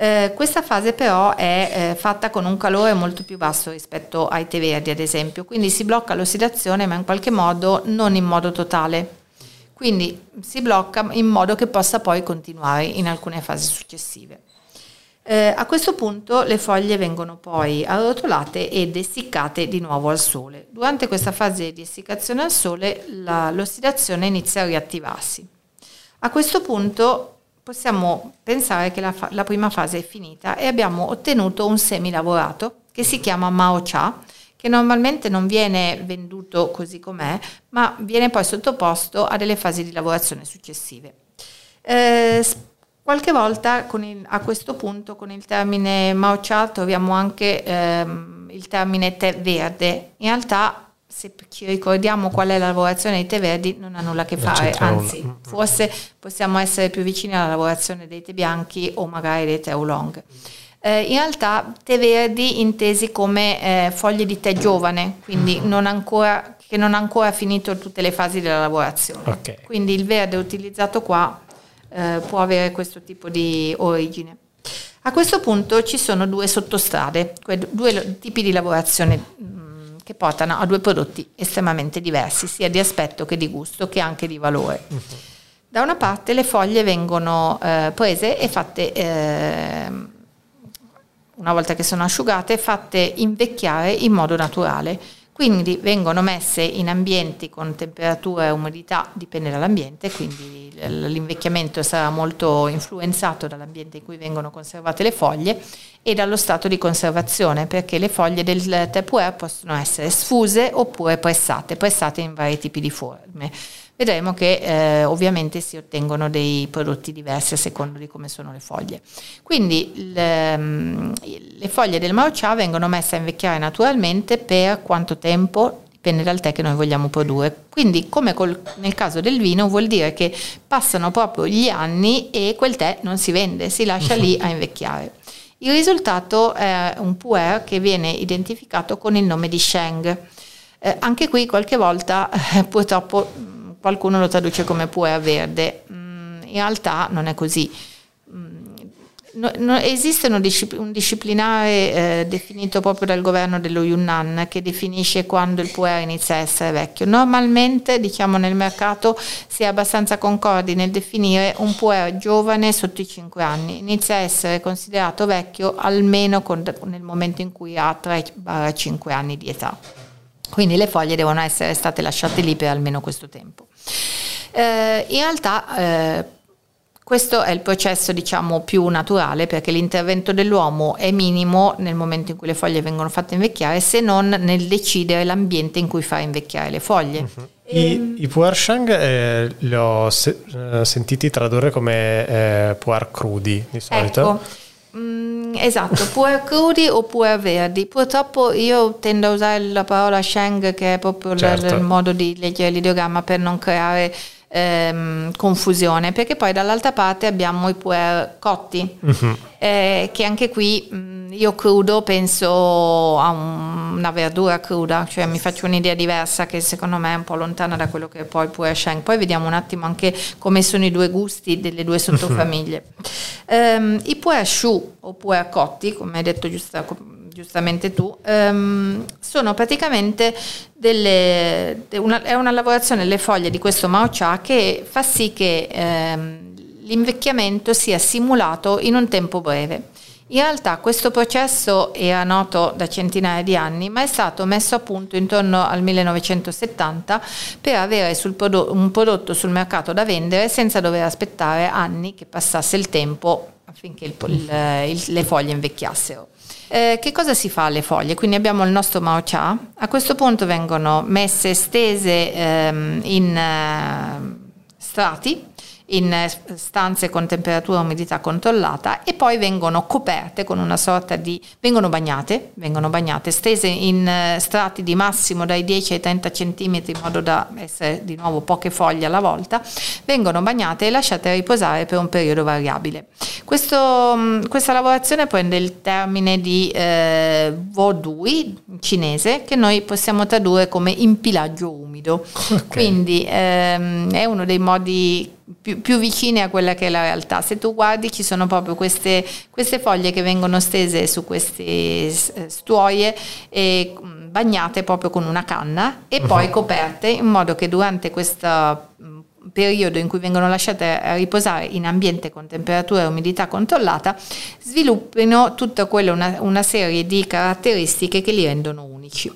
Eh, 0.00 0.32
questa 0.34 0.62
fase 0.62 0.92
però 0.92 1.34
è 1.34 1.90
eh, 1.90 1.94
fatta 1.96 2.30
con 2.30 2.44
un 2.44 2.56
calore 2.56 2.94
molto 2.94 3.24
più 3.24 3.36
basso 3.36 3.72
rispetto 3.72 4.28
ai 4.28 4.46
tè 4.46 4.60
verdi 4.60 4.90
ad 4.90 5.00
esempio, 5.00 5.44
quindi 5.44 5.70
si 5.70 5.82
blocca 5.84 6.14
l'ossidazione 6.14 6.86
ma 6.86 6.94
in 6.94 7.04
qualche 7.04 7.32
modo 7.32 7.82
non 7.86 8.14
in 8.14 8.24
modo 8.24 8.52
totale, 8.52 9.16
quindi 9.74 10.26
si 10.40 10.62
blocca 10.62 11.06
in 11.10 11.26
modo 11.26 11.56
che 11.56 11.66
possa 11.66 11.98
poi 11.98 12.22
continuare 12.22 12.84
in 12.84 13.08
alcune 13.08 13.40
fasi 13.40 13.66
successive. 13.66 14.40
Eh, 15.30 15.52
a 15.54 15.66
questo 15.66 15.92
punto 15.92 16.42
le 16.42 16.56
foglie 16.56 16.96
vengono 16.96 17.36
poi 17.36 17.84
arrotolate 17.84 18.70
ed 18.70 18.96
essiccate 18.96 19.68
di 19.68 19.78
nuovo 19.78 20.08
al 20.08 20.18
sole. 20.18 20.68
Durante 20.70 21.06
questa 21.06 21.32
fase 21.32 21.74
di 21.74 21.82
essiccazione 21.82 22.44
al 22.44 22.50
sole 22.50 23.04
la, 23.08 23.50
l'ossidazione 23.50 24.24
inizia 24.24 24.62
a 24.62 24.64
riattivarsi. 24.64 25.46
A 26.20 26.30
questo 26.30 26.62
punto 26.62 27.40
possiamo 27.62 28.36
pensare 28.42 28.90
che 28.90 29.02
la, 29.02 29.12
fa- 29.12 29.28
la, 29.32 29.44
prima 29.44 29.68
fase 29.68 29.98
è 29.98 30.02
finita 30.02 30.56
e 30.56 30.66
abbiamo 30.66 31.10
ottenuto 31.10 31.66
un 31.66 31.76
semilavorato 31.76 32.76
che 32.90 33.04
si 33.04 33.20
chiama 33.20 33.50
Mao 33.50 33.82
Cha, 33.82 34.20
che 34.56 34.68
normalmente 34.68 35.28
non 35.28 35.46
viene 35.46 36.02
venduto 36.06 36.70
così 36.70 37.00
com'è, 37.00 37.38
ma 37.68 37.94
viene 37.98 38.30
poi 38.30 38.44
sottoposto 38.44 39.26
a 39.26 39.36
delle 39.36 39.56
fasi 39.56 39.84
di 39.84 39.92
lavorazione 39.92 40.46
successive. 40.46 41.12
Eh, 41.82 42.42
Qualche 43.08 43.32
volta 43.32 43.86
il, 44.00 44.26
a 44.28 44.40
questo 44.40 44.74
punto 44.74 45.16
con 45.16 45.30
il 45.30 45.42
termine 45.46 46.12
Maucha 46.12 46.68
troviamo 46.68 47.14
anche 47.14 47.64
ehm, 47.64 48.50
il 48.50 48.68
termine 48.68 49.16
tè 49.16 49.34
verde. 49.40 50.10
In 50.18 50.28
realtà 50.28 50.90
se 51.06 51.32
ci 51.48 51.64
ricordiamo 51.64 52.28
qual 52.28 52.48
è 52.48 52.58
la 52.58 52.66
lavorazione 52.66 53.16
dei 53.16 53.24
tè 53.24 53.40
verdi 53.40 53.78
non 53.80 53.94
ha 53.94 54.02
nulla 54.02 54.20
a 54.20 54.24
che 54.26 54.36
fare, 54.36 54.72
anzi 54.72 55.26
forse 55.40 55.90
possiamo 56.18 56.58
essere 56.58 56.90
più 56.90 57.00
vicini 57.00 57.34
alla 57.34 57.48
lavorazione 57.48 58.06
dei 58.08 58.20
tè 58.20 58.34
bianchi 58.34 58.92
o 58.96 59.06
magari 59.06 59.46
dei 59.46 59.60
tè 59.60 59.74
oolong. 59.74 60.22
Eh, 60.80 61.04
in 61.04 61.16
realtà 61.16 61.72
tè 61.82 61.98
verdi 61.98 62.60
intesi 62.60 63.10
come 63.10 63.86
eh, 63.86 63.90
foglie 63.90 64.26
di 64.26 64.38
tè 64.38 64.52
giovane, 64.52 65.14
quindi 65.24 65.60
non 65.60 65.86
ancora, 65.86 66.56
che 66.58 66.76
non 66.76 66.92
ha 66.92 66.98
ancora 66.98 67.32
finito 67.32 67.78
tutte 67.78 68.02
le 68.02 68.12
fasi 68.12 68.42
della 68.42 68.60
lavorazione. 68.60 69.22
Okay. 69.24 69.56
Quindi 69.64 69.94
il 69.94 70.04
verde 70.04 70.36
utilizzato 70.36 71.00
qua 71.00 71.46
eh, 71.90 72.20
può 72.26 72.40
avere 72.40 72.72
questo 72.72 73.02
tipo 73.02 73.28
di 73.28 73.74
origine. 73.78 74.36
A 75.02 75.12
questo 75.12 75.40
punto 75.40 75.82
ci 75.82 75.96
sono 75.96 76.26
due 76.26 76.46
sottostrade, 76.46 77.34
due 77.70 78.18
tipi 78.18 78.42
di 78.42 78.52
lavorazione 78.52 79.16
mh, 79.16 79.44
mm, 79.44 79.96
che 80.04 80.14
portano 80.14 80.58
a 80.58 80.66
due 80.66 80.80
prodotti 80.80 81.30
estremamente 81.34 82.00
diversi, 82.00 82.46
sia 82.46 82.68
di 82.68 82.78
aspetto 82.78 83.24
che 83.24 83.36
di 83.36 83.48
gusto 83.48 83.88
che 83.88 84.00
anche 84.00 84.26
di 84.26 84.38
valore. 84.38 84.84
Uh-huh. 84.88 85.00
Da 85.70 85.82
una 85.82 85.96
parte 85.96 86.32
le 86.32 86.44
foglie 86.44 86.82
vengono 86.82 87.58
eh, 87.62 87.92
prese 87.94 88.38
e 88.38 88.48
fatte, 88.48 88.92
eh, 88.92 89.86
una 91.36 91.52
volta 91.52 91.74
che 91.74 91.82
sono 91.82 92.04
asciugate, 92.04 92.58
fatte 92.58 92.98
invecchiare 93.16 93.92
in 93.92 94.12
modo 94.12 94.34
naturale 94.36 94.98
quindi 95.38 95.78
vengono 95.80 96.20
messe 96.20 96.62
in 96.62 96.88
ambienti 96.88 97.48
con 97.48 97.76
temperatura 97.76 98.46
e 98.46 98.50
umidità, 98.50 99.08
dipende 99.12 99.52
dall'ambiente, 99.52 100.10
quindi 100.10 100.72
l'invecchiamento 100.84 101.80
sarà 101.84 102.10
molto 102.10 102.66
influenzato 102.66 103.46
dall'ambiente 103.46 103.98
in 103.98 104.04
cui 104.04 104.16
vengono 104.16 104.50
conservate 104.50 105.04
le 105.04 105.12
foglie 105.12 105.62
e 106.02 106.14
dallo 106.14 106.36
stato 106.36 106.66
di 106.66 106.76
conservazione, 106.76 107.68
perché 107.68 107.98
le 107.98 108.08
foglie 108.08 108.42
del 108.42 109.04
puer 109.04 109.36
possono 109.36 109.74
essere 109.74 110.10
sfuse 110.10 110.72
oppure 110.72 111.18
pressate, 111.18 111.76
pressate 111.76 112.20
in 112.20 112.34
vari 112.34 112.58
tipi 112.58 112.80
di 112.80 112.90
forme 112.90 113.52
vedremo 113.98 114.32
che 114.32 114.60
eh, 114.62 115.04
ovviamente 115.04 115.60
si 115.60 115.76
ottengono 115.76 116.30
dei 116.30 116.68
prodotti 116.70 117.12
diversi 117.12 117.54
a 117.54 117.56
seconda 117.56 117.98
di 117.98 118.06
come 118.06 118.28
sono 118.28 118.52
le 118.52 118.60
foglie. 118.60 119.00
Quindi 119.42 120.12
le, 120.12 120.56
mm, 120.56 121.12
le 121.58 121.68
foglie 121.68 121.98
del 121.98 122.12
Maucha 122.12 122.54
vengono 122.54 122.86
messe 122.86 123.16
a 123.16 123.18
invecchiare 123.18 123.58
naturalmente 123.58 124.38
per 124.38 124.82
quanto 124.82 125.18
tempo? 125.18 125.82
Dipende 125.90 126.22
dal 126.22 126.38
tè 126.38 126.52
che 126.52 126.62
noi 126.62 126.76
vogliamo 126.76 127.08
produrre. 127.08 127.64
Quindi, 127.68 128.08
come 128.08 128.34
col, 128.34 128.62
nel 128.76 128.94
caso 128.94 129.20
del 129.20 129.40
vino, 129.40 129.68
vuol 129.68 129.88
dire 129.88 130.14
che 130.14 130.32
passano 130.64 131.10
proprio 131.10 131.48
gli 131.48 131.68
anni 131.68 132.30
e 132.30 132.54
quel 132.56 132.76
tè 132.76 132.98
non 133.00 133.18
si 133.18 133.32
vende, 133.32 133.68
si 133.68 133.84
lascia 133.84 134.14
lì 134.14 134.38
a 134.40 134.48
invecchiare. 134.48 135.14
Il 135.58 135.72
risultato 135.72 136.54
è 136.54 136.94
un 136.98 137.16
puer 137.16 137.64
che 137.64 137.80
viene 137.80 138.12
identificato 138.12 138.96
con 138.96 139.16
il 139.16 139.24
nome 139.24 139.48
di 139.48 139.58
Sheng. 139.58 140.16
Eh, 140.78 140.96
anche 141.00 141.28
qui 141.28 141.46
qualche 141.46 141.76
volta 141.76 142.30
eh, 142.54 142.62
purtroppo 142.62 143.56
qualcuno 143.80 144.18
lo 144.18 144.28
traduce 144.28 144.64
come 144.64 144.86
puer 144.86 145.20
verde, 145.20 145.84
mm, 145.90 146.42
in 146.44 146.52
realtà 146.54 147.08
non 147.10 147.26
è 147.26 147.34
così. 147.34 147.70
Mm, 148.32 148.58
no, 149.34 149.50
no, 149.58 149.76
esiste 149.76 150.26
un, 150.28 150.40
discipl- 150.40 150.78
un 150.78 150.92
disciplinare 150.92 151.70
eh, 151.70 152.26
definito 152.28 152.80
proprio 152.80 153.06
dal 153.06 153.20
governo 153.20 153.60
dello 153.60 153.82
Yunnan 153.82 154.46
che 154.48 154.62
definisce 154.62 155.26
quando 155.26 155.60
il 155.60 155.70
puer 155.70 156.02
inizia 156.02 156.36
a 156.36 156.38
essere 156.38 156.72
vecchio. 156.72 157.06
Normalmente, 157.06 158.00
diciamo 158.00 158.36
nel 158.36 158.54
mercato, 158.54 159.16
si 159.46 159.62
è 159.62 159.66
abbastanza 159.66 160.18
concordi 160.18 160.74
nel 160.74 160.90
definire 160.90 161.54
un 161.58 161.74
puer 161.74 162.16
giovane 162.16 162.72
sotto 162.72 163.00
i 163.00 163.06
5 163.06 163.42
anni. 163.42 163.78
Inizia 163.78 164.16
a 164.16 164.18
essere 164.18 164.60
considerato 164.60 165.26
vecchio 165.26 165.74
almeno 165.76 166.42
con, 166.42 166.62
nel 166.84 167.02
momento 167.02 167.42
in 167.42 167.52
cui 167.52 167.78
ha 167.78 167.98
3-5 168.02 169.12
anni 169.12 169.36
di 169.36 169.48
età. 169.48 169.78
Quindi 170.50 170.76
le 170.76 170.86
foglie 170.86 171.14
devono 171.14 171.40
essere 171.40 171.74
state 171.74 172.02
lasciate 172.02 172.40
lì 172.40 172.56
per 172.56 172.70
almeno 172.70 173.00
questo 173.00 173.28
tempo. 173.28 173.67
Eh, 174.50 175.06
in 175.08 175.20
realtà 175.20 175.76
eh, 175.76 176.24
questo 177.08 177.42
è 177.42 177.52
il 177.52 177.60
processo 177.60 178.12
diciamo 178.12 178.60
più 178.60 178.86
naturale 178.88 179.46
perché 179.46 179.70
l'intervento 179.70 180.34
dell'uomo 180.34 180.94
è 180.96 181.10
minimo 181.10 181.74
nel 181.78 181.94
momento 181.94 182.32
in 182.32 182.36
cui 182.36 182.48
le 182.48 182.54
foglie 182.54 182.82
vengono 182.82 183.08
fatte 183.08 183.32
invecchiare 183.32 183.80
se 183.80 184.00
non 184.00 184.28
nel 184.28 184.66
decidere 184.66 185.24
l'ambiente 185.24 185.78
in 185.78 185.88
cui 185.88 186.02
fare 186.02 186.22
invecchiare 186.22 186.68
le 186.68 186.80
foglie. 186.80 187.20
Uh-huh. 187.20 187.48
I, 187.70 188.16
I 188.18 188.28
puer 188.28 188.54
shang 188.54 188.90
eh, 188.90 189.54
li 189.58 189.74
ho 189.74 190.10
se- 190.10 190.42
eh, 190.54 190.84
sentiti 190.84 191.30
tradurre 191.30 191.70
come 191.70 192.26
eh, 192.26 192.74
puer 192.74 193.10
crudi 193.10 193.64
di 193.70 193.80
solito. 193.80 194.20
Ecco. 194.20 194.66
Mm, 194.98 195.54
esatto, 195.56 196.08
puer 196.12 196.42
crudi 196.42 196.88
o 196.88 197.04
puer 197.04 197.38
verdi. 197.38 197.86
Purtroppo 197.86 198.52
io 198.52 198.96
tendo 198.98 199.28
a 199.28 199.30
usare 199.30 199.62
la 199.64 199.84
parola 199.84 200.20
Sheng 200.20 200.74
che 200.74 200.94
è 200.94 200.98
proprio 200.98 201.36
certo. 201.36 201.74
il 201.74 201.82
modo 201.82 202.12
di 202.12 202.36
leggere 202.38 202.70
l'ideogramma 202.70 203.22
per 203.22 203.38
non 203.38 203.58
creare 203.58 204.12
ehm, 204.48 205.32
confusione, 205.36 206.12
perché 206.12 206.36
poi 206.36 206.52
dall'altra 206.52 206.92
parte 206.92 207.26
abbiamo 207.26 207.68
i 207.68 207.74
puer 207.74 208.36
cotti, 208.38 208.98
uh-huh. 209.00 209.36
eh, 209.58 210.10
che 210.12 210.24
anche 210.24 210.48
qui 210.48 210.88
mh, 210.90 211.32
io 211.32 211.54
crudo 211.54 212.02
penso 212.02 213.18
a 213.20 213.30
un, 213.30 213.96
una 213.98 214.10
verdura 214.10 214.60
cruda, 214.60 215.06
cioè 215.08 215.26
mi 215.26 215.38
faccio 215.38 215.66
un'idea 215.66 215.94
diversa 215.94 216.46
che 216.46 216.60
secondo 216.60 216.96
me 216.96 217.12
è 217.12 217.16
un 217.16 217.24
po' 217.24 217.36
lontana 217.36 217.76
da 217.76 217.88
quello 217.88 218.08
che 218.08 218.20
è 218.20 218.24
poi 218.24 218.44
il 218.44 218.50
puer 218.50 218.76
sheng. 218.76 219.02
Poi 219.02 219.18
vediamo 219.18 219.46
un 219.46 219.52
attimo 219.52 219.84
anche 219.84 220.14
come 220.38 220.62
sono 220.62 220.84
i 220.84 220.90
due 220.90 221.10
gusti 221.10 221.60
delle 221.60 221.84
due 221.84 221.98
sottofamiglie. 221.98 222.84
Uh-huh. 223.46 223.56
Um, 223.56 224.00
I 224.04 224.16
puer 224.16 224.46
shu 224.46 224.94
o 225.00 225.14
puer 225.14 225.48
cotti, 225.48 225.92
come 225.92 226.16
hai 226.16 226.22
detto 226.22 226.50
giustamente, 226.50 226.96
giustamente 227.38 227.94
tu, 227.94 228.16
ehm, 228.24 229.04
sono 229.20 229.54
praticamente 229.54 230.34
delle, 230.72 231.86
una, 231.92 232.20
è 232.20 232.34
una 232.34 232.50
lavorazione 232.50 233.04
delle 233.04 233.16
foglie 233.16 233.48
di 233.48 233.58
questo 233.58 233.86
Mao 233.88 234.08
Cha 234.10 234.40
che 234.40 234.84
fa 234.84 235.04
sì 235.04 235.32
che 235.32 235.68
ehm, 235.70 236.54
l'invecchiamento 236.80 237.72
sia 237.72 237.98
simulato 237.98 238.80
in 238.80 238.96
un 238.96 239.06
tempo 239.06 239.40
breve. 239.40 239.90
In 240.30 240.40
realtà 240.40 240.78
questo 240.78 241.12
processo 241.12 241.94
era 241.94 242.24
noto 242.24 242.74
da 242.76 242.88
centinaia 242.88 243.44
di 243.44 243.54
anni, 243.54 243.88
ma 243.88 244.02
è 244.02 244.08
stato 244.08 244.44
messo 244.44 244.74
a 244.74 244.80
punto 244.80 245.14
intorno 245.14 245.64
al 245.64 245.80
1970 245.80 247.22
per 247.60 247.76
avere 247.76 248.18
prodotto, 248.34 248.72
un 248.72 248.90
prodotto 248.90 249.32
sul 249.32 249.50
mercato 249.50 249.92
da 249.92 250.04
vendere 250.04 250.48
senza 250.48 250.80
dover 250.80 251.04
aspettare 251.04 251.68
anni 251.68 252.16
che 252.16 252.26
passasse 252.26 252.76
il 252.76 252.88
tempo 252.88 253.52
affinché 253.68 254.06
il, 254.06 254.14
il, 254.26 254.50
il, 254.88 255.12
le 255.12 255.24
foglie 255.24 255.52
invecchiassero. 255.52 256.28
Eh, 256.68 256.98
che 257.00 257.12
cosa 257.12 257.34
si 257.34 257.48
fa 257.48 257.64
alle 257.64 257.82
foglie? 257.82 258.14
Quindi 258.14 258.36
abbiamo 258.36 258.64
il 258.64 258.70
nostro 258.70 259.00
Mao 259.00 259.22
Cha, 259.24 259.56
a 259.74 259.88
questo 259.88 260.14
punto 260.14 260.46
vengono 260.46 261.02
messe 261.06 261.54
stese 261.54 262.32
ehm, 262.32 263.00
in 263.04 263.36
eh, 263.36 264.36
strati 264.76 265.47
in 265.90 266.12
eh, 266.12 266.30
stanze 266.54 267.08
con 267.08 267.26
temperatura 267.26 267.78
e 267.78 267.82
umidità 267.82 268.20
controllata 268.20 269.02
e 269.02 269.14
poi 269.14 269.38
vengono 269.38 269.86
coperte 269.86 270.44
con 270.44 270.58
una 270.58 270.76
sorta 270.76 271.16
di 271.16 271.40
vengono 271.60 271.88
bagnate, 271.88 272.50
vengono 272.54 272.90
bagnate, 272.90 273.30
stese 273.30 273.66
in 273.68 274.06
eh, 274.06 274.38
strati 274.40 274.82
di 274.82 274.94
massimo 274.94 275.46
dai 275.46 275.64
10 275.64 275.94
ai 275.94 276.00
30 276.00 276.30
cm 276.30 276.82
in 276.86 277.00
modo 277.02 277.20
da 277.20 277.48
essere 277.56 278.00
di 278.04 278.16
nuovo 278.16 278.40
poche 278.40 278.70
foglie 278.70 279.06
alla 279.06 279.20
volta, 279.20 279.62
vengono 280.04 280.42
bagnate 280.42 280.86
e 280.86 280.90
lasciate 280.90 281.32
riposare 281.34 281.86
per 281.86 281.98
un 281.98 282.08
periodo 282.08 282.44
variabile. 282.44 283.06
Questo, 283.44 284.14
mm, 284.14 284.42
questa 284.48 284.72
lavorazione 284.72 285.26
prende 285.26 285.56
il 285.56 285.80
termine 285.80 286.40
di 286.40 286.70
eh, 286.74 287.54
Vodui 287.56 288.56
cinese 288.80 289.44
che 289.44 289.56
noi 289.56 289.80
possiamo 289.82 290.26
tradurre 290.26 290.68
come 290.68 290.90
impilaggio 290.90 291.70
umido. 291.70 292.24
Okay. 292.48 292.66
Quindi 292.68 293.24
ehm, 293.26 294.10
è 294.10 294.24
uno 294.24 294.44
dei 294.44 294.58
modi 294.58 295.36
più, 295.60 295.80
più, 295.80 295.98
vicine 295.98 296.42
a 296.42 296.48
quella 296.48 296.74
che 296.74 296.86
è 296.86 296.90
la 296.90 297.02
realtà. 297.02 297.40
Se 297.40 297.58
tu 297.58 297.74
guardi 297.74 298.10
ci 298.10 298.22
sono 298.22 298.46
proprio 298.46 298.74
queste, 298.74 299.24
queste 299.50 299.78
foglie 299.78 300.10
che 300.10 300.22
vengono 300.22 300.60
stese 300.60 301.06
su 301.06 301.24
queste 301.24 301.64
eh, 301.64 302.12
stuoie 302.48 303.14
e 303.48 303.94
mm, 303.98 304.30
bagnate 304.30 304.82
proprio 304.82 305.10
con 305.10 305.24
una 305.24 305.44
canna 305.44 306.04
e 306.08 306.18
uh-huh. 306.20 306.26
poi 306.26 306.50
coperte 306.50 307.08
in 307.08 307.26
modo 307.26 307.54
che 307.54 307.68
durante 307.68 308.10
questo 308.10 308.48
mm, 309.02 309.18
periodo 309.52 309.98
in 309.98 310.08
cui 310.08 310.18
vengono 310.18 310.48
lasciate 310.48 311.00
riposare 311.16 311.64
in 311.64 311.86
ambiente 311.86 312.30
con 312.30 312.46
temperatura 312.46 313.02
e 313.02 313.06
umidità 313.06 313.46
controllata, 313.46 314.16
sviluppino 314.60 315.54
tutta 315.54 315.86
quella 315.86 316.12
una, 316.12 316.36
una 316.40 316.62
serie 316.62 317.06
di 317.06 317.26
caratteristiche 317.26 318.20
che 318.20 318.32
li 318.32 318.44
rendono 318.44 318.84
unici. 318.84 319.32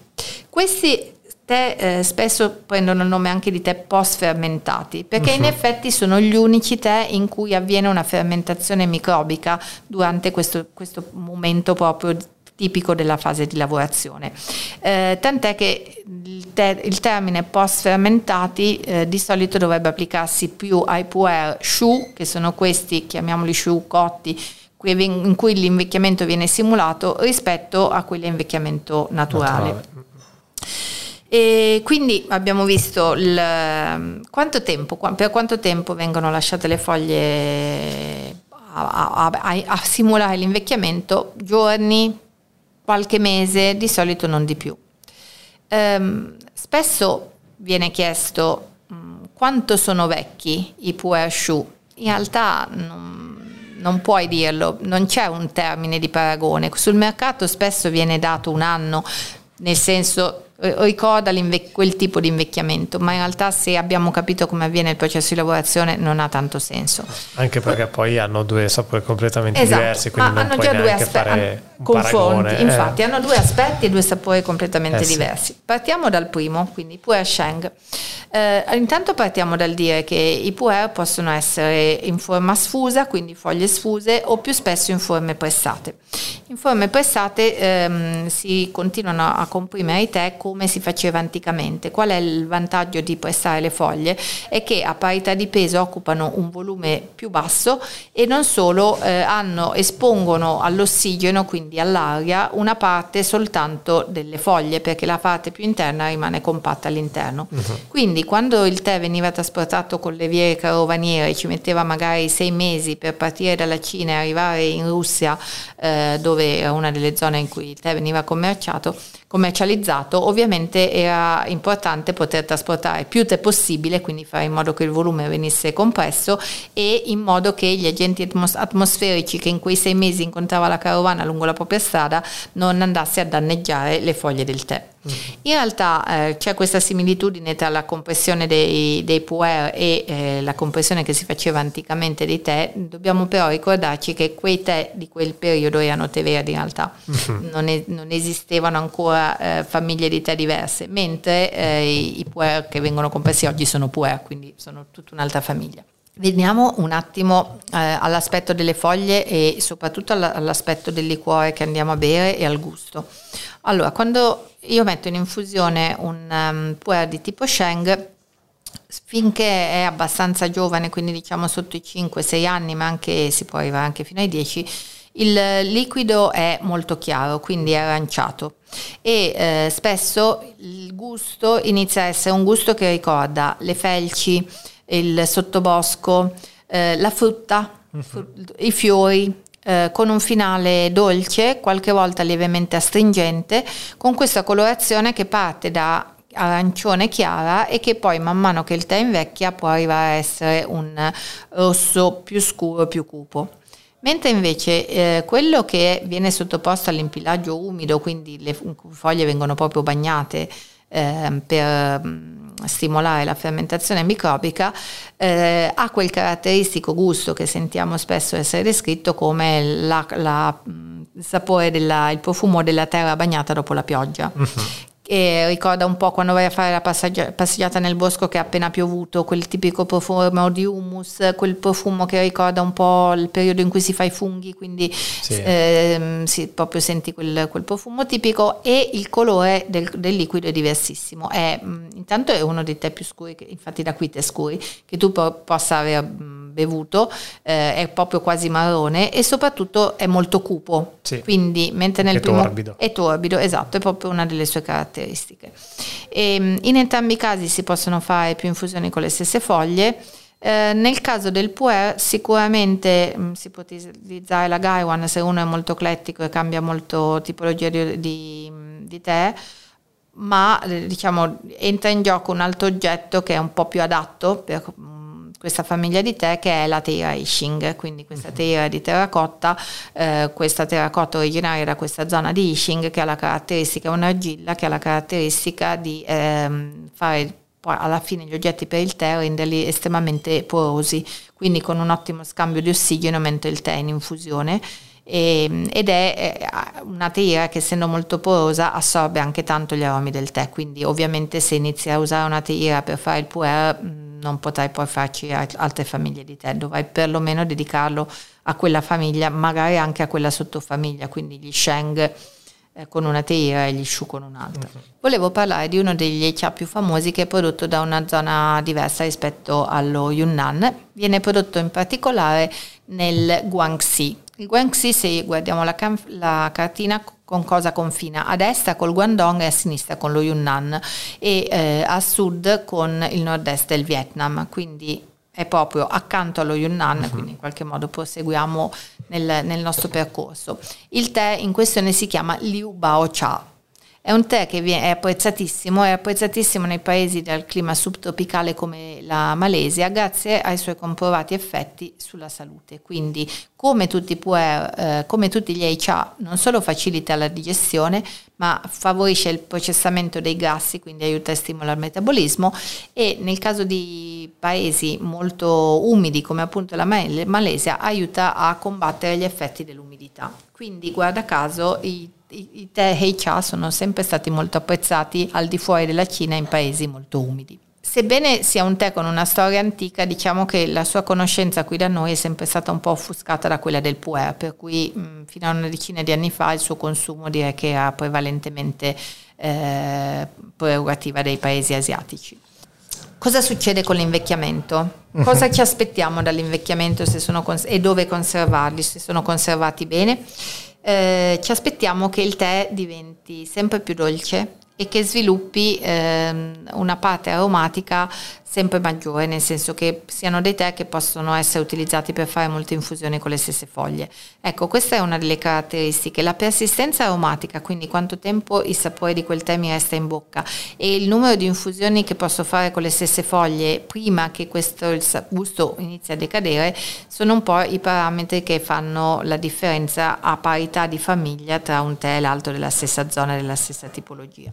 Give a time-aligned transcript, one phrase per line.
[0.50, 1.20] Questi
[1.52, 5.36] tè eh, spesso prendono il nome anche di tè post fermentati, perché uh-huh.
[5.36, 5.48] in mhm.
[5.48, 11.74] effetti sono gli unici tè in cui avviene una fermentazione microbica durante questo, questo momento
[11.74, 12.16] proprio
[12.56, 14.32] tipico della fase di lavorazione.
[14.80, 20.82] Eh, tant'è che il, te- il termine post fermentati eh, di solito dovrebbe applicarsi più
[20.86, 24.40] ai puer shu, che sono questi, chiamiamoli shu cotti,
[24.84, 29.72] in cui l'invecchiamento viene simulato rispetto a quelli a invecchiamento naturale.
[29.72, 30.02] naturale.
[31.34, 39.12] E quindi abbiamo visto il, quanto tempo, per quanto tempo vengono lasciate le foglie a,
[39.14, 42.18] a, a, a simulare l'invecchiamento, giorni,
[42.84, 44.76] qualche mese, di solito non di più.
[45.70, 51.66] Um, spesso viene chiesto um, quanto sono vecchi i puer shu.
[51.94, 56.68] In realtà non, non, puoi dirlo, non c'è un termine di paragone.
[56.74, 59.02] Sul mercato spesso viene dato un anno,
[59.60, 61.32] nel senso ricorda
[61.72, 65.36] quel tipo di invecchiamento, ma in realtà se abbiamo capito come avviene il processo di
[65.36, 67.04] lavorazione non ha tanto senso.
[67.34, 71.62] Anche perché poi hanno due sapori completamente esatto, diversi, quindi non puoi neanche aspe- fare
[71.76, 72.54] un confronti.
[72.54, 72.60] Eh.
[72.62, 75.52] Infatti hanno due aspetti e due sapori completamente eh, diversi.
[75.52, 75.58] Sì.
[75.64, 77.70] Partiamo dal primo, quindi puer sheng.
[78.34, 83.66] Eh, intanto partiamo dal dire che i puer possono essere in forma sfusa, quindi foglie
[83.66, 85.96] sfuse, o più spesso in forme pressate.
[86.46, 91.90] In forme pressate ehm, si continuano a comprimere i tè come si faceva anticamente.
[91.90, 94.18] Qual è il vantaggio di pressare le foglie?
[94.50, 97.80] È che a parità di peso occupano un volume più basso
[98.12, 105.06] e non solo eh, hanno, espongono all'ossigeno, quindi all'aria, una parte soltanto delle foglie perché
[105.06, 107.46] la parte più interna rimane compatta all'interno.
[107.48, 107.88] Uh-huh.
[107.88, 112.96] Quindi quando il tè veniva trasportato con le vie carovaniere ci metteva magari sei mesi
[112.96, 115.38] per partire dalla Cina e arrivare in Russia
[115.80, 118.94] eh, dove era una delle zone in cui il tè veniva commerciato,
[119.32, 124.90] commercializzato, ovviamente era importante poter trasportare più tè possibile, quindi fare in modo che il
[124.90, 126.38] volume venisse compresso
[126.74, 130.76] e in modo che gli agenti atmos- atmosferici che in quei sei mesi incontrava la
[130.76, 132.22] carovana lungo la propria strada
[132.52, 134.84] non andasse a danneggiare le foglie del tè.
[135.04, 140.54] In realtà eh, c'è questa similitudine tra la compressione dei, dei puer e eh, la
[140.54, 145.34] compressione che si faceva anticamente dei tè, dobbiamo però ricordarci che quei tè di quel
[145.34, 147.48] periodo erano tè verdi in realtà, mm-hmm.
[147.50, 152.68] non, è, non, esistevano ancora eh, famiglie di tè diverse, mentre eh, i, i puer
[152.68, 155.82] che vengono compressi oggi sono puer, quindi sono tutta un'altra famiglia.
[156.16, 161.96] Veniamo un attimo eh, all'aspetto delle foglie e soprattutto all'aspetto del liquore che andiamo a
[161.96, 163.08] bere e al gusto.
[163.62, 168.10] Allora, quando io metto in infusione un um, puer di tipo Sheng,
[169.04, 173.86] finché è abbastanza giovane, quindi diciamo sotto i 5-6 anni, ma anche, si può arrivare
[173.86, 174.68] anche fino ai 10,
[175.12, 175.32] il
[175.64, 178.56] liquido è molto chiaro, quindi è aranciato
[179.02, 184.46] e eh, spesso il gusto inizia a essere un gusto che ricorda le felci,
[184.86, 186.34] il sottobosco,
[186.66, 188.26] eh, la frutta, uh-huh.
[188.58, 193.64] i fiori, eh, con un finale dolce, qualche volta lievemente astringente,
[193.96, 198.86] con questa colorazione che parte da arancione chiara e che poi man mano che il
[198.86, 201.12] tè invecchia può arrivare a essere un
[201.50, 203.50] rosso più scuro, più cupo.
[204.00, 208.58] Mentre invece eh, quello che viene sottoposto all'impillaggio umido, quindi le
[208.90, 210.48] foglie vengono proprio bagnate
[210.92, 214.72] eh, per mm, stimolare la fermentazione microbica,
[215.16, 221.24] eh, ha quel caratteristico gusto che sentiamo spesso essere descritto come la, la, mm, il
[221.24, 226.10] sapore, della, il profumo della terra bagnata dopo la pioggia, uh-huh e ricorda un po'
[226.10, 230.48] quando vai a fare la passeggiata nel bosco che è appena piovuto, quel tipico profumo
[230.48, 234.10] di humus, quel profumo che ricorda un po' il periodo in cui si fa i
[234.10, 235.34] funghi, quindi sì.
[235.44, 240.50] ehm, sì, proprio senti quel, quel, profumo tipico e il colore del, del liquido è
[240.50, 241.28] diversissimo.
[241.28, 244.96] È, intanto è uno dei tè più scuri, che, infatti da qui tè scuri, che
[244.96, 246.10] tu po- possa aver
[246.52, 247.10] bevuto,
[247.42, 250.98] eh, è proprio quasi marrone e soprattutto è molto cupo.
[251.02, 251.20] Sì.
[251.20, 252.74] Quindi mentre nel è primo torbido.
[252.78, 255.52] è torbido, esatto, è proprio una delle sue caratteristiche.
[256.08, 259.96] E, ehm, in entrambi i casi si possono fare più infusioni con le stesse foglie.
[260.44, 265.40] Eh, nel caso del puer sicuramente mh, mm, si può utilizzare la Gaiwan se uno
[265.40, 269.32] è molto eclettico e cambia molto tipologia di, di, di tè,
[270.14, 274.38] ma eh, diciamo entra in gioco un altro oggetto che è un po' più adatto
[274.38, 274.64] per
[275.42, 278.34] questa famiglia di tè che è la Teira Ishing, quindi questa mhm.
[278.34, 279.58] teira di terracotta,
[279.92, 284.66] eh, questa terracotta originaria da questa zona di Ishing che ha la caratteristica, un'argilla che
[284.66, 289.66] ha la caratteristica di ehm, fare poi alla fine gli oggetti per il tè renderli
[289.66, 294.60] estremamente porosi, quindi con un ottimo scambio di ossigeno mentre il tè è in infusione.
[295.04, 296.38] E, ed è
[296.84, 301.40] una teira che essendo molto porosa assorbe anche tanto gli aromi del tè, quindi ovviamente
[301.40, 305.84] se inizi a usare una teira per fare il puer non potrai poi farci altre
[305.84, 308.08] famiglie di tè, dovrai perlomeno dedicarlo
[308.42, 312.12] a quella famiglia, magari anche a quella sottofamiglia, quindi gli Sheng
[312.74, 314.68] eh, con una teira e gli Shu con un'altra.
[314.72, 314.80] Uh-huh.
[315.00, 319.02] Volevo parlare di uno degli Echa più famosi che è prodotto da una zona diversa
[319.02, 322.52] rispetto allo Yunnan, viene prodotto in particolare
[322.86, 324.21] nel Guangxi.
[324.42, 328.26] Il Guangxi, se guardiamo la, can- la cartina, con cosa confina?
[328.26, 330.80] A destra col Guangdong e a sinistra con lo Yunnan
[331.20, 337.02] e eh, a sud con il nord-est del Vietnam, quindi è proprio accanto allo Yunnan,
[337.02, 337.10] uh-huh.
[337.10, 338.72] quindi in qualche modo proseguiamo
[339.06, 340.58] nel, nel, nostro percorso.
[340.88, 343.46] Il tè in questione si chiama Liu Bao Cha
[344.04, 349.36] è un tè che è apprezzatissimo, è apprezzatissimo nei paesi del clima subtropicale come la
[349.36, 352.80] Malesia grazie ai suoi comprovati effetti sulla salute.
[352.82, 358.02] Quindi come tutti, puer, eh, come tutti gli EICA non solo facilita la digestione
[358.36, 362.52] ma favorisce il processamento dei grassi, quindi aiuta a stimolare il metabolismo
[362.92, 369.22] e nel caso di paesi molto umidi come appunto la Malesia aiuta a combattere gli
[369.22, 370.34] effetti dell'umidità.
[370.50, 375.86] Quindi guarda caso i i, tè Heicha sono sempre stati molto apprezzati al di fuori
[375.86, 377.58] della Cina in paesi molto umidi.
[377.84, 381.88] Sebbene sia un tè con una storia antica, diciamo che la sua conoscenza qui da
[381.88, 385.48] noi è sempre stata un po' offuscata da quella del puer, per cui mh, fino
[385.48, 388.96] a una decina di anni fa il suo consumo direi che era prevalentemente
[389.36, 390.26] eh,
[390.56, 392.38] prerogativa dei paesi asiatici.
[393.18, 395.00] Cosa succede con l'invecchiamento?
[395.22, 397.04] Cosa ci aspettiamo dall'invecchiamento
[397.42, 400.24] cons- e dove conservarli, se sono conservati bene?
[400.82, 406.96] Eh, ci aspettiamo che il tè diventi sempre più dolce e che sviluppi ehm, una
[406.96, 408.10] parte aromatica
[408.52, 412.74] sempre maggiore, nel senso che siano dei tè che possono essere utilizzati per fare molte
[412.74, 414.10] infusioni con le stesse foglie.
[414.42, 416.20] Ecco, questa è una delle caratteristiche.
[416.20, 420.44] La persistenza aromatica, quindi quanto tempo il sapore di quel tè mi resta in bocca
[420.76, 424.98] e il numero di infusioni che posso fare con le stesse foglie prima che questo
[425.30, 426.76] gusto inizi a decadere,
[427.08, 431.96] sono un po' i parametri che fanno la differenza a parità di famiglia tra un
[431.96, 434.52] tè e l'altro della stessa zona, della stessa tipologia.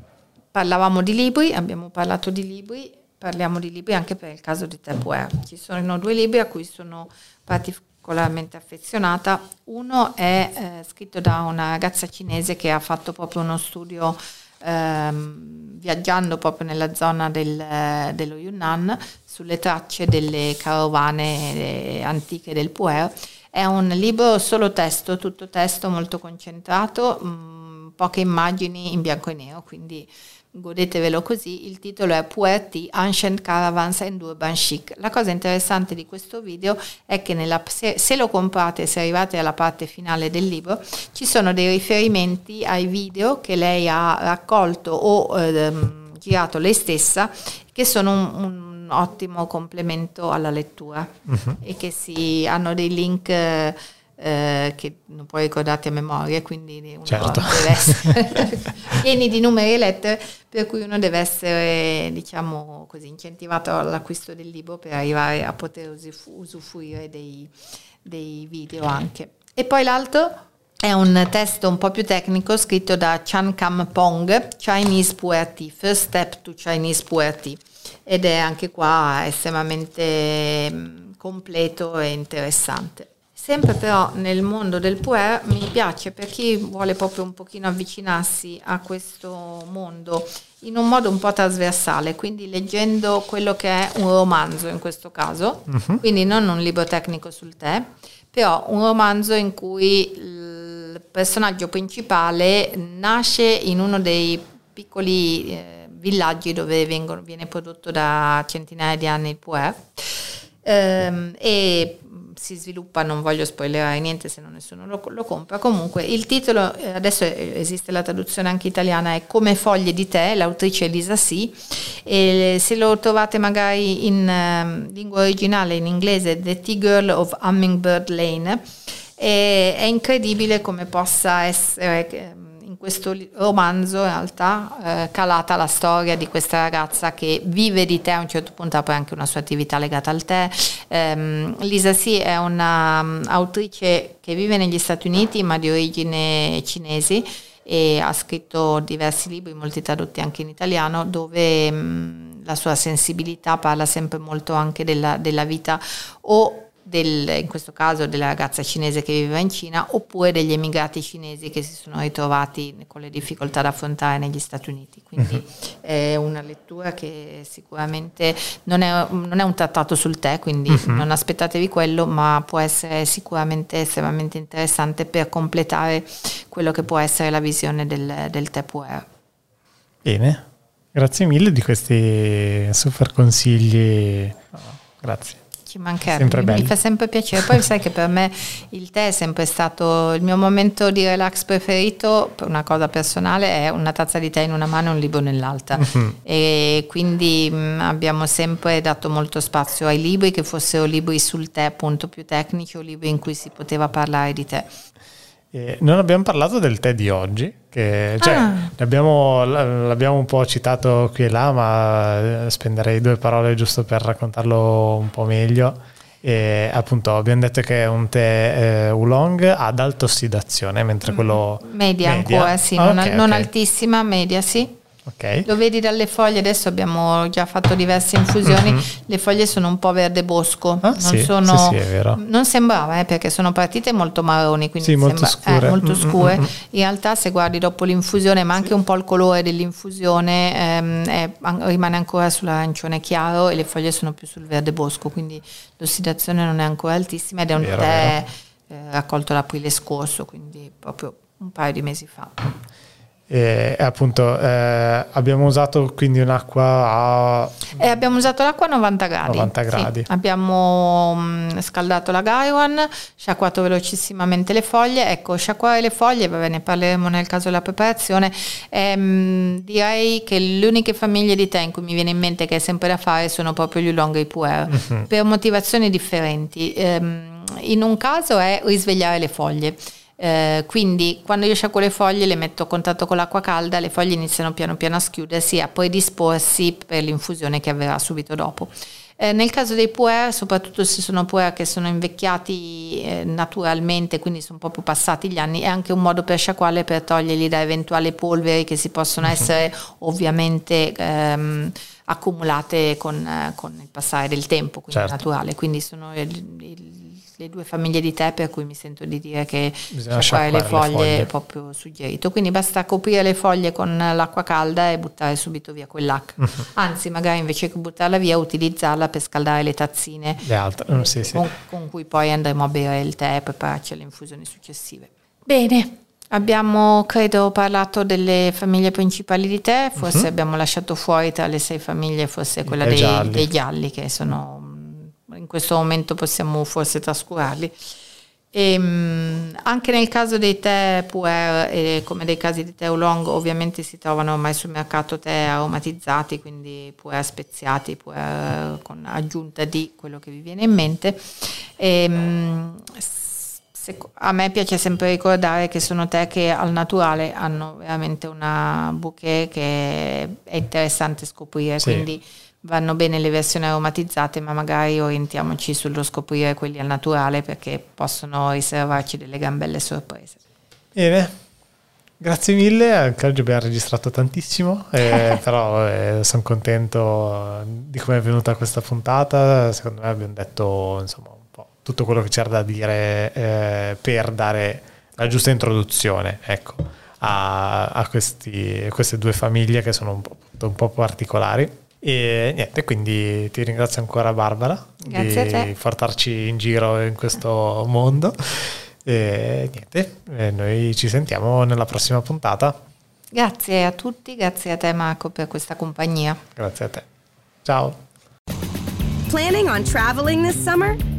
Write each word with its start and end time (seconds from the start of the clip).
Parlavamo 0.51 1.01
di 1.01 1.13
libri, 1.13 1.51
abbiamo 1.53 1.89
parlato 1.89 2.29
di 2.29 2.47
libri 2.47 2.97
parliamo 3.19 3.59
di 3.59 3.69
libri 3.69 3.93
anche 3.93 4.15
per 4.15 4.31
il 4.31 4.39
caso 4.39 4.65
di 4.65 4.79
Tupperware. 4.79 5.29
Ci 5.45 5.57
sono 5.57 5.99
due 5.99 6.13
libri 6.13 6.39
a 6.39 6.45
cui 6.45 6.63
sono 6.63 7.09
particolarmente 7.43 8.55
affezionata. 8.55 9.41
Uno 9.65 10.15
è 10.15 10.51
eh, 10.79 10.83
scritto 10.85 11.19
da 11.19 11.41
una 11.41 11.71
ragazza 11.71 12.07
cinese 12.07 12.55
che 12.55 12.71
ha 12.71 12.79
fatto 12.79 13.11
proprio 13.11 13.41
uno 13.41 13.57
studio 13.57 14.15
ehm, 14.59 15.77
viaggiando 15.79 16.37
proprio 16.37 16.65
nella 16.67 16.93
zona 16.93 17.29
del, 17.29 18.13
dello 18.15 18.35
Yunnan 18.37 18.97
sulle 19.25 19.59
tracce 19.59 20.05
delle 20.05 20.55
carovane 20.57 21.55
eh, 21.99 22.03
antiche 22.03 22.53
del 22.53 22.69
Puer. 22.69 23.11
È 23.49 23.65
un 23.65 23.89
libro 23.89 24.37
solo 24.39 24.71
testo, 24.71 25.17
tutto 25.17 25.49
testo 25.49 25.89
molto 25.89 26.19
concentrato, 26.19 27.19
mh, 27.21 27.27
mm, 27.27 27.87
poche 27.95 28.21
immagini 28.21 28.93
in 28.93 29.01
bianco 29.01 29.29
e 29.29 29.33
nero, 29.33 29.61
quindi 29.61 30.07
godetevelo 30.51 31.21
così, 31.21 31.67
il 31.67 31.79
titolo 31.79 32.13
è 32.13 32.23
Puerti 32.23 32.87
Ancient 32.91 33.41
Caravans 33.41 34.01
and 34.01 34.21
Urban 34.21 34.53
Chic. 34.53 34.93
La 34.97 35.09
cosa 35.09 35.31
interessante 35.31 35.95
di 35.95 36.05
questo 36.05 36.41
video 36.41 36.77
è 37.05 37.21
che 37.21 37.33
nella, 37.33 37.61
se, 37.67 37.97
se, 37.97 38.15
lo 38.15 38.29
comprate, 38.29 38.85
se 38.85 38.99
arrivate 38.99 39.37
alla 39.37 39.53
parte 39.53 39.85
finale 39.85 40.29
del 40.29 40.47
libro, 40.47 40.81
ci 41.11 41.25
sono 41.25 41.53
dei 41.53 41.69
riferimenti 41.69 42.65
ai 42.65 42.87
video 42.87 43.39
che 43.41 43.55
lei 43.55 43.87
ha 43.87 44.17
raccolto 44.19 44.91
o 44.91 45.39
ehm, 45.39 46.17
girato 46.17 46.57
lei 46.57 46.73
stessa, 46.73 47.29
che 47.71 47.85
sono 47.85 48.11
un, 48.11 48.43
un 48.43 48.69
un 48.89 48.91
ottimo 48.91 49.45
complemento 49.45 50.31
alla 50.31 50.49
lettura 50.49 51.07
uh-huh. 51.23 51.57
e 51.61 51.75
che 51.77 51.91
si 51.91 52.45
hanno 52.47 52.73
dei 52.73 52.89
link 52.89 53.29
eh, 53.29 53.75
eh, 54.21 54.73
che 54.75 54.97
non 55.05 55.25
puoi 55.25 55.43
ricordarti 55.43 55.87
a 55.87 55.91
memoria, 55.91 56.41
quindi 56.41 56.81
uno 56.95 57.05
certo. 57.05 57.39
deve 57.39 57.69
essere 57.69 58.59
pieni 59.01 59.29
di 59.29 59.39
numeri 59.39 59.75
e 59.75 59.77
lettere, 59.77 60.21
per 60.49 60.65
cui 60.65 60.81
uno 60.81 60.99
deve 60.99 61.19
essere, 61.19 62.11
diciamo 62.11 62.85
così, 62.89 63.07
incentivato 63.07 63.75
all'acquisto 63.77 64.35
del 64.35 64.49
libro 64.49 64.77
per 64.77 64.93
arrivare 64.93 65.45
a 65.45 65.53
poter 65.53 65.95
usufruire 66.25 67.09
dei, 67.09 67.47
dei 68.01 68.45
video 68.49 68.83
anche. 68.83 69.35
E 69.53 69.63
poi 69.63 69.83
l'altro 69.83 70.47
è 70.77 70.91
un 70.91 71.27
testo 71.29 71.69
un 71.69 71.77
po' 71.77 71.91
più 71.91 72.03
tecnico 72.03 72.57
scritto 72.57 72.97
da 72.97 73.21
Chan 73.23 73.55
Kam 73.55 73.87
Pong, 73.91 74.57
Chinese 74.57 75.15
Puerty, 75.15 75.69
First 75.69 76.03
Step 76.03 76.41
to 76.41 76.53
Chinese 76.55 77.03
Puerty, 77.03 77.55
ed 78.03 78.25
è 78.25 78.35
anche 78.35 78.69
qua 78.69 79.23
estremamente 79.25 80.69
mm, 80.69 81.11
completo 81.17 81.97
e 81.99 82.09
interessante. 82.09 83.07
Sempre 83.49 83.73
però 83.73 84.11
nel 84.13 84.43
mondo 84.43 84.77
del 84.77 84.97
puer 84.97 85.41
mi 85.45 85.67
piace 85.71 86.11
per 86.11 86.27
chi 86.27 86.55
vuole 86.55 86.93
proprio 86.93 87.23
un 87.23 87.33
pochino 87.33 87.67
avvicinarsi 87.67 88.61
a 88.63 88.79
questo 88.79 89.65
mondo 89.71 90.23
in 90.59 90.77
un 90.77 90.87
modo 90.87 91.09
un 91.09 91.17
po' 91.17 91.33
trasversale, 91.33 92.13
quindi 92.13 92.47
leggendo 92.47 93.23
quello 93.25 93.55
che 93.55 93.67
è 93.67 93.91
un 94.01 94.07
romanzo 94.07 94.67
in 94.67 94.77
questo 94.77 95.09
caso, 95.09 95.63
uh-huh. 95.65 95.97
quindi 95.97 96.25
non 96.25 96.47
un 96.47 96.59
libro 96.59 96.83
tecnico 96.83 97.31
sul 97.31 97.57
tè, 97.57 97.83
però 98.29 98.65
un 98.67 98.81
romanzo 98.81 99.33
in 99.33 99.55
cui 99.55 100.11
il 100.15 101.01
personaggio 101.09 101.69
principale 101.69 102.71
nasce 102.75 103.41
in 103.45 103.79
uno 103.79 103.99
dei 103.99 104.39
piccoli 104.71 105.49
eh, 105.49 105.87
villaggi 105.89 106.53
dove 106.53 106.85
vengono, 106.85 107.23
viene 107.23 107.47
prodotto 107.47 107.89
da 107.89 108.45
centinaia 108.47 108.95
di 108.95 109.07
anni 109.07 109.31
il 109.31 109.37
puer 109.37 109.73
ehm, 110.69 111.33
e 111.37 111.99
si 112.39 112.55
sviluppa, 112.55 113.03
non 113.03 113.21
voglio 113.21 113.43
spoilerare 113.43 113.99
niente 113.99 114.29
se 114.29 114.39
non 114.39 114.53
nessuno 114.53 114.85
lo, 114.85 115.01
lo 115.09 115.23
compra, 115.25 115.57
comunque 115.57 116.03
il 116.03 116.25
titolo, 116.25 116.73
eh, 116.75 116.91
adesso 116.91 117.25
esiste 117.25 117.91
la 117.91 118.01
traduzione 118.01 118.47
anche 118.47 118.67
italiana, 118.67 119.13
è 119.13 119.27
Come 119.27 119.55
foglie 119.55 119.93
di 119.93 120.07
tè, 120.07 120.35
l'autrice 120.35 120.85
Elisa 120.85 121.17
Sì, 121.17 121.53
e 122.03 122.57
se 122.59 122.75
lo 122.75 122.97
trovate 122.97 123.37
magari 123.37 124.07
in 124.07 124.25
uh, 124.25 124.93
lingua 124.93 125.21
originale, 125.21 125.75
in 125.75 125.85
inglese, 125.85 126.39
The 126.39 126.61
Tea 126.61 126.77
Girl 126.77 127.09
of 127.09 127.37
Hummingbird 127.41 128.09
Lane, 128.09 128.61
è, 129.15 129.83
incredibile 129.85 130.61
come 130.61 130.85
possa 130.85 131.43
essere 131.43 132.07
ehm, 132.09 132.48
questo 132.79 133.13
romanzo 133.33 133.97
in 133.97 134.03
realtà 134.03 134.77
eh, 135.03 135.11
calata 135.11 135.57
la 135.57 135.67
storia 135.67 136.15
di 136.15 136.29
questa 136.29 136.61
ragazza 136.61 137.13
che 137.13 137.41
vive 137.43 137.85
di 137.85 137.99
tè, 137.99 138.11
a 138.11 138.21
un 138.21 138.29
certo 138.29 138.53
punto 138.53 138.77
ha 138.77 138.83
poi 138.83 138.95
anche 138.95 139.13
una 139.13 139.25
sua 139.25 139.41
attività 139.41 139.77
legata 139.77 140.09
al 140.09 140.23
tè. 140.23 140.49
Um, 140.87 141.57
Lisa 141.59 141.91
Si 141.91 142.17
è 142.17 142.37
un'autrice 142.37 144.07
um, 144.11 144.15
che 144.21 144.33
vive 144.33 144.55
negli 144.55 144.77
Stati 144.79 145.07
Uniti 145.07 145.43
ma 145.43 145.57
di 145.57 145.69
origine 145.69 146.63
cinesi 146.65 147.21
e 147.63 147.99
ha 147.99 148.13
scritto 148.13 148.79
diversi 148.79 149.27
libri, 149.27 149.53
molti 149.53 149.81
tradotti 149.81 150.21
anche 150.21 150.41
in 150.41 150.47
italiano, 150.47 151.03
dove 151.03 151.67
um, 151.69 152.41
la 152.45 152.55
sua 152.55 152.75
sensibilità 152.75 153.57
parla 153.57 153.85
sempre 153.85 154.19
molto 154.19 154.53
anche 154.53 154.85
della, 154.85 155.17
della 155.17 155.43
vita 155.43 155.77
o 156.21 156.68
del, 156.89 157.29
in 157.39 157.47
questo 157.47 157.71
caso 157.71 158.07
della 158.07 158.25
ragazza 158.25 158.63
cinese 158.63 159.03
che 159.03 159.13
viveva 159.13 159.37
in 159.37 159.49
Cina, 159.49 159.87
oppure 159.91 160.31
degli 160.31 160.51
emigrati 160.51 161.01
cinesi 161.01 161.49
che 161.49 161.61
si 161.61 161.73
sono 161.73 161.99
ritrovati 162.01 162.75
con 162.87 163.01
le 163.01 163.09
difficoltà 163.09 163.61
da 163.61 163.69
affrontare 163.69 164.17
negli 164.17 164.39
Stati 164.39 164.69
Uniti. 164.69 165.01
Quindi 165.03 165.35
uh-huh. 165.35 165.81
è 165.81 166.15
una 166.15 166.41
lettura 166.41 166.93
che 166.93 167.45
sicuramente 167.47 168.35
non 168.63 168.81
è, 168.81 169.07
non 169.09 169.39
è, 169.39 169.43
un 169.43 169.53
trattato 169.53 169.95
sul 169.95 170.17
tè, 170.19 170.39
quindi 170.39 170.71
uh-huh. 170.71 170.91
non 170.91 171.11
aspettatevi 171.11 171.67
quello, 171.67 172.07
ma 172.07 172.43
può 172.45 172.59
essere 172.59 173.05
sicuramente 173.05 173.81
estremamente 173.81 174.37
interessante 174.37 175.05
per 175.05 175.29
completare 175.29 176.03
quello 176.49 176.71
che 176.71 176.83
può 176.83 176.97
essere 176.97 177.29
la 177.29 177.39
visione 177.39 177.85
del, 177.85 178.27
del 178.31 178.49
tè 178.49 178.63
puer. 178.63 179.05
Bene, 180.01 180.45
grazie 180.91 181.25
mille 181.25 181.51
di 181.51 181.61
questi 181.61 182.67
super 182.73 183.13
consigli. 183.13 184.33
grazie. 184.99 185.38
Ci 185.69 185.77
mancherebbe, 185.77 186.53
mi 186.53 186.65
fa 186.65 186.75
sempre 186.75 187.07
piacere. 187.07 187.45
Poi 187.45 187.61
sai 187.61 187.79
che 187.79 187.91
per 187.91 188.07
me 188.07 188.31
il 188.69 188.89
tè 188.89 189.09
è 189.09 189.11
sempre 189.11 189.45
stato 189.45 190.13
il 190.13 190.23
mio 190.23 190.35
momento 190.35 190.89
di 190.89 191.05
relax 191.05 191.43
preferito, 191.43 192.31
per 192.33 192.47
una 192.47 192.63
cosa 192.63 192.87
personale, 192.87 193.45
è 193.45 193.69
una 193.69 193.91
tazza 193.91 194.17
di 194.17 194.31
tè 194.31 194.39
in 194.39 194.51
una 194.51 194.65
mano 194.65 194.89
e 194.89 194.93
un 194.93 194.99
libro 194.99 195.19
nell'altra. 195.19 195.77
Uh-huh. 195.77 196.15
E 196.23 196.87
quindi 196.87 197.51
mh, 197.51 197.55
mm, 197.55 197.79
abbiamo 197.81 198.25
sempre 198.25 198.81
dato 198.81 199.11
molto 199.11 199.39
spazio 199.39 199.85
ai 199.85 200.01
libri, 200.01 200.31
che 200.31 200.41
fossero 200.41 200.85
libri 200.85 201.19
sul 201.19 201.51
tè 201.51 201.61
appunto 201.61 202.07
più 202.07 202.25
tecnici 202.25 202.75
o 202.75 202.81
libri 202.81 203.09
in 203.09 203.19
cui 203.19 203.35
si 203.35 203.51
poteva 203.55 203.89
parlare 203.89 204.33
di 204.33 204.45
tè. 204.45 204.65
Eh, 205.51 205.77
non 205.81 205.97
abbiamo 205.97 206.21
parlato 206.21 206.59
del 206.59 206.79
tè 206.79 206.93
di 206.93 207.09
oggi, 207.09 207.51
che, 207.69 208.17
cioè, 208.21 208.33
ah. 208.35 208.53
l'abbiamo, 208.75 209.43
l'abbiamo, 209.45 210.17
un 210.17 210.25
po' 210.25 210.45
citato 210.45 211.09
qui 211.11 211.25
e 211.25 211.29
là, 211.29 211.51
ma 211.51 212.45
eh, 212.45 212.49
spenderei 212.51 213.01
due 213.01 213.17
parole 213.17 213.55
giusto 213.55 213.83
per 213.83 214.01
raccontarlo 214.01 214.97
un 214.97 215.09
po' 215.09 215.23
meglio. 215.23 215.97
E 216.21 216.69
appunto 216.71 217.15
abbiamo 217.15 217.41
detto 217.41 217.61
che 217.61 217.83
è 217.83 217.87
un 217.87 218.09
tè 218.09 218.55
eh, 218.57 218.89
oolong 218.91 219.55
ad 219.57 219.79
alta 219.79 220.05
ossidazione, 220.05 220.83
mentre 220.83 221.13
quello 221.13 221.59
media, 221.71 222.11
media. 222.11 222.11
ancora, 222.11 222.57
sì, 222.57 222.75
ah, 222.75 222.83
non, 222.83 222.97
okay, 222.99 223.15
non 223.15 223.29
okay. 223.29 223.41
altissima, 223.41 224.03
media, 224.03 224.41
sì. 224.41 224.77
Okay. 225.15 225.43
Lo 225.45 225.55
vedi 225.55 225.79
dalle 225.79 226.07
foglie, 226.07 226.39
adesso 226.39 226.67
abbiamo 226.67 227.29
già 227.29 227.45
fatto 227.45 227.73
diverse 227.73 228.17
infusioni, 228.17 228.71
mm-hmm. 228.71 228.81
le 229.05 229.17
foglie 229.17 229.45
sono 229.45 229.67
un 229.67 229.79
po' 229.79 229.91
verde 229.91 230.23
bosco, 230.23 230.77
ah, 230.81 230.89
non, 230.89 230.99
sì, 230.99 231.23
sono, 231.23 231.57
sì, 231.71 231.79
sì, 231.79 232.25
non 232.27 232.45
sembrava 232.45 232.99
eh, 232.99 233.05
perché 233.05 233.29
sono 233.29 233.51
partite 233.51 233.91
molto 233.91 234.21
marroni, 234.23 234.69
quindi 234.69 234.95
molto 234.95 235.25
sembra, 235.25 235.53
scure. 235.53 235.65
Eh, 235.65 235.69
molto 235.69 235.91
mm-hmm. 235.91 236.09
scure. 236.09 236.37
Mm-hmm. 236.37 236.45
In 236.71 236.79
realtà 236.79 237.15
se 237.15 237.31
guardi 237.31 237.57
dopo 237.59 237.85
l'infusione, 237.85 238.43
ma 238.43 238.53
anche 238.53 238.73
un 238.73 238.83
po' 238.83 238.95
il 238.95 239.03
colore 239.03 239.41
dell'infusione 239.41 240.77
ehm, 240.77 241.05
è, 241.05 241.31
rimane 241.65 241.97
ancora 241.97 242.29
sull'arancione 242.29 242.99
chiaro 242.99 243.49
e 243.49 243.55
le 243.55 243.63
foglie 243.63 243.91
sono 243.91 244.13
più 244.13 244.27
sul 244.27 244.45
verde 244.45 244.71
bosco, 244.71 245.09
quindi 245.09 245.41
l'ossidazione 245.77 246.45
non 246.45 246.59
è 246.59 246.63
ancora 246.63 246.93
altissima 246.93 247.41
ed 247.41 247.49
è 247.49 247.53
un 247.55 247.61
vero, 247.61 247.81
tè 247.81 248.25
eh, 248.67 248.91
raccolto 248.91 249.33
l'aprile 249.33 249.69
scorso, 249.69 250.25
quindi 250.25 250.71
proprio 250.77 251.15
un 251.37 251.51
paio 251.51 251.71
di 251.71 251.81
mesi 251.81 252.05
fa. 252.05 252.29
E 253.31 253.75
appunto 253.77 254.39
eh, 254.39 255.05
abbiamo 255.11 255.45
usato 255.45 255.93
quindi 255.95 256.19
un'acqua 256.19 256.63
a... 256.63 257.49
Eh, 257.77 257.87
abbiamo 257.87 258.17
usato 258.17 258.41
l'acqua 258.41 258.65
a 258.65 258.69
90 258.69 259.05
gradi. 259.05 259.37
90 259.37 259.61
gradi. 259.61 259.99
Sì. 259.99 260.11
Abbiamo 260.11 261.13
mh, 261.13 261.61
scaldato 261.61 262.11
la 262.11 262.23
Gaiwan, 262.23 262.89
sciacquato 263.15 263.61
velocissimamente 263.61 264.51
le 264.51 264.63
foglie. 264.63 265.11
Ecco, 265.11 265.35
sciacquare 265.35 265.79
le 265.79 265.91
foglie, 265.91 266.27
va 266.27 266.39
bene, 266.39 266.59
parleremo 266.59 267.07
nel 267.07 267.27
caso 267.27 267.49
della 267.49 267.61
preparazione. 267.61 268.31
Ehm, 268.69 269.59
direi 269.59 270.23
che 270.23 270.39
le 270.39 270.65
uniche 270.65 270.95
famiglie 270.95 271.35
di 271.35 271.47
tè 271.47 271.59
in 271.59 271.69
cui 271.69 271.83
mi 271.83 271.93
viene 271.93 272.09
in 272.09 272.17
mente 272.17 272.47
che 272.47 272.55
è 272.55 272.59
sempre 272.59 272.87
da 272.87 272.97
fare 272.97 273.29
sono 273.29 273.53
proprio 273.53 273.83
gli 273.83 273.89
Oolong 273.89 274.15
e 274.15 274.21
i 274.21 274.25
Puer, 274.25 274.67
mm-hmm. 274.67 275.03
per 275.03 275.23
motivazioni 275.23 275.91
differenti. 275.91 276.73
Ehm, 276.73 277.43
in 277.59 277.83
un 277.83 277.95
caso 277.95 278.39
è 278.39 278.59
risvegliare 278.65 279.19
le 279.19 279.27
foglie 279.27 279.75
eh, 280.21 280.65
quindi 280.67 281.21
quando 281.23 281.45
io 281.45 281.55
sciacquo 281.55 281.79
le 281.79 281.89
foglie 281.89 282.25
le 282.25 282.35
metto 282.35 282.63
a 282.63 282.65
contatto 282.65 283.05
con 283.05 283.15
l'acqua 283.15 283.39
calda, 283.39 283.79
le 283.79 283.89
foglie 283.89 284.15
iniziano 284.15 284.51
piano 284.51 284.75
piano 284.75 284.97
a 284.97 284.99
schiudersi 284.99 285.55
e 285.55 285.61
a 285.61 285.69
poi 285.69 285.89
disporsi 285.89 286.77
per 286.85 287.03
l'infusione 287.03 287.61
che 287.61 287.69
avverrà 287.69 287.97
subito 287.99 288.35
dopo. 288.35 288.67
Eh, 289.15 289.31
nel 289.31 289.49
caso 289.49 289.75
dei 289.75 289.87
puer, 289.87 290.33
soprattutto 290.33 290.83
se 290.83 291.01
sono 291.01 291.23
puer 291.23 291.53
che 291.53 291.63
sono 291.63 291.87
invecchiati 291.87 293.01
eh, 293.01 293.23
naturalmente, 293.23 294.19
quindi 294.19 294.41
sono 294.41 294.59
proprio 294.59 294.83
passati 294.83 295.31
gli 295.31 295.37
anni, 295.37 295.61
è 295.61 295.67
anche 295.67 295.93
un 295.93 296.01
modo 296.01 296.23
per 296.23 296.37
sciacquarle 296.37 296.83
per 296.83 297.01
toglierli 297.03 297.47
da 297.47 297.61
eventuali 297.61 298.11
polveri 298.11 298.65
che 298.65 298.75
si 298.75 298.89
possono 298.89 299.27
mhm. 299.27 299.33
essere 299.33 299.73
ovviamente 299.99 300.91
ehm, 300.91 301.71
accumulate 302.05 302.97
con, 302.97 303.53
con, 303.55 303.77
il 303.79 303.87
passare 303.89 304.27
del 304.27 304.47
tempo, 304.47 304.81
quindi 304.81 305.01
certo. 305.01 305.15
naturale. 305.15 305.55
Quindi 305.55 305.79
sono 305.79 306.13
il, 306.13 306.29
il 306.59 307.08
le 307.39 307.47
due 307.47 307.63
famiglie 307.63 308.01
di 308.01 308.11
tè 308.11 308.33
per 308.33 308.49
cui 308.49 308.65
mi 308.65 308.73
sento 308.73 309.05
di 309.05 309.17
dire 309.17 309.45
che 309.45 309.71
sciacquare 309.73 310.51
le 310.51 310.61
foglie, 310.61 310.87
le 310.87 310.93
foglie 310.93 311.19
è 311.21 311.25
proprio 311.25 311.71
suggerito. 311.71 312.31
Quindi 312.31 312.51
basta 312.51 312.83
coprire 312.83 313.23
le 313.23 313.33
foglie 313.33 313.71
con 313.71 313.95
l'acqua 313.95 314.43
calda 314.43 314.91
e 314.91 314.99
buttare 314.99 315.37
subito 315.37 315.71
via 315.71 315.87
quell'acqua. 315.87 316.47
Uh-huh. 316.59 316.65
Anzi, 316.73 317.09
magari 317.09 317.37
invece 317.37 317.69
che 317.69 317.77
buttarla 317.77 318.17
via, 318.17 318.37
utilizzarla 318.37 319.07
per 319.09 319.21
scaldare 319.21 319.61
le 319.61 319.73
tazzine 319.73 320.35
le 320.45 320.55
altre, 320.55 320.93
uh, 320.93 321.03
sì, 321.03 321.23
sì. 321.23 321.33
Con, 321.33 321.47
con, 321.69 321.89
cui 321.89 322.05
poi 322.05 322.31
andremo 322.31 322.63
a 322.63 322.67
bere 322.67 323.01
il 323.01 323.15
tè 323.15 323.35
e 323.35 323.41
prepararci 323.41 323.93
alle 323.93 324.03
infusioni 324.03 324.45
successive. 324.45 325.09
Bene. 325.43 325.97
Abbiamo, 326.29 327.05
credo, 327.05 327.51
parlato 327.51 328.03
delle 328.03 328.51
famiglie 328.53 328.91
principali 328.91 329.47
di 329.47 329.61
tè, 329.61 329.91
forse 329.93 330.19
uh-huh. 330.19 330.27
abbiamo 330.27 330.55
lasciato 330.55 330.95
fuori 330.95 331.31
tra 331.31 331.47
le 331.47 331.59
sei 331.59 331.79
famiglie, 331.79 332.27
forse 332.27 332.63
quella 332.63 332.85
dei 332.85 333.29
dei 333.29 333.47
gialli, 333.47 333.91
che 333.91 334.09
sono 334.09 334.68
in 335.39 335.47
questo 335.47 335.75
momento 335.75 336.13
possiamo 336.15 336.63
forse 336.63 336.99
trascurarli. 336.99 337.71
E, 338.51 338.73
ehm, 338.73 339.55
anche 339.63 339.91
nel 339.91 340.07
caso 340.07 340.37
dei 340.39 340.59
tè 340.59 341.05
puer 341.07 341.69
e 341.71 342.01
come 342.03 342.25
dei 342.25 342.37
casi 342.37 342.63
di 342.63 342.73
tè 342.73 342.89
oolong 342.89 343.27
ovviamente 343.27 343.83
si 343.83 343.99
trovano 343.99 344.33
ormai 344.33 344.53
sul 344.53 344.71
mercato 344.71 345.19
tè 345.19 345.31
aromatizzati, 345.31 346.39
quindi 346.39 346.91
puer 346.95 347.23
speziati, 347.23 347.95
puer 347.95 348.79
con 348.81 349.05
aggiunta 349.05 349.65
di 349.65 349.93
quello 349.95 350.19
che 350.19 350.31
vi 350.31 350.39
viene 350.39 350.63
in 350.63 350.73
mente. 350.73 351.19
E, 351.75 352.03
ehm, 352.09 352.81
a 354.13 354.31
me 354.31 354.51
piace 354.51 354.77
sempre 354.77 355.09
ricordare 355.09 355.67
che 355.67 355.79
sono 355.79 356.07
tè 356.07 356.27
che 356.27 356.51
al 356.51 356.71
naturale 356.71 357.33
hanno 357.33 357.77
veramente 357.77 358.27
una 358.27 358.91
bouquet 358.93 359.49
che 359.49 360.29
è 360.43 360.55
interessante 360.57 361.25
scoprire, 361.25 361.79
sì. 361.79 361.91
quindi 361.91 362.23
vanno 362.61 362.95
bene 362.95 363.19
le 363.19 363.29
versioni 363.29 363.65
aromatizzate, 363.65 364.39
ma 364.41 364.53
magari 364.53 364.99
orientiamoci 364.99 365.73
sullo 365.73 366.03
scoprire 366.03 366.53
quelli 366.53 366.79
al 366.79 366.87
naturale 366.87 367.41
perché 367.41 367.83
possono 367.93 368.51
riservarci 368.51 369.17
delle 369.17 369.37
gran 369.37 369.57
belle 369.57 369.79
sorprese. 369.79 370.35
Bene, 370.91 371.29
grazie 372.17 372.55
mille, 372.55 372.93
anche 372.93 373.27
oggi 373.27 373.41
abbiamo 373.41 373.61
registrato 373.61 374.09
tantissimo, 374.09 374.87
eh, 374.91 375.39
però 375.43 375.87
eh, 375.87 376.19
sono 376.23 376.41
contento 376.41 377.63
di 377.65 377.99
come 377.99 378.17
è 378.17 378.21
venuta 378.21 378.55
questa 378.55 378.81
puntata, 378.81 379.71
secondo 379.71 380.01
me 380.01 380.07
abbiamo 380.07 380.33
detto 380.33 380.97
insomma 380.99 381.29
un 381.29 381.49
po' 381.49 381.67
tutto 381.81 382.03
quello 382.03 382.21
che 382.21 382.29
c'era 382.29 382.49
da 382.49 382.63
dire 382.63 383.31
eh, 383.33 383.97
per 383.99 384.31
dare 384.31 384.81
la 385.15 385.27
giusta 385.27 385.49
introduzione, 385.49 386.39
ecco. 386.43 386.97
A, 387.21 387.87
a, 387.87 388.07
questi, 388.07 388.85
a 388.85 388.93
queste 388.93 389.17
due 389.17 389.33
famiglie 389.33 389.81
che 389.81 389.91
sono 389.91 390.13
un 390.13 390.21
po', 390.21 390.37
un 390.61 390.73
po' 390.73 390.87
particolari 390.87 391.69
e 391.99 392.53
niente, 392.55 392.83
quindi 392.83 393.51
ti 393.51 393.63
ringrazio 393.63 394.01
ancora 394.01 394.31
Barbara 394.33 394.87
Grazie 395.05 395.65
di 395.65 395.73
portarci 395.73 396.47
in 396.47 396.57
giro 396.57 397.01
in 397.01 397.15
questo 397.15 397.83
mondo. 397.87 398.33
E 399.03 399.69
niente, 399.71 400.17
e 400.37 400.51
noi 400.51 400.95
ci 400.95 401.09
sentiamo 401.09 401.63
nella 401.63 401.85
prossima 401.85 402.21
puntata. 402.21 402.87
Grazie 403.29 403.85
a 403.85 403.91
tutti, 403.91 404.35
grazie 404.35 404.71
a 404.71 404.77
te 404.77 404.91
Marco 404.93 405.29
per 405.29 405.47
questa 405.47 405.75
compagnia. 405.75 406.37
Grazie 406.53 406.85
a 406.85 406.89
te. 406.89 407.03
Ciao. 407.61 408.07
Planning 409.29 409.67
on 409.67 409.83
traveling 409.83 410.43
this 410.43 410.61
summer? 410.61 411.18